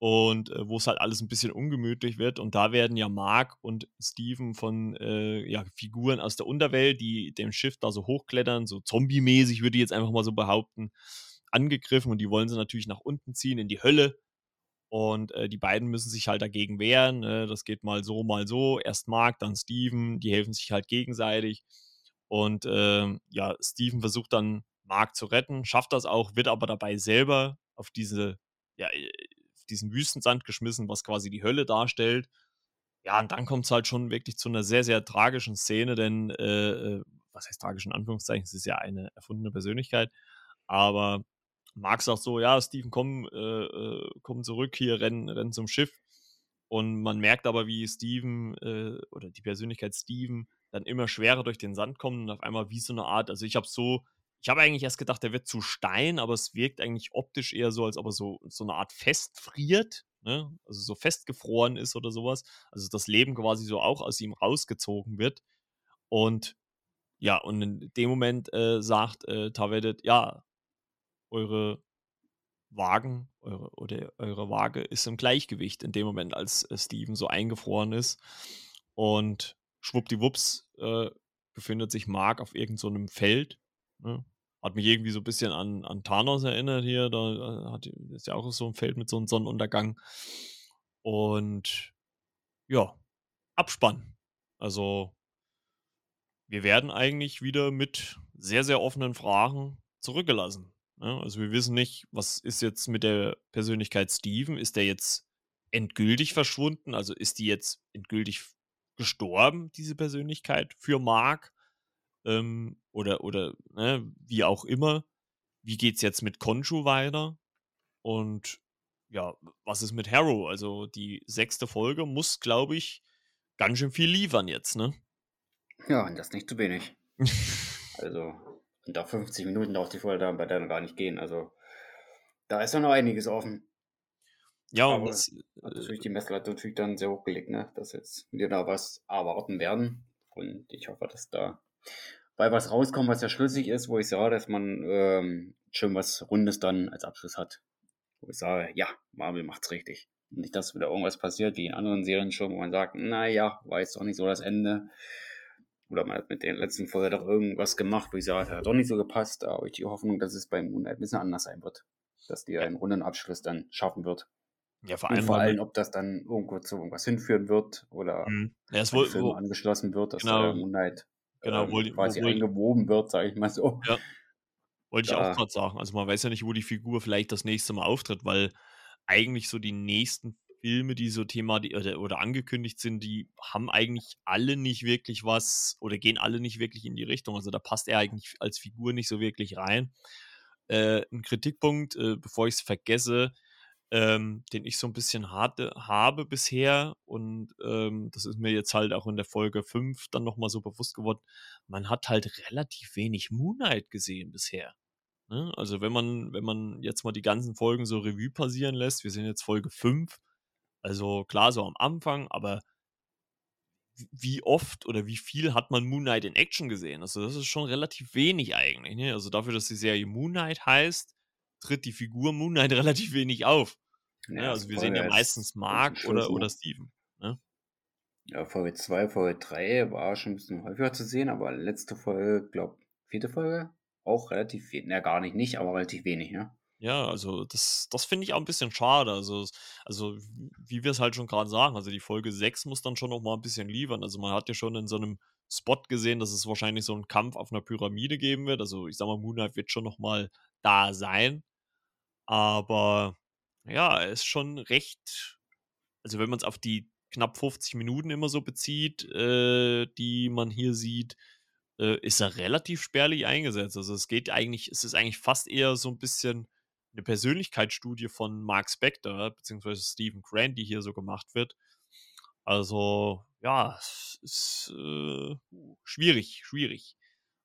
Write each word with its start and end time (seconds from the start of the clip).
und, 0.00 0.50
äh, 0.50 0.68
wo's 0.68 0.86
halt 0.88 1.00
alles 1.00 1.22
'n 1.22 1.28
bisschen 1.28 1.52
ungemütlich 1.52 2.18
wird. 2.18 2.38
Und 2.40 2.54
da 2.56 2.72
werden 2.72 2.96
ja 2.96 3.08
Mark 3.08 3.56
und 3.62 3.88
Steven 4.02 4.54
von, 4.54 4.96
äh, 4.96 5.48
ja, 5.50 5.64
Figuren 5.76 6.20
aus 6.20 6.36
der 6.36 6.46
Unterwelt, 6.46 7.00
die 7.00 7.32
dem 7.34 7.52
Schiff 7.52 7.78
da 7.78 7.92
so 7.92 8.06
hochklettern, 8.06 8.66
so 8.66 8.80
zombiemäßig, 8.80 9.62
würde 9.62 9.78
ich 9.78 9.82
jetzt 9.82 9.92
einfach 9.92 10.10
mal 10.12 10.24
so 10.24 10.32
behaupten, 10.32 10.92
angegriffen 11.52 12.12
und 12.12 12.18
die 12.20 12.30
wollen 12.30 12.48
sie 12.48 12.56
natürlich 12.56 12.86
nach 12.88 13.00
unten 13.00 13.34
ziehen 13.34 13.58
in 13.58 13.68
die 13.68 13.82
Hölle. 13.82 14.18
Und, 14.92 15.32
äh, 15.32 15.48
die 15.48 15.56
beiden 15.56 15.88
müssen 15.88 16.10
sich 16.10 16.28
halt 16.28 16.42
dagegen 16.42 16.78
wehren, 16.78 17.20
ne? 17.20 17.46
Das 17.46 17.64
geht 17.64 17.82
mal 17.82 18.04
so, 18.04 18.24
mal 18.24 18.46
so. 18.46 18.78
Erst 18.78 19.08
Mark, 19.08 19.38
dann 19.38 19.56
Steven, 19.56 20.20
die 20.20 20.30
helfen 20.32 20.52
sich 20.52 20.70
halt 20.70 20.86
gegenseitig. 20.86 21.64
Und, 22.28 22.66
ähm, 22.68 23.20
ja, 23.30 23.56
Steven 23.62 24.00
versucht 24.00 24.34
dann 24.34 24.64
Mark 24.84 25.16
zu 25.16 25.24
retten, 25.26 25.64
schafft 25.64 25.94
das 25.94 26.04
auch, 26.04 26.36
wird 26.36 26.46
aber 26.48 26.66
dabei 26.66 26.98
selber 26.98 27.56
auf 27.74 27.90
diese 27.90 28.36
ja, 28.76 28.88
äh, 28.92 29.08
auf 29.56 29.64
diesen 29.70 29.92
Wüstensand 29.94 30.44
geschmissen, 30.44 30.88
was 30.90 31.04
quasi 31.04 31.30
die 31.30 31.42
Hölle 31.42 31.64
darstellt. 31.66 32.28
Ja, 33.04 33.20
und 33.20 33.32
dann 33.32 33.46
kommt's 33.46 33.70
halt 33.70 33.86
schon 33.88 34.10
wirklich 34.10 34.36
zu 34.38 34.48
'ner 34.50 34.62
sehr, 34.64 34.84
sehr 34.84 35.04
tragischen 35.04 35.56
Szene, 35.56 35.94
denn, 35.96 36.30
äh, 36.30 36.70
äh 36.98 37.02
was 37.34 37.48
heißt 37.48 37.60
tragisch 37.62 37.86
in 37.86 37.92
Anführungszeichen? 37.92 38.44
Es 38.44 38.54
ist 38.54 38.66
ja 38.66 38.76
eine 38.78 39.08
erfundene 39.16 39.50
Persönlichkeit. 39.52 40.10
Aber 40.68 41.24
Mark 41.76 42.02
sagt 42.02 42.22
so: 42.22 42.38
„Ja, 42.40 42.60
Steven, 42.60 42.90
komm, 42.90 43.28
äh, 43.32 43.36
äh, 43.38 44.10
komm 44.22 44.44
zurück 44.44 44.76
hier, 44.76 45.00
renn 45.00 45.28
renn 45.28 45.52
zum 45.52 45.68
Schiff.“ 45.68 46.00
Und 46.68 47.02
man 47.02 47.18
merkt 47.20 47.46
aber, 47.46 47.66
wie 47.66 47.86
Steven, 47.88 48.54
äh 48.58 48.98
oder 49.10 49.30
die 49.30 49.42
Persönlichkeit 49.42 49.94
Steven 49.94 50.48
dann 50.70 50.84
immer 50.84 51.08
schwerer 51.08 51.44
durch 51.44 51.58
den 51.58 51.74
Sand 51.74 51.98
kommt 51.98 52.16
und 52.18 52.30
auf 52.30 52.42
einmal 52.42 52.70
wie 52.70 52.80
so 52.80 52.92
'ne 52.94 53.04
Art 53.04 53.30
also, 53.30 53.44
ich 53.46 53.56
habe 53.56 53.66
so 53.68 54.04
ich 54.42 54.48
habe 54.48 54.60
eigentlich 54.62 54.82
erst 54.82 54.98
gedacht, 54.98 55.22
der 55.22 55.32
wird 55.32 55.46
zu 55.46 55.60
Stein, 55.62 56.18
aber 56.18 56.34
es 56.34 56.54
wirkt 56.54 56.80
eigentlich 56.80 57.10
optisch 57.12 57.52
eher 57.54 57.70
so, 57.72 57.84
als 57.86 57.96
ob 57.96 58.06
er 58.06 58.12
so 58.12 58.40
so 58.48 58.64
'ne 58.64 58.74
Art 58.74 58.92
festfriert, 58.92 60.04
ne? 60.22 60.50
Also, 60.66 60.80
so 60.82 60.94
festgefroren 60.96 61.76
ist 61.76 61.94
oder 61.96 62.10
so 62.12 62.24
was. 62.24 62.44
Also, 62.72 62.88
das 62.90 63.06
Leben 63.08 63.34
quasi 63.36 63.64
so 63.66 63.80
auch 63.80 64.00
aus 64.02 64.20
ihm 64.20 64.32
rausgezogen 64.34 65.18
wird. 65.18 65.42
Und 66.10 66.56
ja, 67.20 67.38
und 67.38 67.62
in 67.62 67.92
dem 67.96 68.10
Moment, 68.10 68.52
äh, 68.54 68.82
sagt, 68.82 69.26
äh, 69.28 69.52
Tavedet: 69.52 70.02
„Ja, 70.04 70.44
eure 71.32 71.82
Wagen 72.70 73.28
eure 73.42 73.70
oder 73.76 74.12
eure 74.18 74.48
Waage 74.50 74.82
ist 74.82 75.06
im 75.06 75.16
Gleichgewicht“, 75.18 75.82
in 75.84 75.92
dem 75.92 76.06
Moment, 76.06 76.34
als, 76.34 76.64
äh, 76.70 76.78
Steven 76.78 77.16
so 77.16 77.28
eingefroren 77.28 77.92
ist. 77.92 78.20
Und 78.94 79.56
schwuppdiwupps, 79.80 80.68
äh, 80.78 81.10
befindet 81.54 81.90
sich 81.92 82.06
Mark 82.06 82.40
auf 82.40 82.54
irgend 82.54 82.78
so 82.80 82.90
Feld, 83.08 83.58
ne? 83.98 84.24
Hat 84.62 84.76
mich 84.76 84.86
irgendwie 84.86 85.10
so 85.10 85.22
bisschen 85.22 85.52
an 85.52 85.84
an 85.84 86.04
Thanos 86.04 86.44
erinnert 86.44 86.84
hier, 86.84 87.10
da, 87.10 87.68
äh, 87.68 87.72
hat 87.72 87.86
ist 87.86 88.28
ja 88.28 88.34
auch 88.34 88.50
so 88.52 88.66
'n 88.68 88.74
Feld 88.74 88.96
mit 88.96 89.08
so 89.10 89.18
'n 89.18 89.26
Sonnenuntergang. 89.26 89.98
Und 91.02 91.92
ja, 92.68 92.94
Abspann. 93.56 94.16
Also, 94.58 95.14
wir 96.46 96.62
werden 96.62 96.92
eigentlich 96.92 97.42
wieder 97.42 97.72
mit 97.72 98.20
sehr, 98.38 98.62
sehr 98.62 98.80
offenen 98.80 99.14
Fragen 99.14 99.78
zurückgelassen. 100.00 100.71
Ne? 101.02 101.20
Also, 101.20 101.40
wir 101.40 101.50
wissen 101.50 101.74
nicht, 101.74 102.06
was 102.12 102.38
ist 102.38 102.62
jetzt 102.62 102.86
mit 102.86 103.02
der 103.02 103.36
Persönlichkeit 103.50 104.10
Steven? 104.10 104.56
Ist 104.56 104.76
der 104.76 104.86
jetzt 104.86 105.26
endgültig 105.72 106.32
verschwunden? 106.32 106.94
Also, 106.94 107.12
ist 107.12 107.40
die 107.40 107.46
jetzt 107.46 107.82
endgültig 107.92 108.44
gestorben, 108.96 109.72
diese 109.72 109.96
Persönlichkeit 109.96 110.74
für 110.78 111.00
Mark? 111.00 111.52
Ähm, 112.24 112.80
oder 112.92 113.24
oder, 113.24 113.54
ne, 113.70 114.10
wie 114.20 114.44
auch 114.44 114.64
immer. 114.64 115.04
Wie 115.62 115.76
geht's 115.76 116.02
jetzt 116.02 116.22
mit 116.22 116.38
Khonshu 116.38 116.84
weiter? 116.84 117.36
Und 118.02 118.60
ja, 119.10 119.34
was 119.64 119.82
ist 119.82 119.92
mit 119.92 120.10
Harrow? 120.10 120.48
Also, 120.48 120.86
die 120.86 121.22
sechste 121.26 121.66
Folge 121.66 122.06
muss, 122.06 122.38
glaube 122.38 122.76
ich, 122.76 123.02
ganz 123.56 123.78
schön 123.78 123.90
viel 123.90 124.08
liefern 124.08 124.46
jetzt, 124.46 124.76
ne? 124.76 124.94
Ja, 125.88 126.06
und 126.06 126.16
das 126.16 126.30
nicht 126.32 126.48
zu 126.48 126.58
wenig. 126.58 126.96
Also, 127.98 128.34
und 128.86 128.98
auch 128.98 129.08
50 129.08 129.46
Minuten 129.46 129.74
darf 129.74 129.88
die 129.88 129.98
Folge 129.98 130.24
dann 130.24 130.36
bei 130.36 130.46
noch 130.46 130.68
gar 130.68 130.80
nicht 130.80 130.96
gehen. 130.96 131.18
Also, 131.18 131.52
da 132.48 132.62
ist 132.62 132.74
ja 132.74 132.80
noch 132.80 132.90
einiges 132.90 133.28
offen. 133.28 133.68
Ja, 134.70 134.86
und 134.86 135.06
das, 135.06 135.30
hat 135.62 135.72
äh, 135.72 135.78
natürlich 135.78 136.00
die 136.00 136.08
Messlatte 136.08 136.50
natürlich 136.50 136.76
dann 136.76 136.96
sehr 136.96 137.10
hochgelegt, 137.10 137.50
ne? 137.50 137.70
Dass 137.74 137.92
jetzt 137.92 138.26
wir 138.32 138.48
da 138.48 138.66
was 138.66 139.04
erwarten 139.08 139.58
werden. 139.58 140.04
Und 140.30 140.64
ich 140.72 140.88
hoffe, 140.88 141.06
dass 141.08 141.28
da 141.28 141.60
bei 142.36 142.50
was 142.50 142.70
rauskommt, 142.70 143.08
was 143.08 143.20
ja 143.20 143.28
schlüssig 143.28 143.68
ist, 143.68 143.88
wo 143.88 143.98
ich 143.98 144.08
sage, 144.08 144.34
dass 144.34 144.48
man 144.48 144.82
ähm, 144.84 145.54
schon 145.70 145.94
was 145.94 146.28
Rundes 146.30 146.58
dann 146.58 146.88
als 146.88 147.04
Abschluss 147.04 147.36
hat. 147.36 147.60
Wo 148.20 148.30
ich 148.30 148.38
sage, 148.38 148.72
ja, 148.74 148.88
Marvel 149.12 149.42
macht's 149.42 149.70
richtig. 149.70 150.08
Und 150.30 150.38
nicht, 150.38 150.56
dass 150.56 150.74
wieder 150.74 150.88
irgendwas 150.88 151.18
passiert, 151.18 151.56
wie 151.56 151.66
in 151.66 151.74
anderen 151.74 152.04
Serien 152.04 152.32
schon, 152.32 152.50
wo 152.52 152.56
man 152.56 152.72
sagt, 152.72 152.94
naja, 152.94 153.60
war 153.64 153.80
jetzt 153.80 153.96
doch 153.96 154.02
nicht 154.02 154.16
so 154.16 154.26
das 154.26 154.40
Ende. 154.40 154.88
Oder 155.92 156.06
man 156.06 156.18
hat 156.18 156.30
mit 156.30 156.42
den 156.42 156.56
letzten 156.56 156.88
Folge 156.88 157.10
doch 157.16 157.26
irgendwas 157.26 157.76
gemacht, 157.76 158.10
wo 158.12 158.16
ich 158.18 158.24
sage, 158.24 158.46
das 158.48 158.58
hat 158.58 158.66
doch 158.66 158.74
nicht 158.74 158.88
so 158.88 158.96
gepasst. 158.96 159.42
Da 159.44 159.52
habe 159.52 159.66
ich 159.68 159.74
die 159.74 159.84
Hoffnung, 159.84 160.18
dass 160.18 160.34
es 160.34 160.46
beim 160.48 160.70
Moonlight 160.72 160.96
ein 160.96 161.00
bisschen 161.00 161.20
anders 161.20 161.44
sein 161.44 161.62
wird. 161.62 161.84
Dass 162.28 162.44
die 162.44 162.58
einen 162.58 162.76
runden 162.76 163.02
Abschluss 163.02 163.42
dann 163.42 163.66
schaffen 163.70 164.04
wird. 164.04 164.28
ja, 164.82 164.96
vor 164.96 165.10
Und 165.10 165.16
allem, 165.16 165.26
vor 165.26 165.36
weil 165.36 165.42
allem, 165.48 165.60
ob 165.60 165.74
das 165.74 165.90
dann 165.90 166.24
irgendwo 166.28 166.58
zu 166.60 166.76
irgendwas 166.76 167.04
hinführen 167.04 167.48
wird 167.48 167.86
oder 167.90 168.26
Mhm. 168.26 168.54
ja, 168.70 168.80
es 168.80 168.92
wohl, 168.92 169.06
Film 169.06 169.24
wo, 169.24 169.32
angeschlossen 169.32 169.94
wird, 169.94 170.12
dass 170.14 170.26
da 170.26 170.28
genau, 170.28 170.42
der 170.42 170.54
Moonlight 170.54 171.06
genau, 171.40 171.64
ähm, 171.64 171.72
wollte 171.72 171.90
quasi 171.90 172.20
wollte 172.20 172.26
eingewoben 172.26 172.88
wird, 172.88 173.10
sage 173.10 173.28
ich 173.30 173.36
mal 173.36 173.50
so. 173.50 173.80
ja, 173.86 173.98
wollte 174.90 175.06
ich 175.08 175.14
auch 175.14 175.20
Da, 175.20 175.32
gerade 175.32 175.50
sagen. 175.52 175.78
Also 175.78 175.94
man 175.94 176.06
weiß 176.08 176.22
ja 176.24 176.30
nicht, 176.30 176.44
wo 176.44 176.52
die 176.52 176.62
Figur 176.62 177.00
vielleicht 177.00 177.32
das 177.32 177.44
nächste 177.44 177.72
Mal 177.72 177.84
auftritt, 177.84 178.24
weil 178.24 178.52
eigentlich 179.06 179.48
so 179.48 179.58
die 179.58 179.72
nächsten 179.72 180.38
Filme, 180.62 180.94
die 180.94 181.10
so 181.10 181.24
Thema 181.24 181.56
oder, 181.56 181.98
oder 181.98 182.20
angekündigt 182.20 182.78
sind, 182.78 183.00
die 183.02 183.28
haben 183.40 183.68
eigentlich 183.68 184.16
alle 184.24 184.56
nicht 184.56 184.84
wirklich 184.84 185.24
was 185.24 185.76
oder 185.80 185.98
gehen 185.98 186.18
alle 186.18 186.38
nicht 186.38 186.60
wirklich 186.60 186.84
in 186.84 186.94
die 186.94 187.02
Richtung. 187.02 187.34
Also 187.34 187.50
da 187.50 187.58
passt 187.58 187.88
er 187.88 187.98
eigentlich 187.98 188.34
als 188.38 188.58
Figur 188.58 188.92
nicht 188.92 189.08
so 189.08 189.18
wirklich 189.18 189.56
rein. 189.56 189.92
Äh, 190.68 191.02
ein 191.12 191.22
Kritikpunkt, 191.22 191.96
äh, 191.96 192.16
bevor 192.16 192.46
ich 192.46 192.54
es 192.54 192.60
vergesse, 192.60 193.32
ähm, 193.90 194.44
den 194.52 194.64
ich 194.64 194.78
so 194.78 194.86
ein 194.86 194.92
bisschen 194.92 195.32
hatte, 195.32 195.72
habe 195.76 196.24
bisher 196.24 196.96
und 197.06 197.52
ähm, 197.64 198.10
das 198.12 198.24
ist 198.24 198.38
mir 198.38 198.52
jetzt 198.52 198.72
halt 198.72 198.92
auch 198.92 199.08
in 199.08 199.16
der 199.16 199.24
Folge 199.24 199.64
5 199.64 200.06
dann 200.12 200.22
nochmal 200.22 200.48
so 200.48 200.60
bewusst 200.60 200.94
geworden, 200.94 201.18
man 201.66 201.90
hat 201.90 202.08
halt 202.08 202.30
relativ 202.50 202.94
wenig 202.94 203.32
Moonlight 203.32 203.90
gesehen 203.90 204.30
bisher. 204.30 204.74
Ne? 205.28 205.52
Also 205.56 205.80
wenn 205.80 205.92
man, 205.92 206.32
wenn 206.32 206.44
man 206.44 206.82
jetzt 206.82 207.04
mal 207.04 207.12
die 207.12 207.20
ganzen 207.20 207.56
Folgen 207.56 207.84
so 207.84 207.98
Revue 207.98 208.30
passieren 208.30 208.76
lässt, 208.76 209.02
wir 209.02 209.10
sind 209.10 209.26
jetzt 209.26 209.42
Folge 209.42 209.70
5, 209.70 210.18
also 210.82 211.24
klar 211.24 211.52
so 211.52 211.64
am 211.64 211.74
Anfang, 211.78 212.28
aber 212.30 212.60
wie 214.10 214.42
oft 214.42 214.86
oder 214.86 215.06
wie 215.06 215.16
viel 215.16 215.54
hat 215.54 215.70
man 215.70 215.84
Moon 215.84 216.02
Knight 216.02 216.24
in 216.24 216.34
Action 216.34 216.68
gesehen? 216.68 217.02
Also 217.02 217.22
das 217.22 217.36
ist 217.36 217.46
schon 217.46 217.68
relativ 217.68 218.14
wenig 218.14 218.54
eigentlich. 218.56 218.96
Ne? 218.96 219.12
Also 219.12 219.30
dafür, 219.30 219.52
dass 219.52 219.68
die 219.68 219.76
Serie 219.76 220.06
Moon 220.06 220.32
Knight 220.32 220.64
heißt, 220.66 221.14
tritt 221.60 221.84
die 221.84 221.92
Figur 221.92 222.32
Moon 222.32 222.52
Knight 222.52 222.72
relativ 222.72 223.12
wenig 223.12 223.44
auf. 223.44 223.78
Ne? 224.28 224.42
ja, 224.42 224.50
Also 224.50 224.62
also 224.62 224.70
wir 224.70 224.80
sehen 224.80 224.94
ja 224.94 225.08
meistens 225.08 225.54
Mark 225.54 226.04
oder, 226.06 226.30
oder 226.30 226.46
noch. 226.46 226.50
Steven. 226.50 226.90
Ne? 227.18 227.40
Ja, 228.26 228.44
Folge 228.44 228.74
2, 228.74 229.08
Folge 229.08 229.38
3 229.38 229.90
war 229.90 230.16
schon 230.16 230.32
ein 230.32 230.36
bisschen 230.36 230.62
häufiger 230.64 230.92
zu 230.92 231.04
sehen, 231.04 231.28
aber 231.28 231.52
letzte 231.52 231.96
Folge, 231.96 232.48
glaube 232.50 232.78
vierte 233.08 233.28
Folge, 233.28 233.70
auch 234.04 234.30
relativ 234.30 234.72
wenig. 234.72 234.86
Na, 234.88 235.00
gar 235.00 235.20
nicht, 235.20 235.34
nicht, 235.34 235.58
aber 235.58 235.74
relativ 235.74 236.04
wenig, 236.04 236.30
ne? 236.30 236.56
Ja, 236.82 237.06
also 237.06 237.44
das, 237.44 237.86
das 237.90 238.04
finde 238.04 238.24
ich 238.24 238.32
auch 238.32 238.38
ein 238.38 238.44
bisschen 238.44 238.72
schade. 238.72 239.12
Also, 239.12 239.46
also 239.84 240.16
wie 240.58 240.82
wir 240.82 240.90
es 240.90 240.98
halt 240.98 241.14
schon 241.14 241.28
gerade 241.28 241.48
sagen, 241.48 241.76
also 241.76 241.90
die 241.92 242.00
Folge 242.00 242.32
6 242.32 242.64
muss 242.64 242.82
dann 242.82 242.96
schon 242.96 243.10
noch 243.10 243.20
mal 243.20 243.34
ein 243.34 243.40
bisschen 243.40 243.68
liefern. 243.68 244.02
Also 244.02 244.18
man 244.18 244.32
hat 244.34 244.48
ja 244.48 244.54
schon 244.54 244.74
in 244.74 244.88
so 244.88 244.96
einem 244.96 245.18
Spot 245.48 245.80
gesehen, 245.88 246.18
dass 246.18 246.32
es 246.32 246.44
wahrscheinlich 246.46 246.84
so 246.84 246.94
einen 246.94 247.06
Kampf 247.06 247.36
auf 247.36 247.52
einer 247.52 247.60
Pyramide 247.60 248.18
geben 248.18 248.46
wird. 248.46 248.60
Also 248.60 248.88
ich 248.88 248.96
sag 248.96 249.06
mal, 249.06 249.16
Moon 249.16 249.36
wird 249.36 249.70
schon 249.70 249.84
noch 249.84 250.00
mal 250.00 250.28
da 250.62 250.92
sein. 250.92 251.44
Aber 252.26 253.16
ja, 253.64 253.98
ist 254.02 254.24
schon 254.26 254.58
recht, 254.58 255.38
also 256.04 256.18
wenn 256.18 256.30
man 256.30 256.38
es 256.38 256.44
auf 256.44 256.58
die 256.58 256.90
knapp 257.12 257.38
50 257.38 257.74
Minuten 257.74 258.10
immer 258.10 258.28
so 258.28 258.42
bezieht, 258.42 259.04
äh, 259.12 259.86
die 259.98 260.30
man 260.30 260.50
hier 260.50 260.74
sieht, 260.74 261.16
äh, 261.80 261.98
ist 262.00 262.20
er 262.20 262.36
relativ 262.36 262.82
spärlich 262.82 263.26
eingesetzt. 263.26 263.76
Also 263.76 263.94
es 263.94 264.08
geht 264.08 264.30
eigentlich, 264.30 264.68
es 264.70 264.84
ist 264.84 264.94
eigentlich 264.94 265.18
fast 265.18 265.48
eher 265.48 265.76
so 265.76 265.90
ein 265.90 265.98
bisschen 265.98 266.48
eine 266.92 267.02
Persönlichkeitsstudie 267.02 268.08
von 268.08 268.42
Mark 268.42 268.70
Spector, 268.70 269.30
beziehungsweise 269.30 269.82
Stephen 269.82 270.22
Grant, 270.22 270.58
die 270.58 270.64
hier 270.64 270.82
so 270.82 270.92
gemacht 270.92 271.34
wird. 271.34 271.56
Also, 272.44 273.24
ja, 273.40 273.76
es 273.78 274.18
ist 274.22 274.74
äh, 274.76 275.36
schwierig, 275.84 276.42
schwierig. 276.44 276.96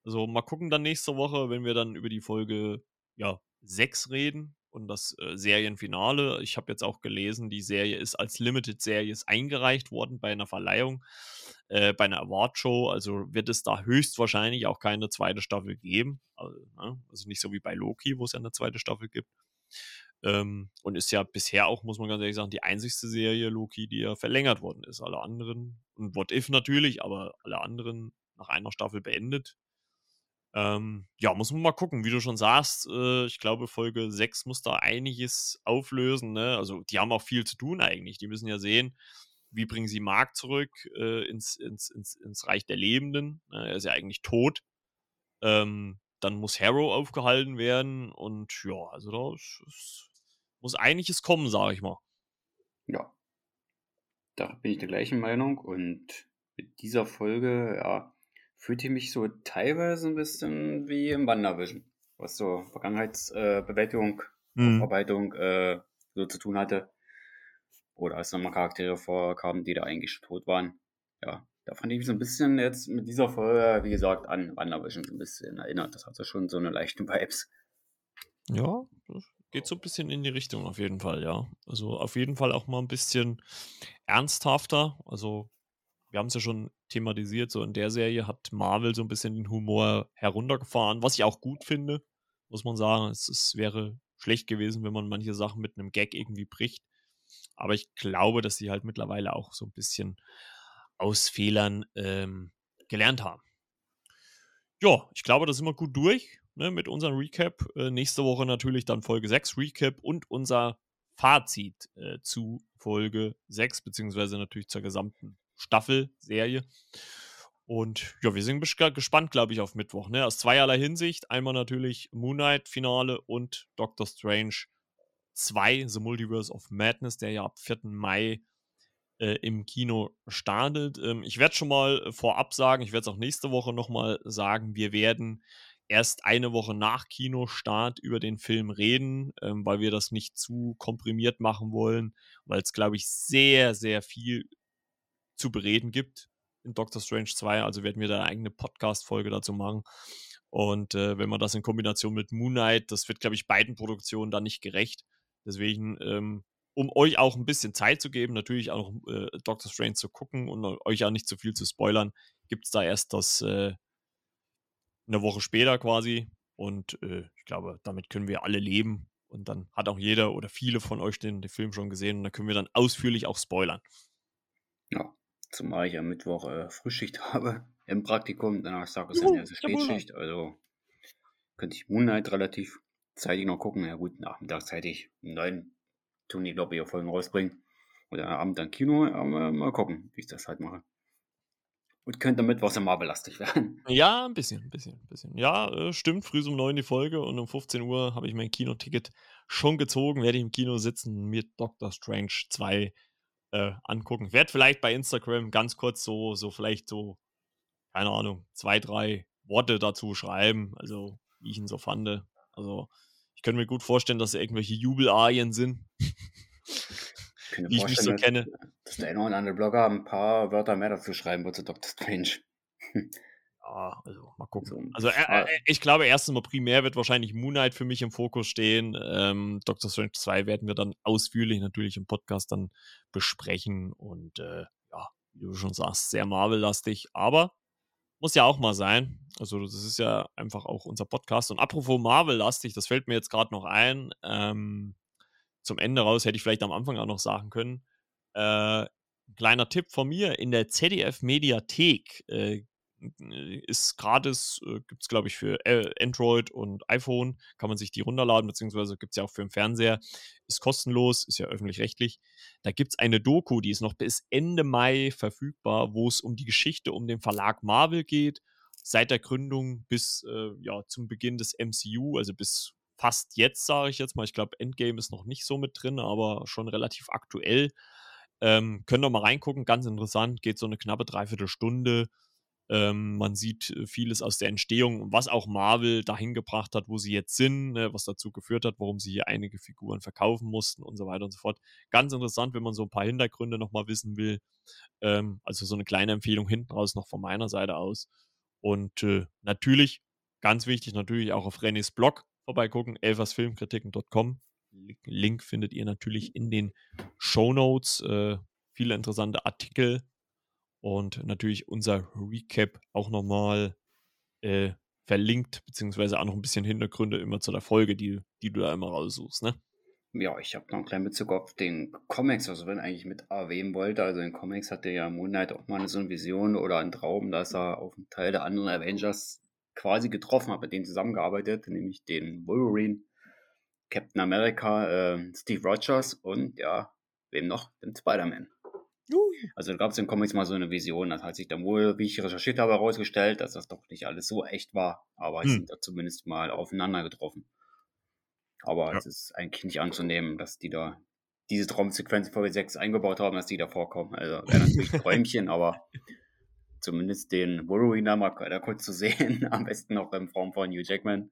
Also 0.03 0.27
mal 0.27 0.41
gucken 0.41 0.69
dann 0.69 0.81
nächste 0.81 1.15
Woche, 1.15 1.49
wenn 1.49 1.65
wir 1.65 1.73
dann 1.73 1.95
über 1.95 2.09
die 2.09 2.21
Folge 2.21 2.83
ja, 3.15 3.39
6 3.61 4.11
reden 4.11 4.56
und 4.69 4.87
das 4.87 5.15
äh, 5.19 5.37
Serienfinale. 5.37 6.41
Ich 6.41 6.57
habe 6.57 6.71
jetzt 6.71 6.83
auch 6.83 7.01
gelesen, 7.01 7.49
die 7.49 7.61
Serie 7.61 7.97
ist 7.97 8.15
als 8.15 8.39
Limited-Serie 8.39 9.15
eingereicht 9.25 9.91
worden 9.91 10.19
bei 10.19 10.31
einer 10.31 10.47
Verleihung, 10.47 11.03
äh, 11.69 11.93
bei 11.93 12.05
einer 12.05 12.21
Awardshow. 12.21 12.89
Also 12.89 13.33
wird 13.33 13.49
es 13.49 13.63
da 13.63 13.81
höchstwahrscheinlich 13.81 14.65
auch 14.65 14.79
keine 14.79 15.09
zweite 15.09 15.41
Staffel 15.41 15.75
geben. 15.75 16.19
Also, 16.35 16.57
ne? 16.77 17.01
also 17.09 17.27
nicht 17.27 17.41
so 17.41 17.51
wie 17.51 17.59
bei 17.59 17.73
Loki, 17.73 18.17
wo 18.17 18.25
es 18.25 18.33
ja 18.33 18.39
eine 18.39 18.51
zweite 18.51 18.79
Staffel 18.79 19.09
gibt. 19.09 19.29
Ähm, 20.23 20.69
und 20.83 20.95
ist 20.95 21.11
ja 21.11 21.23
bisher 21.23 21.67
auch, 21.67 21.83
muss 21.83 21.99
man 21.99 22.09
ganz 22.09 22.21
ehrlich 22.21 22.35
sagen, 22.35 22.49
die 22.49 22.63
einzigste 22.63 23.07
Serie 23.07 23.49
Loki, 23.49 23.87
die 23.87 23.99
ja 23.99 24.15
verlängert 24.15 24.61
worden 24.61 24.83
ist. 24.83 25.01
Alle 25.01 25.19
anderen, 25.21 25.77
und 25.95 26.15
What 26.15 26.31
If 26.31 26.49
natürlich, 26.49 27.03
aber 27.03 27.35
alle 27.43 27.61
anderen 27.61 28.13
nach 28.35 28.49
einer 28.49 28.71
Staffel 28.71 29.01
beendet. 29.01 29.57
Ähm, 30.57 31.05
ja, 31.19 31.35
muss 31.35 31.51
man 31.51 31.61
mal 31.61 31.71
gucken, 31.71 32.03
wie 32.03 32.09
du 32.09 32.19
schon 32.19 32.35
sagst. 32.35 32.87
Äh, 32.89 33.27
ich 33.27 33.37
glaube, 33.37 33.67
Folge 33.67 34.11
6 34.11 34.47
muss 34.47 34.63
da 34.63 34.77
einiges 34.77 35.61
auflösen. 35.65 36.33
Ne? 36.33 36.57
Also, 36.57 36.81
die 36.81 36.97
haben 36.97 37.11
auch 37.11 37.21
viel 37.21 37.43
zu 37.43 37.57
tun 37.57 37.79
eigentlich. 37.79 38.17
Die 38.17 38.27
müssen 38.27 38.47
ja 38.47 38.57
sehen, 38.57 38.97
wie 39.51 39.67
bringen 39.67 39.87
sie 39.87 39.99
Mark 39.99 40.35
zurück 40.35 40.71
äh, 40.97 41.29
ins, 41.29 41.57
ins, 41.57 41.91
ins, 41.91 42.15
ins 42.15 42.47
Reich 42.47 42.65
der 42.65 42.75
Lebenden. 42.75 43.39
Ne? 43.49 43.69
Er 43.69 43.75
ist 43.75 43.83
ja 43.83 43.91
eigentlich 43.91 44.23
tot. 44.23 44.63
Ähm, 45.43 45.99
dann 46.21 46.33
muss 46.33 46.59
Harrow 46.59 46.91
aufgehalten 46.91 47.59
werden. 47.59 48.11
Und 48.11 48.51
ja, 48.63 48.87
also 48.91 49.11
da 49.11 49.35
ist, 49.35 49.61
ist, 49.67 50.09
muss 50.59 50.73
einiges 50.73 51.21
kommen, 51.21 51.49
sage 51.49 51.75
ich 51.75 51.83
mal. 51.83 51.99
Ja, 52.87 53.13
da 54.35 54.55
bin 54.63 54.71
ich 54.71 54.79
der 54.79 54.87
gleichen 54.87 55.19
Meinung 55.19 55.59
und 55.59 56.27
mit 56.55 56.79
dieser 56.81 57.05
Folge, 57.05 57.75
ja, 57.77 58.16
fühlte 58.57 58.87
ich 58.87 58.91
mich 58.91 59.11
so 59.11 59.27
teilweise 59.27 60.07
ein 60.07 60.15
bisschen 60.15 60.87
wie 60.89 61.09
im 61.09 61.27
WandaVision, 61.27 61.85
was 62.17 62.37
so 62.37 62.65
Vergangenheitsbewältigung, 62.71 64.23
Mhm. 64.55 64.81
Aufarbeitung 64.81 65.33
äh, 65.33 65.79
so 66.15 66.25
zu 66.25 66.39
tun 66.39 66.57
hatte. 66.57 66.89
Oder 67.95 68.17
als 68.17 68.31
nochmal 68.31 68.51
Charaktere 68.51 68.97
vorkamen, 68.97 69.63
die 69.63 69.73
da 69.73 69.83
eigentlich 69.83 70.11
schon 70.11 70.27
tot 70.27 70.47
waren. 70.47 70.79
Ja, 71.23 71.47
da 71.65 71.75
fand 71.75 71.91
ich 71.91 71.97
mich 71.97 72.07
so 72.07 72.13
ein 72.13 72.19
bisschen 72.19 72.59
jetzt 72.59 72.87
mit 72.87 73.07
dieser 73.07 73.29
Folge, 73.29 73.83
wie 73.83 73.89
gesagt, 73.89 74.27
an 74.27 74.55
WandaVision 74.55 75.03
so 75.03 75.13
ein 75.13 75.17
bisschen 75.17 75.57
erinnert. 75.57 75.95
Das 75.95 76.05
hatte 76.05 76.23
schon 76.25 76.49
so 76.49 76.57
eine 76.57 76.69
leichte 76.69 77.07
Vibes. 77.07 77.49
Ja, 78.49 78.85
das 79.07 79.23
geht 79.51 79.67
so 79.67 79.75
ein 79.75 79.81
bisschen 79.81 80.09
in 80.09 80.23
die 80.23 80.29
Richtung 80.29 80.65
auf 80.65 80.77
jeden 80.79 80.99
Fall, 80.99 81.23
ja. 81.23 81.47
Also 81.65 81.97
auf 81.97 82.15
jeden 82.15 82.35
Fall 82.35 82.51
auch 82.51 82.67
mal 82.67 82.79
ein 82.79 82.87
bisschen 82.87 83.41
ernsthafter. 84.05 84.99
Also 85.05 85.49
wir 86.09 86.19
haben 86.19 86.27
es 86.27 86.33
ja 86.33 86.39
schon 86.39 86.71
thematisiert, 86.89 87.51
so 87.51 87.63
in 87.63 87.73
der 87.73 87.89
Serie 87.89 88.27
hat 88.27 88.51
Marvel 88.51 88.95
so 88.95 89.01
ein 89.01 89.07
bisschen 89.07 89.35
den 89.35 89.49
Humor 89.49 90.09
heruntergefahren, 90.13 91.03
was 91.03 91.15
ich 91.15 91.23
auch 91.23 91.41
gut 91.41 91.63
finde, 91.65 92.03
muss 92.49 92.63
man 92.63 92.77
sagen. 92.77 93.11
Es, 93.11 93.27
es 93.27 93.55
wäre 93.55 93.99
schlecht 94.17 94.47
gewesen, 94.47 94.83
wenn 94.83 94.93
man 94.93 95.09
manche 95.09 95.33
Sachen 95.33 95.61
mit 95.61 95.77
einem 95.77 95.91
Gag 95.91 96.13
irgendwie 96.13 96.45
bricht. 96.45 96.83
Aber 97.55 97.73
ich 97.73 97.93
glaube, 97.95 98.41
dass 98.41 98.55
sie 98.55 98.69
halt 98.69 98.83
mittlerweile 98.83 99.33
auch 99.35 99.53
so 99.53 99.65
ein 99.65 99.71
bisschen 99.71 100.17
aus 100.97 101.27
Fehlern 101.27 101.85
ähm, 101.95 102.51
gelernt 102.87 103.23
haben. 103.23 103.41
Ja, 104.81 105.09
ich 105.13 105.23
glaube, 105.23 105.45
da 105.45 105.53
sind 105.53 105.65
wir 105.65 105.73
gut 105.73 105.95
durch 105.95 106.39
ne, 106.55 106.71
mit 106.71 106.87
unserem 106.87 107.17
Recap. 107.17 107.65
Äh, 107.75 107.91
nächste 107.91 108.23
Woche 108.23 108.45
natürlich 108.45 108.85
dann 108.85 109.01
Folge 109.01 109.27
6 109.27 109.57
Recap 109.57 109.99
und 110.01 110.29
unser 110.29 110.79
Fazit 111.15 111.89
äh, 111.95 112.19
zu 112.21 112.61
Folge 112.77 113.35
6, 113.49 113.81
beziehungsweise 113.81 114.37
natürlich 114.37 114.67
zur 114.69 114.81
gesamten 114.81 115.37
Staffel, 115.57 116.09
Serie. 116.19 116.63
Und 117.65 118.15
ja, 118.23 118.33
wir 118.33 118.43
sind 118.43 118.61
gespannt, 118.61 119.31
glaube 119.31 119.51
ich, 119.51 119.59
auf 119.59 119.75
Mittwoch. 119.75 120.07
Ne? 120.07 120.25
Aus 120.25 120.37
zweierlei 120.37 120.79
Hinsicht. 120.79 121.29
Einmal 121.29 121.53
natürlich 121.53 122.09
Moon 122.13 122.37
Knight 122.37 122.69
Finale 122.69 123.19
und 123.21 123.67
Doctor 123.75 124.07
Strange 124.07 124.55
2, 125.33 125.85
The 125.87 125.99
Multiverse 125.99 126.51
of 126.51 126.71
Madness, 126.71 127.17
der 127.17 127.31
ja 127.31 127.43
ab 127.43 127.59
4. 127.59 127.79
Mai 127.83 128.41
äh, 129.19 129.37
im 129.41 129.65
Kino 129.65 130.15
startet. 130.27 130.97
Ähm, 130.97 131.23
ich 131.23 131.39
werde 131.39 131.55
schon 131.55 131.67
mal 131.67 132.11
vorab 132.11 132.53
sagen, 132.53 132.83
ich 132.83 132.93
werde 132.93 133.01
es 133.01 133.07
auch 133.13 133.17
nächste 133.17 133.51
Woche 133.51 133.73
nochmal 133.73 134.19
sagen, 134.23 134.75
wir 134.75 134.93
werden 134.93 135.43
erst 135.89 136.25
eine 136.25 136.53
Woche 136.53 136.73
nach 136.73 137.07
Kinostart 137.07 137.99
über 137.99 138.19
den 138.19 138.37
Film 138.37 138.69
reden, 138.69 139.33
ähm, 139.41 139.65
weil 139.65 139.79
wir 139.79 139.91
das 139.91 140.11
nicht 140.11 140.37
zu 140.37 140.75
komprimiert 140.77 141.39
machen 141.39 141.71
wollen, 141.71 142.13
weil 142.45 142.61
es, 142.61 142.73
glaube 142.73 142.95
ich, 142.95 143.07
sehr, 143.07 143.73
sehr 143.75 144.01
viel 144.01 144.49
zu 145.37 145.51
bereden 145.51 145.91
gibt 145.91 146.29
in 146.63 146.73
Doctor 146.73 147.01
Strange 147.01 147.31
2. 147.33 147.63
Also 147.63 147.83
werden 147.83 148.01
wir 148.01 148.07
da 148.07 148.21
eine 148.21 148.29
eigene 148.29 148.51
Podcast-Folge 148.51 149.29
dazu 149.29 149.53
machen. 149.53 149.83
Und 150.49 150.95
äh, 150.95 151.17
wenn 151.17 151.29
man 151.29 151.39
das 151.39 151.55
in 151.55 151.61
Kombination 151.61 152.13
mit 152.13 152.31
Moon 152.31 152.53
Knight, 152.53 152.91
das 152.91 153.07
wird, 153.07 153.19
glaube 153.19 153.35
ich, 153.35 153.47
beiden 153.47 153.75
Produktionen 153.75 154.31
dann 154.31 154.43
nicht 154.43 154.61
gerecht. 154.61 155.03
Deswegen, 155.45 155.97
ähm, 156.01 156.43
um 156.73 156.91
euch 156.95 157.17
auch 157.17 157.35
ein 157.35 157.45
bisschen 157.45 157.73
Zeit 157.73 158.01
zu 158.01 158.09
geben, 158.09 158.33
natürlich 158.33 158.71
auch 158.71 158.93
äh, 159.07 159.27
Doctor 159.43 159.71
Strange 159.71 159.93
zu 159.93 160.09
gucken 160.09 160.49
und 160.49 160.63
euch 160.85 161.03
auch 161.03 161.11
nicht 161.11 161.27
zu 161.27 161.37
viel 161.37 161.53
zu 161.53 161.65
spoilern, 161.65 162.13
gibt 162.47 162.65
es 162.65 162.71
da 162.71 162.83
erst 162.83 163.13
das 163.13 163.41
äh, 163.41 163.73
eine 165.07 165.21
Woche 165.21 165.41
später 165.41 165.77
quasi. 165.79 166.29
Und 166.55 166.97
äh, 167.01 167.23
ich 167.35 167.45
glaube, 167.45 167.79
damit 167.83 168.09
können 168.09 168.27
wir 168.27 168.43
alle 168.43 168.59
leben. 168.59 169.09
Und 169.27 169.49
dann 169.49 169.69
hat 169.73 169.89
auch 169.89 169.99
jeder 169.99 170.33
oder 170.33 170.49
viele 170.49 170.79
von 170.79 171.01
euch 171.01 171.19
den, 171.19 171.41
den 171.41 171.49
Film 171.49 171.73
schon 171.73 171.89
gesehen 171.89 172.17
und 172.17 172.23
dann 172.23 172.31
können 172.31 172.47
wir 172.47 172.55
dann 172.55 172.69
ausführlich 172.73 173.25
auch 173.25 173.37
spoilern. 173.37 173.81
Ja, 174.89 175.13
zumal 175.49 175.87
ich 175.87 175.97
am 175.97 176.07
Mittwoch 176.07 176.49
äh, 176.49 176.69
Frühschicht 176.69 177.19
habe 177.33 177.65
im 177.85 178.03
Praktikum, 178.03 178.63
danach 178.63 178.87
sage 178.87 179.13
ich, 179.13 179.21
es 179.21 179.51
ist 179.51 179.63
eine 179.63 179.77
Spätschicht, 179.77 180.13
also 180.13 180.57
könnte 181.55 181.75
ich 181.75 181.89
Moonlight 181.89 182.31
relativ 182.31 182.79
zeitig 183.15 183.45
noch 183.45 183.57
gucken. 183.57 183.85
Ja 183.85 183.95
gut, 183.95 184.19
nachmittagszeitig 184.19 185.09
um 185.21 185.33
neun 185.33 185.71
tun 186.27 186.43
die 186.43 186.53
Lobby 186.53 186.83
Folgen 186.85 187.09
rausbringen. 187.09 187.63
Oder 188.09 188.27
am 188.27 188.39
Abend 188.39 188.59
dann 188.59 188.71
Kino, 188.71 189.05
aber 189.05 189.51
mal 189.51 189.71
gucken, 189.73 190.11
wie 190.13 190.21
ich 190.21 190.27
das 190.27 190.47
halt 190.47 190.61
mache. 190.61 190.81
Und 192.05 192.21
könnte 192.21 192.41
Mittwoch 192.41 192.71
sehr 192.71 192.81
Marvel-lastig 192.81 193.39
werden. 193.39 193.83
Ja, 193.87 194.25
ein 194.25 194.33
bisschen, 194.33 194.63
ein 194.63 194.69
bisschen, 194.69 194.93
ein 194.93 195.07
bisschen. 195.09 195.37
Ja, 195.37 195.69
äh, 195.73 195.91
stimmt, 195.91 196.23
früh 196.23 196.41
um 196.47 196.55
neun 196.55 196.77
die 196.77 196.83
Folge 196.83 197.19
und 197.21 197.37
um 197.37 197.47
15 197.47 197.81
Uhr 197.81 198.15
habe 198.15 198.27
ich 198.27 198.33
mein 198.33 198.49
Kinoticket 198.49 199.09
schon 199.47 199.77
gezogen, 199.77 200.23
werde 200.23 200.37
ich 200.37 200.43
im 200.43 200.51
Kino 200.51 200.77
sitzen 200.77 201.25
mit 201.25 201.49
Doctor 201.59 201.91
Strange 201.91 202.31
2 202.49 202.93
äh, 203.51 203.71
angucken. 203.83 204.33
Werde 204.33 204.51
vielleicht 204.51 204.81
bei 204.81 204.93
Instagram 204.93 205.51
ganz 205.51 205.77
kurz 205.77 206.03
so, 206.03 206.35
so 206.35 206.51
vielleicht 206.51 206.87
so, 206.87 207.17
keine 207.93 208.09
Ahnung, 208.09 208.45
zwei, 208.53 208.79
drei 208.79 209.25
Worte 209.43 209.79
dazu 209.79 210.13
schreiben, 210.13 210.73
also 210.77 211.19
wie 211.39 211.51
ich 211.51 211.57
ihn 211.57 211.67
so 211.67 211.77
fand. 211.77 212.23
Also 212.51 212.89
ich 213.35 213.41
könnte 213.41 213.59
mir 213.59 213.67
gut 213.67 213.83
vorstellen, 213.83 214.19
dass 214.19 214.33
er 214.33 214.41
irgendwelche 214.41 214.73
Jubelarien 214.73 215.53
sind. 215.53 215.85
wie 217.57 217.77
ich 217.77 217.83
mich 217.85 217.97
so 218.01 218.15
kenne. 218.15 218.45
Dass 218.83 218.97
der 218.97 219.09
eine 219.09 219.19
oder 219.19 219.37
andere 219.37 219.55
Blogger 219.55 219.85
ein 219.85 220.03
paar 220.03 220.51
Wörter 220.51 220.75
mehr 220.75 220.89
dazu 220.89 221.13
schreiben 221.13 221.45
wird 221.45 221.55
zu 221.55 221.63
Dr. 221.63 221.89
Strange. 221.89 222.29
ja, 223.67 224.01
also 224.05 224.33
mal 224.37 224.47
gucken. 224.47 224.91
Also 224.93 225.09
äh, 225.09 225.41
äh, 225.41 225.45
ich 225.65 225.81
glaube, 225.81 226.05
erstens 226.05 226.33
mal 226.33 226.41
primär 226.41 226.83
wird 226.83 226.95
wahrscheinlich 226.95 227.33
Moonlight 227.33 227.73
für 227.73 227.85
mich 227.85 228.01
im 228.01 228.11
Fokus 228.11 228.47
stehen. 228.47 228.97
Ähm, 229.01 229.59
Doctor 229.65 229.89
Strange 229.89 230.11
2 230.13 230.45
werden 230.45 230.67
wir 230.67 230.75
dann 230.75 230.93
ausführlich 231.03 231.59
natürlich 231.59 231.97
im 231.97 232.05
Podcast 232.05 232.51
dann 232.51 232.71
besprechen 233.11 233.93
und 233.93 234.39
äh, 234.39 234.63
ja, 234.91 235.09
wie 235.33 235.45
du 235.45 235.53
schon 235.53 235.73
sagst, 235.73 236.11
sehr 236.11 236.25
Marvel-lastig, 236.25 237.07
aber 237.13 237.53
muss 238.19 238.35
ja 238.35 238.45
auch 238.45 238.57
mal 238.57 238.73
sein. 238.73 239.19
Also, 239.39 239.61
das 239.61 239.73
ist 239.73 239.99
ja 239.99 240.27
einfach 240.35 240.65
auch 240.65 240.85
unser 240.85 241.05
Podcast. 241.05 241.51
Und 241.51 241.59
apropos 241.59 241.99
Marvel-lastig, 241.99 242.73
das 242.73 242.87
fällt 242.87 243.07
mir 243.07 243.13
jetzt 243.13 243.29
gerade 243.29 243.53
noch 243.53 243.65
ein. 243.65 244.11
Ähm, 244.23 244.95
zum 245.61 245.77
Ende 245.77 246.01
raus 246.01 246.25
hätte 246.25 246.35
ich 246.35 246.43
vielleicht 246.43 246.63
am 246.63 246.71
Anfang 246.71 246.97
auch 246.97 247.05
noch 247.05 247.19
sagen 247.19 247.49
können. 247.49 247.85
Äh, 248.33 248.85
kleiner 249.35 249.69
Tipp 249.69 249.91
von 249.91 250.07
mir: 250.07 250.39
In 250.39 250.51
der 250.51 250.67
ZDF-Mediathek 250.67 252.23
äh, 252.27 252.63
ist 253.67 253.97
gratis, 253.97 254.59
äh, 254.65 254.79
gibt 254.87 255.03
es 255.03 255.07
glaube 255.07 255.27
ich 255.27 255.37
für 255.37 255.57
Android 256.01 256.51
und 256.51 256.89
iPhone, 256.89 257.37
kann 257.57 257.69
man 257.69 257.77
sich 257.77 257.91
die 257.91 258.01
runterladen, 258.01 258.47
beziehungsweise 258.47 258.97
gibt 258.97 259.13
es 259.13 259.17
ja 259.17 259.23
auch 259.23 259.29
für 259.29 259.43
den 259.43 259.51
Fernseher, 259.51 259.99
ist 260.47 260.61
kostenlos, 260.61 261.25
ist 261.27 261.37
ja 261.37 261.47
öffentlich-rechtlich. 261.47 262.19
Da 262.63 262.71
gibt 262.71 262.93
es 262.93 262.99
eine 262.99 263.19
Doku, 263.19 263.61
die 263.61 263.71
ist 263.71 263.81
noch 263.81 263.93
bis 263.93 264.25
Ende 264.29 264.63
Mai 264.63 265.11
verfügbar, 265.11 265.93
wo 265.93 266.07
es 266.07 266.21
um 266.21 266.35
die 266.35 266.45
Geschichte 266.45 266.91
um 266.91 267.07
den 267.07 267.19
Verlag 267.19 267.63
Marvel 267.63 268.03
geht, 268.03 268.41
seit 268.83 269.11
der 269.11 269.19
Gründung 269.19 269.85
bis 269.89 270.23
äh, 270.27 270.51
ja, 270.61 270.81
zum 270.87 271.07
Beginn 271.07 271.37
des 271.37 271.53
MCU, 271.57 272.17
also 272.17 272.33
bis 272.33 272.73
fast 272.97 273.37
jetzt, 273.37 273.65
sage 273.65 273.89
ich 273.89 273.99
jetzt 273.99 274.15
mal. 274.15 274.23
Ich 274.23 274.33
glaube, 274.33 274.59
Endgame 274.59 274.97
ist 274.97 275.11
noch 275.11 275.25
nicht 275.25 275.45
so 275.45 275.57
mit 275.57 275.71
drin, 275.75 275.99
aber 275.99 276.43
schon 276.45 276.67
relativ 276.67 277.09
aktuell. 277.09 277.71
Ähm, 278.41 278.83
könnt 278.85 279.03
ihr 279.03 279.09
mal 279.09 279.23
reingucken, 279.23 279.65
ganz 279.65 279.85
interessant, 279.85 280.41
geht 280.41 280.59
so 280.59 280.65
eine 280.65 280.77
knappe 280.77 281.05
Dreiviertelstunde. 281.05 282.07
Ähm, 282.69 283.17
man 283.17 283.35
sieht 283.35 283.69
äh, 283.69 283.87
vieles 283.87 284.21
aus 284.21 284.37
der 284.37 284.49
Entstehung, 284.49 285.11
was 285.11 285.27
auch 285.29 285.47
Marvel 285.47 286.03
dahin 286.03 286.33
gebracht 286.33 286.75
hat, 286.75 286.89
wo 286.89 286.97
sie 286.97 287.13
jetzt 287.13 287.35
sind, 287.37 287.71
ne, 287.71 287.93
was 287.93 288.03
dazu 288.03 288.31
geführt 288.31 288.65
hat, 288.65 288.75
warum 288.77 288.99
sie 288.99 289.11
hier 289.11 289.27
einige 289.27 289.57
Figuren 289.57 290.01
verkaufen 290.01 290.49
mussten 290.49 290.83
und 290.83 290.97
so 290.97 291.07
weiter 291.07 291.25
und 291.25 291.31
so 291.31 291.39
fort. 291.39 291.59
Ganz 291.91 292.11
interessant, 292.11 292.53
wenn 292.53 292.63
man 292.63 292.73
so 292.73 292.83
ein 292.83 292.89
paar 292.89 293.05
Hintergründe 293.05 293.57
nochmal 293.57 293.87
wissen 293.87 294.17
will. 294.17 294.39
Ähm, 295.01 295.39
also 295.43 295.65
so 295.65 295.75
eine 295.75 295.85
kleine 295.85 296.11
Empfehlung 296.11 296.49
hinten 296.49 296.73
raus 296.73 296.95
noch 296.95 297.07
von 297.07 297.21
meiner 297.21 297.47
Seite 297.47 297.77
aus. 297.77 298.09
Und 298.59 299.01
äh, 299.03 299.25
natürlich, 299.43 300.01
ganz 300.41 300.67
wichtig, 300.67 300.93
natürlich 300.93 301.31
auch 301.31 301.45
auf 301.45 301.61
Renés 301.61 301.93
Blog 301.93 302.25
vorbeigucken, 302.43 302.97
elversfilmkritiken.com. 303.01 304.41
Link 305.05 305.43
findet 305.43 305.73
ihr 305.73 305.85
natürlich 305.85 306.35
in 306.35 306.51
den 306.51 306.73
Show 307.17 307.53
Notes. 307.53 308.01
Äh, 308.01 308.37
viele 308.73 308.95
interessante 308.95 309.45
Artikel 309.45 310.01
und 310.95 311.21
natürlich 311.25 311.67
unser 311.67 312.07
Recap 312.15 312.79
auch 312.93 313.09
nochmal 313.09 313.75
äh, 314.41 314.71
verlinkt, 315.05 315.65
beziehungsweise 315.65 316.17
auch 316.17 316.23
noch 316.23 316.33
ein 316.33 316.41
bisschen 316.41 316.63
Hintergründe 316.63 317.19
immer 317.19 317.41
zu 317.41 317.51
der 317.51 317.59
Folge, 317.59 317.97
die, 317.97 318.21
die 318.41 318.53
du 318.53 318.61
da 318.61 318.73
immer 318.73 318.87
raussuchst, 318.87 319.43
ne? 319.43 319.53
Ja, 320.13 320.39
ich 320.39 320.55
habe 320.55 320.65
noch 320.69 320.77
einen 320.77 320.85
kleinen 320.85 321.03
Bezug 321.03 321.33
auf 321.33 321.53
den 321.53 321.91
Comics, 322.07 322.47
was 322.47 322.61
ich 322.61 322.67
eigentlich 322.69 323.03
mit 323.03 323.25
erwähnen 323.29 323.73
wollte. 323.73 324.01
Also 324.03 324.21
in 324.21 324.31
Comics 324.31 324.71
hatte 324.71 324.89
ja 324.89 325.09
Moon 325.09 325.29
Knight 325.29 325.51
auch 325.51 325.67
mal 325.67 325.85
so 325.89 325.99
eine 325.99 326.07
Vision 326.07 326.55
oder 326.55 326.79
einen 326.79 326.93
Traum, 326.93 327.31
dass 327.31 327.53
er 327.53 327.79
auf 327.79 327.93
einen 327.97 328.09
Teil 328.09 328.31
der 328.31 328.43
anderen 328.43 328.69
Avengers 328.69 329.43
quasi 329.75 330.07
getroffen 330.07 330.53
hat, 330.53 330.61
mit 330.61 330.71
denen 330.71 330.85
zusammengearbeitet, 330.85 331.67
nämlich 331.67 332.05
den 332.05 332.47
Wolverine, 332.47 333.01
Captain 333.89 334.21
America, 334.21 335.15
äh, 335.15 335.33
Steve 335.35 335.67
Rogers 335.67 336.13
und 336.13 336.57
ja, 336.57 336.93
wem 337.31 337.47
noch? 337.47 337.71
Den 337.83 337.93
Spider-Man. 337.93 338.47
Also 339.55 339.71
da 339.71 339.77
gab 339.77 339.91
es 339.91 339.97
in 339.97 340.07
Comics 340.07 340.33
mal 340.33 340.45
so 340.45 340.53
eine 340.53 340.69
Vision, 340.69 341.09
das 341.09 341.23
hat 341.23 341.35
sich 341.35 341.47
dann 341.47 341.63
wohl, 341.63 341.97
wie 341.97 342.05
ich 342.05 342.21
recherchiert 342.21 342.59
habe, 342.59 342.73
herausgestellt, 342.73 343.41
dass 343.41 343.53
das 343.53 343.67
doch 343.67 343.81
nicht 343.89 344.07
alles 344.07 344.27
so 344.27 344.45
echt 344.45 344.73
war, 344.73 345.05
aber 345.15 345.43
hm. 345.43 345.49
sind 345.49 345.69
da 345.69 345.79
zumindest 345.79 346.27
mal 346.27 346.51
aufeinander 346.51 347.03
getroffen. 347.03 347.45
Aber 348.63 348.91
ja. 348.91 348.97
es 348.97 349.05
ist 349.05 349.31
eigentlich 349.35 349.63
nicht 349.63 349.79
anzunehmen, 349.79 350.37
dass 350.37 350.57
die 350.57 350.69
da 350.69 350.99
diese 351.49 351.67
Traumsequenz 351.67 352.29
vor 352.29 352.47
6 352.47 352.75
eingebaut 352.75 353.19
haben, 353.19 353.35
dass 353.35 353.45
die 353.45 353.57
da 353.57 353.67
vorkommen. 353.67 354.15
Also 354.15 354.45
wäre 354.47 354.59
natürlich 354.59 354.93
ein 354.93 355.01
Träumchen, 355.01 355.47
aber 355.49 355.87
zumindest 356.79 357.31
den 357.31 357.67
Wolverine 357.69 358.17
mal 358.17 358.35
da 358.49 358.59
kurz 358.59 358.83
zu 358.83 358.91
sehen, 358.91 359.47
am 359.51 359.65
besten 359.65 359.93
noch 359.93 360.11
in 360.13 360.27
Form 360.27 360.53
von 360.53 360.69
Hugh 360.71 360.83
Jackman. 360.83 361.31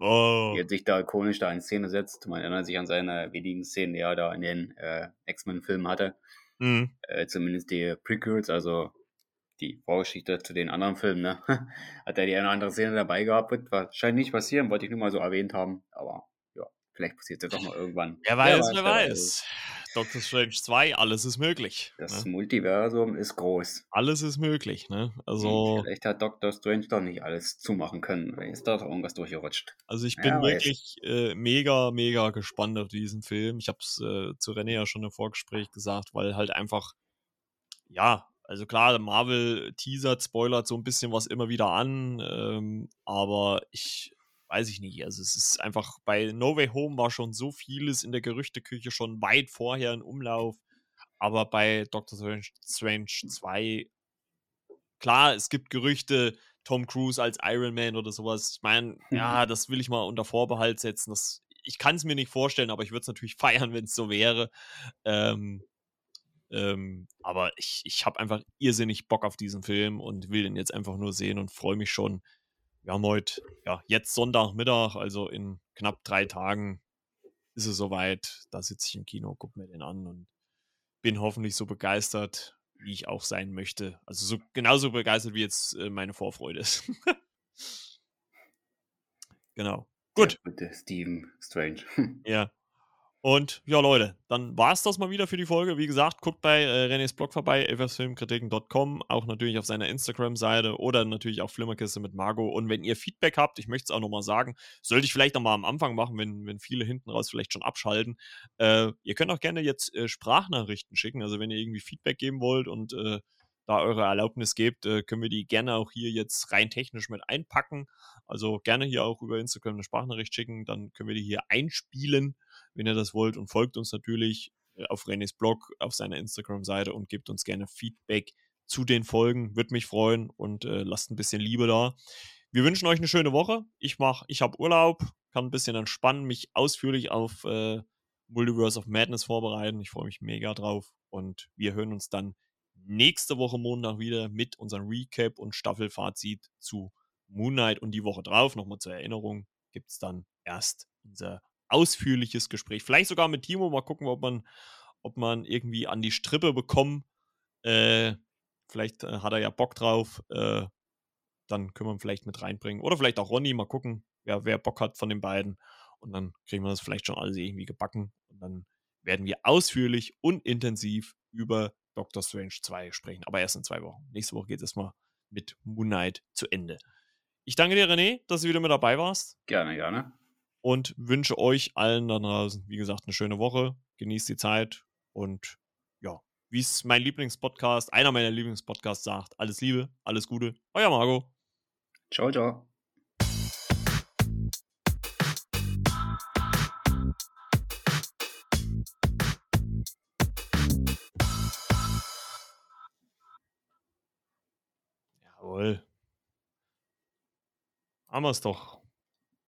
Oh. 0.00 0.54
Wie 0.54 0.60
er 0.60 0.68
sich 0.68 0.82
da 0.82 0.98
ikonisch 0.98 1.38
da 1.38 1.52
in 1.52 1.60
Szene 1.60 1.88
setzt. 1.88 2.26
Man 2.26 2.40
erinnert 2.40 2.66
sich 2.66 2.76
an 2.76 2.86
seine 2.86 3.32
wenigen 3.32 3.64
Szenen, 3.64 3.94
die 3.94 4.00
er 4.00 4.16
da 4.16 4.34
in 4.34 4.40
den 4.40 4.76
äh, 4.76 5.08
X-Men-Filmen 5.26 5.86
hatte. 5.86 6.16
Mhm. 6.58 6.90
Äh, 7.02 7.26
zumindest 7.26 7.70
die 7.70 7.94
Prequels, 8.04 8.50
also 8.50 8.90
die 9.60 9.80
Vorgeschichte 9.84 10.38
zu 10.38 10.52
den 10.52 10.68
anderen 10.68 10.96
Filmen, 10.96 11.22
ne? 11.22 11.42
Hat 12.06 12.18
er 12.18 12.26
die 12.26 12.34
eine 12.34 12.46
oder 12.46 12.52
andere 12.52 12.70
Szene 12.70 12.94
dabei 12.94 13.24
gehabt, 13.24 13.50
wird 13.50 13.70
wahrscheinlich 13.70 14.26
nicht 14.26 14.32
passieren, 14.32 14.70
wollte 14.70 14.84
ich 14.84 14.90
nur 14.90 15.00
mal 15.00 15.10
so 15.10 15.18
erwähnt 15.18 15.54
haben, 15.54 15.84
aber 15.90 16.24
ja, 16.54 16.64
vielleicht 16.92 17.16
passiert 17.16 17.42
es 17.42 17.52
ja 17.52 17.58
doch 17.58 17.64
mal 17.64 17.76
irgendwann. 17.76 18.18
Wer 18.24 18.36
weiß, 18.36 18.70
wer, 18.74 18.84
wer 18.84 18.90
weiß. 18.90 19.44
Doctor 19.94 20.20
Strange 20.20 20.50
2, 20.50 20.96
alles 20.96 21.24
ist 21.24 21.38
möglich. 21.38 21.92
Das 21.98 22.24
ne? 22.24 22.30
Multiversum 22.32 23.16
ist 23.16 23.36
groß. 23.36 23.86
Alles 23.90 24.22
ist 24.22 24.38
möglich, 24.38 24.88
ne? 24.88 25.12
Also. 25.26 25.82
Vielleicht 25.82 26.04
hat 26.04 26.20
Doctor 26.20 26.52
Strange 26.52 26.88
doch 26.88 27.00
nicht 27.00 27.22
alles 27.22 27.58
zumachen 27.58 28.00
können. 28.00 28.34
Vielleicht 28.34 28.52
ist 28.52 28.66
da 28.66 28.76
doch 28.76 28.86
irgendwas 28.86 29.14
durchgerutscht. 29.14 29.76
Also 29.86 30.06
ich 30.06 30.16
bin 30.16 30.26
ja, 30.26 30.42
wirklich 30.42 30.96
äh, 31.02 31.34
mega, 31.34 31.90
mega 31.90 32.30
gespannt 32.30 32.78
auf 32.78 32.88
diesen 32.88 33.22
Film. 33.22 33.58
Ich 33.58 33.68
habe 33.68 33.78
es 33.80 34.00
äh, 34.00 34.36
zu 34.38 34.52
René 34.52 34.72
ja 34.72 34.86
schon 34.86 35.04
im 35.04 35.10
Vorgespräch 35.10 35.70
gesagt, 35.70 36.14
weil 36.14 36.36
halt 36.36 36.50
einfach, 36.50 36.92
ja, 37.88 38.26
also 38.42 38.66
klar, 38.66 38.98
Marvel 38.98 39.72
teasert, 39.74 40.22
spoilert 40.22 40.66
so 40.66 40.76
ein 40.76 40.84
bisschen 40.84 41.12
was 41.12 41.26
immer 41.26 41.48
wieder 41.48 41.68
an, 41.68 42.20
ähm, 42.20 42.90
aber 43.04 43.62
ich 43.70 44.13
weiß 44.54 44.68
ich 44.68 44.80
nicht. 44.80 45.04
Also 45.04 45.20
es 45.20 45.34
ist 45.34 45.60
einfach, 45.60 45.98
bei 46.04 46.30
No 46.32 46.56
Way 46.56 46.68
Home 46.68 46.96
war 46.96 47.10
schon 47.10 47.32
so 47.32 47.50
vieles 47.50 48.04
in 48.04 48.12
der 48.12 48.20
Gerüchteküche 48.20 48.92
schon 48.92 49.20
weit 49.20 49.50
vorher 49.50 49.92
in 49.92 50.02
Umlauf. 50.02 50.56
aber 51.18 51.46
bei 51.46 51.84
Doctor 51.90 52.16
Strange, 52.16 52.46
Strange 52.64 53.06
2, 53.28 53.86
klar, 55.00 55.34
es 55.34 55.48
gibt 55.48 55.70
Gerüchte, 55.70 56.36
Tom 56.62 56.86
Cruise 56.86 57.20
als 57.20 57.38
Iron 57.42 57.74
Man 57.74 57.96
oder 57.96 58.12
sowas. 58.12 58.52
Ich 58.56 58.62
meine, 58.62 58.96
ja, 59.10 59.44
das 59.44 59.68
will 59.68 59.80
ich 59.80 59.88
mal 59.88 60.02
unter 60.02 60.24
Vorbehalt 60.24 60.80
setzen. 60.80 61.10
Das, 61.10 61.42
ich 61.64 61.78
kann 61.78 61.96
es 61.96 62.04
mir 62.04 62.14
nicht 62.14 62.30
vorstellen, 62.30 62.70
aber 62.70 62.84
ich 62.84 62.92
würde 62.92 63.02
es 63.02 63.08
natürlich 63.08 63.36
feiern, 63.38 63.72
wenn 63.72 63.84
es 63.84 63.94
so 63.94 64.08
wäre. 64.08 64.50
Ähm, 65.04 65.64
ähm, 66.50 67.08
aber 67.22 67.50
ich, 67.56 67.82
ich 67.84 68.06
habe 68.06 68.20
einfach 68.20 68.40
irrsinnig 68.58 69.08
Bock 69.08 69.24
auf 69.24 69.36
diesen 69.36 69.64
Film 69.64 70.00
und 70.00 70.30
will 70.30 70.44
den 70.44 70.56
jetzt 70.56 70.72
einfach 70.72 70.96
nur 70.96 71.12
sehen 71.12 71.38
und 71.38 71.50
freue 71.50 71.76
mich 71.76 71.90
schon. 71.90 72.22
Wir 72.84 72.92
haben 72.92 73.06
heute, 73.06 73.40
ja, 73.64 73.82
jetzt 73.86 74.14
Sonntagmittag, 74.14 74.94
also 74.94 75.30
in 75.30 75.58
knapp 75.74 76.04
drei 76.04 76.26
Tagen 76.26 76.82
ist 77.54 77.64
es 77.64 77.78
soweit. 77.78 78.46
Da 78.50 78.62
sitze 78.62 78.88
ich 78.88 78.94
im 78.94 79.06
Kino, 79.06 79.34
gucke 79.34 79.58
mir 79.58 79.66
den 79.66 79.80
an 79.80 80.06
und 80.06 80.26
bin 81.00 81.18
hoffentlich 81.18 81.56
so 81.56 81.64
begeistert, 81.64 82.58
wie 82.74 82.92
ich 82.92 83.08
auch 83.08 83.22
sein 83.22 83.52
möchte. 83.52 83.98
Also 84.04 84.26
so 84.26 84.38
genauso 84.52 84.90
begeistert, 84.90 85.32
wie 85.32 85.40
jetzt 85.40 85.74
äh, 85.76 85.88
meine 85.88 86.12
Vorfreude 86.12 86.60
ist. 86.60 86.90
genau. 89.54 89.88
Gut. 90.14 90.38
Der 90.44 90.74
Steven 90.74 91.32
Strange. 91.40 91.84
ja. 92.26 92.52
Und 93.26 93.62
ja, 93.64 93.80
Leute, 93.80 94.18
dann 94.28 94.58
war 94.58 94.72
es 94.72 94.82
das 94.82 94.98
mal 94.98 95.08
wieder 95.08 95.26
für 95.26 95.38
die 95.38 95.46
Folge. 95.46 95.78
Wie 95.78 95.86
gesagt, 95.86 96.20
guckt 96.20 96.42
bei 96.42 96.60
äh, 96.64 96.92
Renés 96.92 97.16
Blog 97.16 97.32
vorbei, 97.32 97.64
elfersfilmkritiken.com, 97.64 99.02
auch 99.08 99.24
natürlich 99.24 99.56
auf 99.56 99.64
seiner 99.64 99.88
Instagram-Seite 99.88 100.78
oder 100.78 101.06
natürlich 101.06 101.40
auch 101.40 101.50
Flimmerkiste 101.50 102.00
mit 102.00 102.12
Margot. 102.12 102.52
Und 102.52 102.68
wenn 102.68 102.84
ihr 102.84 102.96
Feedback 102.96 103.38
habt, 103.38 103.58
ich 103.58 103.66
möchte 103.66 103.84
es 103.84 103.96
auch 103.96 104.00
nochmal 104.00 104.20
sagen, 104.20 104.56
sollte 104.82 105.06
ich 105.06 105.12
vielleicht 105.14 105.36
nochmal 105.36 105.54
am 105.54 105.64
Anfang 105.64 105.94
machen, 105.94 106.18
wenn, 106.18 106.44
wenn 106.44 106.58
viele 106.60 106.84
hinten 106.84 107.08
raus 107.08 107.30
vielleicht 107.30 107.54
schon 107.54 107.62
abschalten. 107.62 108.18
Äh, 108.58 108.92
ihr 109.04 109.14
könnt 109.14 109.30
auch 109.30 109.40
gerne 109.40 109.62
jetzt 109.62 109.94
äh, 109.94 110.06
Sprachnachrichten 110.06 110.94
schicken. 110.94 111.22
Also 111.22 111.40
wenn 111.40 111.50
ihr 111.50 111.56
irgendwie 111.56 111.80
Feedback 111.80 112.18
geben 112.18 112.42
wollt 112.42 112.68
und 112.68 112.92
äh, 112.92 113.20
da 113.64 113.78
eure 113.78 114.02
Erlaubnis 114.02 114.54
gebt, 114.54 114.84
äh, 114.84 115.02
können 115.02 115.22
wir 115.22 115.30
die 115.30 115.46
gerne 115.46 115.76
auch 115.76 115.90
hier 115.92 116.10
jetzt 116.10 116.52
rein 116.52 116.68
technisch 116.68 117.08
mit 117.08 117.22
einpacken. 117.26 117.86
Also 118.26 118.58
gerne 118.58 118.84
hier 118.84 119.02
auch 119.02 119.22
über 119.22 119.38
Instagram 119.38 119.76
eine 119.76 119.82
Sprachnachricht 119.82 120.34
schicken, 120.34 120.66
dann 120.66 120.92
können 120.92 121.08
wir 121.08 121.16
die 121.16 121.22
hier 121.22 121.40
einspielen 121.48 122.36
wenn 122.74 122.86
ihr 122.86 122.94
das 122.94 123.14
wollt. 123.14 123.36
Und 123.36 123.48
folgt 123.48 123.76
uns 123.76 123.92
natürlich 123.92 124.52
äh, 124.76 124.84
auf 124.86 125.06
Renés 125.06 125.36
Blog, 125.36 125.70
auf 125.78 125.94
seiner 125.94 126.18
Instagram-Seite 126.18 126.92
und 126.92 127.08
gebt 127.08 127.30
uns 127.30 127.44
gerne 127.44 127.66
Feedback 127.66 128.32
zu 128.66 128.84
den 128.84 129.04
Folgen. 129.04 129.56
Würde 129.56 129.72
mich 129.74 129.86
freuen 129.86 130.30
und 130.30 130.64
äh, 130.64 130.82
lasst 130.82 131.10
ein 131.10 131.16
bisschen 131.16 131.40
Liebe 131.40 131.66
da. 131.66 131.94
Wir 132.50 132.64
wünschen 132.64 132.86
euch 132.86 132.98
eine 132.98 133.08
schöne 133.08 133.32
Woche. 133.32 133.64
Ich 133.78 133.98
mach, 133.98 134.22
ich 134.28 134.40
habe 134.40 134.58
Urlaub, 134.60 135.02
kann 135.30 135.46
ein 135.46 135.50
bisschen 135.50 135.76
entspannen, 135.76 136.24
mich 136.24 136.50
ausführlich 136.54 137.10
auf 137.10 137.44
äh, 137.44 137.82
Multiverse 138.28 138.78
of 138.78 138.86
Madness 138.86 139.24
vorbereiten. 139.24 139.80
Ich 139.80 139.90
freue 139.90 140.06
mich 140.06 140.20
mega 140.20 140.54
drauf 140.54 140.92
und 141.10 141.48
wir 141.56 141.74
hören 141.74 141.92
uns 141.92 142.08
dann 142.08 142.34
nächste 142.74 143.38
Woche 143.38 143.58
Montag 143.58 143.98
wieder 143.98 144.28
mit 144.28 144.58
unserem 144.58 144.86
Recap 144.86 145.38
und 145.38 145.54
Staffelfazit 145.54 146.50
zu 146.58 146.92
Moon 147.28 147.54
Knight 147.54 147.80
und 147.80 147.90
die 147.92 148.04
Woche 148.04 148.22
drauf. 148.22 148.56
Nochmal 148.56 148.78
zur 148.78 148.94
Erinnerung 148.94 149.46
gibt 149.72 149.90
es 149.90 149.98
dann 149.98 150.26
erst 150.44 150.86
unser 151.02 151.42
ausführliches 151.68 152.48
Gespräch. 152.48 152.82
Vielleicht 152.82 153.08
sogar 153.08 153.28
mit 153.28 153.42
Timo, 153.42 153.70
mal 153.70 153.82
gucken, 153.82 154.06
ob 154.06 154.20
man, 154.20 154.46
ob 155.02 155.16
man 155.16 155.44
irgendwie 155.44 155.86
an 155.86 156.02
die 156.02 156.10
Strippe 156.10 156.52
bekommt. 156.52 157.04
Äh, 157.62 158.14
vielleicht 158.68 159.04
äh, 159.04 159.18
hat 159.18 159.32
er 159.32 159.38
ja 159.38 159.50
Bock 159.50 159.74
drauf. 159.74 160.22
Äh, 160.30 160.66
dann 161.46 161.74
können 161.74 161.90
wir 161.90 161.94
ihn 161.94 162.00
vielleicht 162.00 162.26
mit 162.26 162.42
reinbringen. 162.42 162.82
Oder 162.82 162.96
vielleicht 162.96 163.18
auch 163.18 163.30
Ronny, 163.30 163.52
mal 163.54 163.66
gucken, 163.66 164.04
wer, 164.24 164.44
wer 164.44 164.58
Bock 164.58 164.80
hat 164.80 164.96
von 164.96 165.08
den 165.08 165.20
beiden. 165.20 165.58
Und 166.00 166.12
dann 166.12 166.32
kriegen 166.46 166.64
wir 166.64 166.70
das 166.70 166.80
vielleicht 166.80 167.06
schon 167.06 167.16
alles 167.16 167.36
irgendwie 167.36 167.66
gebacken. 167.66 168.12
Und 168.28 168.40
dann 168.40 168.66
werden 169.02 169.26
wir 169.26 169.38
ausführlich 169.42 170.16
und 170.20 170.44
intensiv 170.44 171.14
über 171.32 171.74
Doctor 171.94 172.22
Strange 172.22 172.54
2 172.62 172.92
sprechen. 172.92 173.24
Aber 173.24 173.40
erst 173.40 173.56
in 173.56 173.64
zwei 173.64 173.82
Wochen. 173.82 174.06
Nächste 174.12 174.34
Woche 174.34 174.48
geht 174.48 174.58
es 174.58 174.62
erstmal 174.62 174.92
mit 175.30 175.56
Moon 175.64 175.88
Knight 175.88 176.22
zu 176.32 176.46
Ende. 176.50 176.78
Ich 177.44 177.56
danke 177.56 177.74
dir, 177.74 177.88
René, 177.88 178.20
dass 178.26 178.42
du 178.42 178.48
wieder 178.48 178.60
mit 178.60 178.70
dabei 178.70 178.98
warst. 178.98 179.38
Gerne, 179.46 179.74
gerne 179.74 180.12
und 180.64 180.94
wünsche 180.96 181.36
euch 181.36 181.72
allen 181.74 182.08
dann 182.08 182.22
draußen, 182.22 182.64
wie 182.66 182.78
gesagt, 182.78 183.04
eine 183.04 183.12
schöne 183.12 183.38
Woche. 183.38 183.76
Genießt 183.98 184.30
die 184.30 184.36
Zeit 184.36 184.86
und 185.12 185.58
ja, 186.00 186.22
wie 186.48 186.60
es 186.60 186.84
mein 186.84 187.02
Lieblingspodcast, 187.02 187.92
einer 187.92 188.12
meiner 188.12 188.30
Lieblingspodcasts 188.30 189.04
sagt, 189.04 189.38
alles 189.38 189.60
Liebe, 189.60 189.90
alles 190.04 190.26
Gute. 190.26 190.54
Euer 190.72 190.88
Marco. 190.88 191.30
Ciao, 192.10 192.32
ciao. 192.32 192.66
Jawohl. 205.22 205.86
Haben 208.08 208.22
wir 208.22 208.30
es 208.30 208.40
doch. 208.40 208.83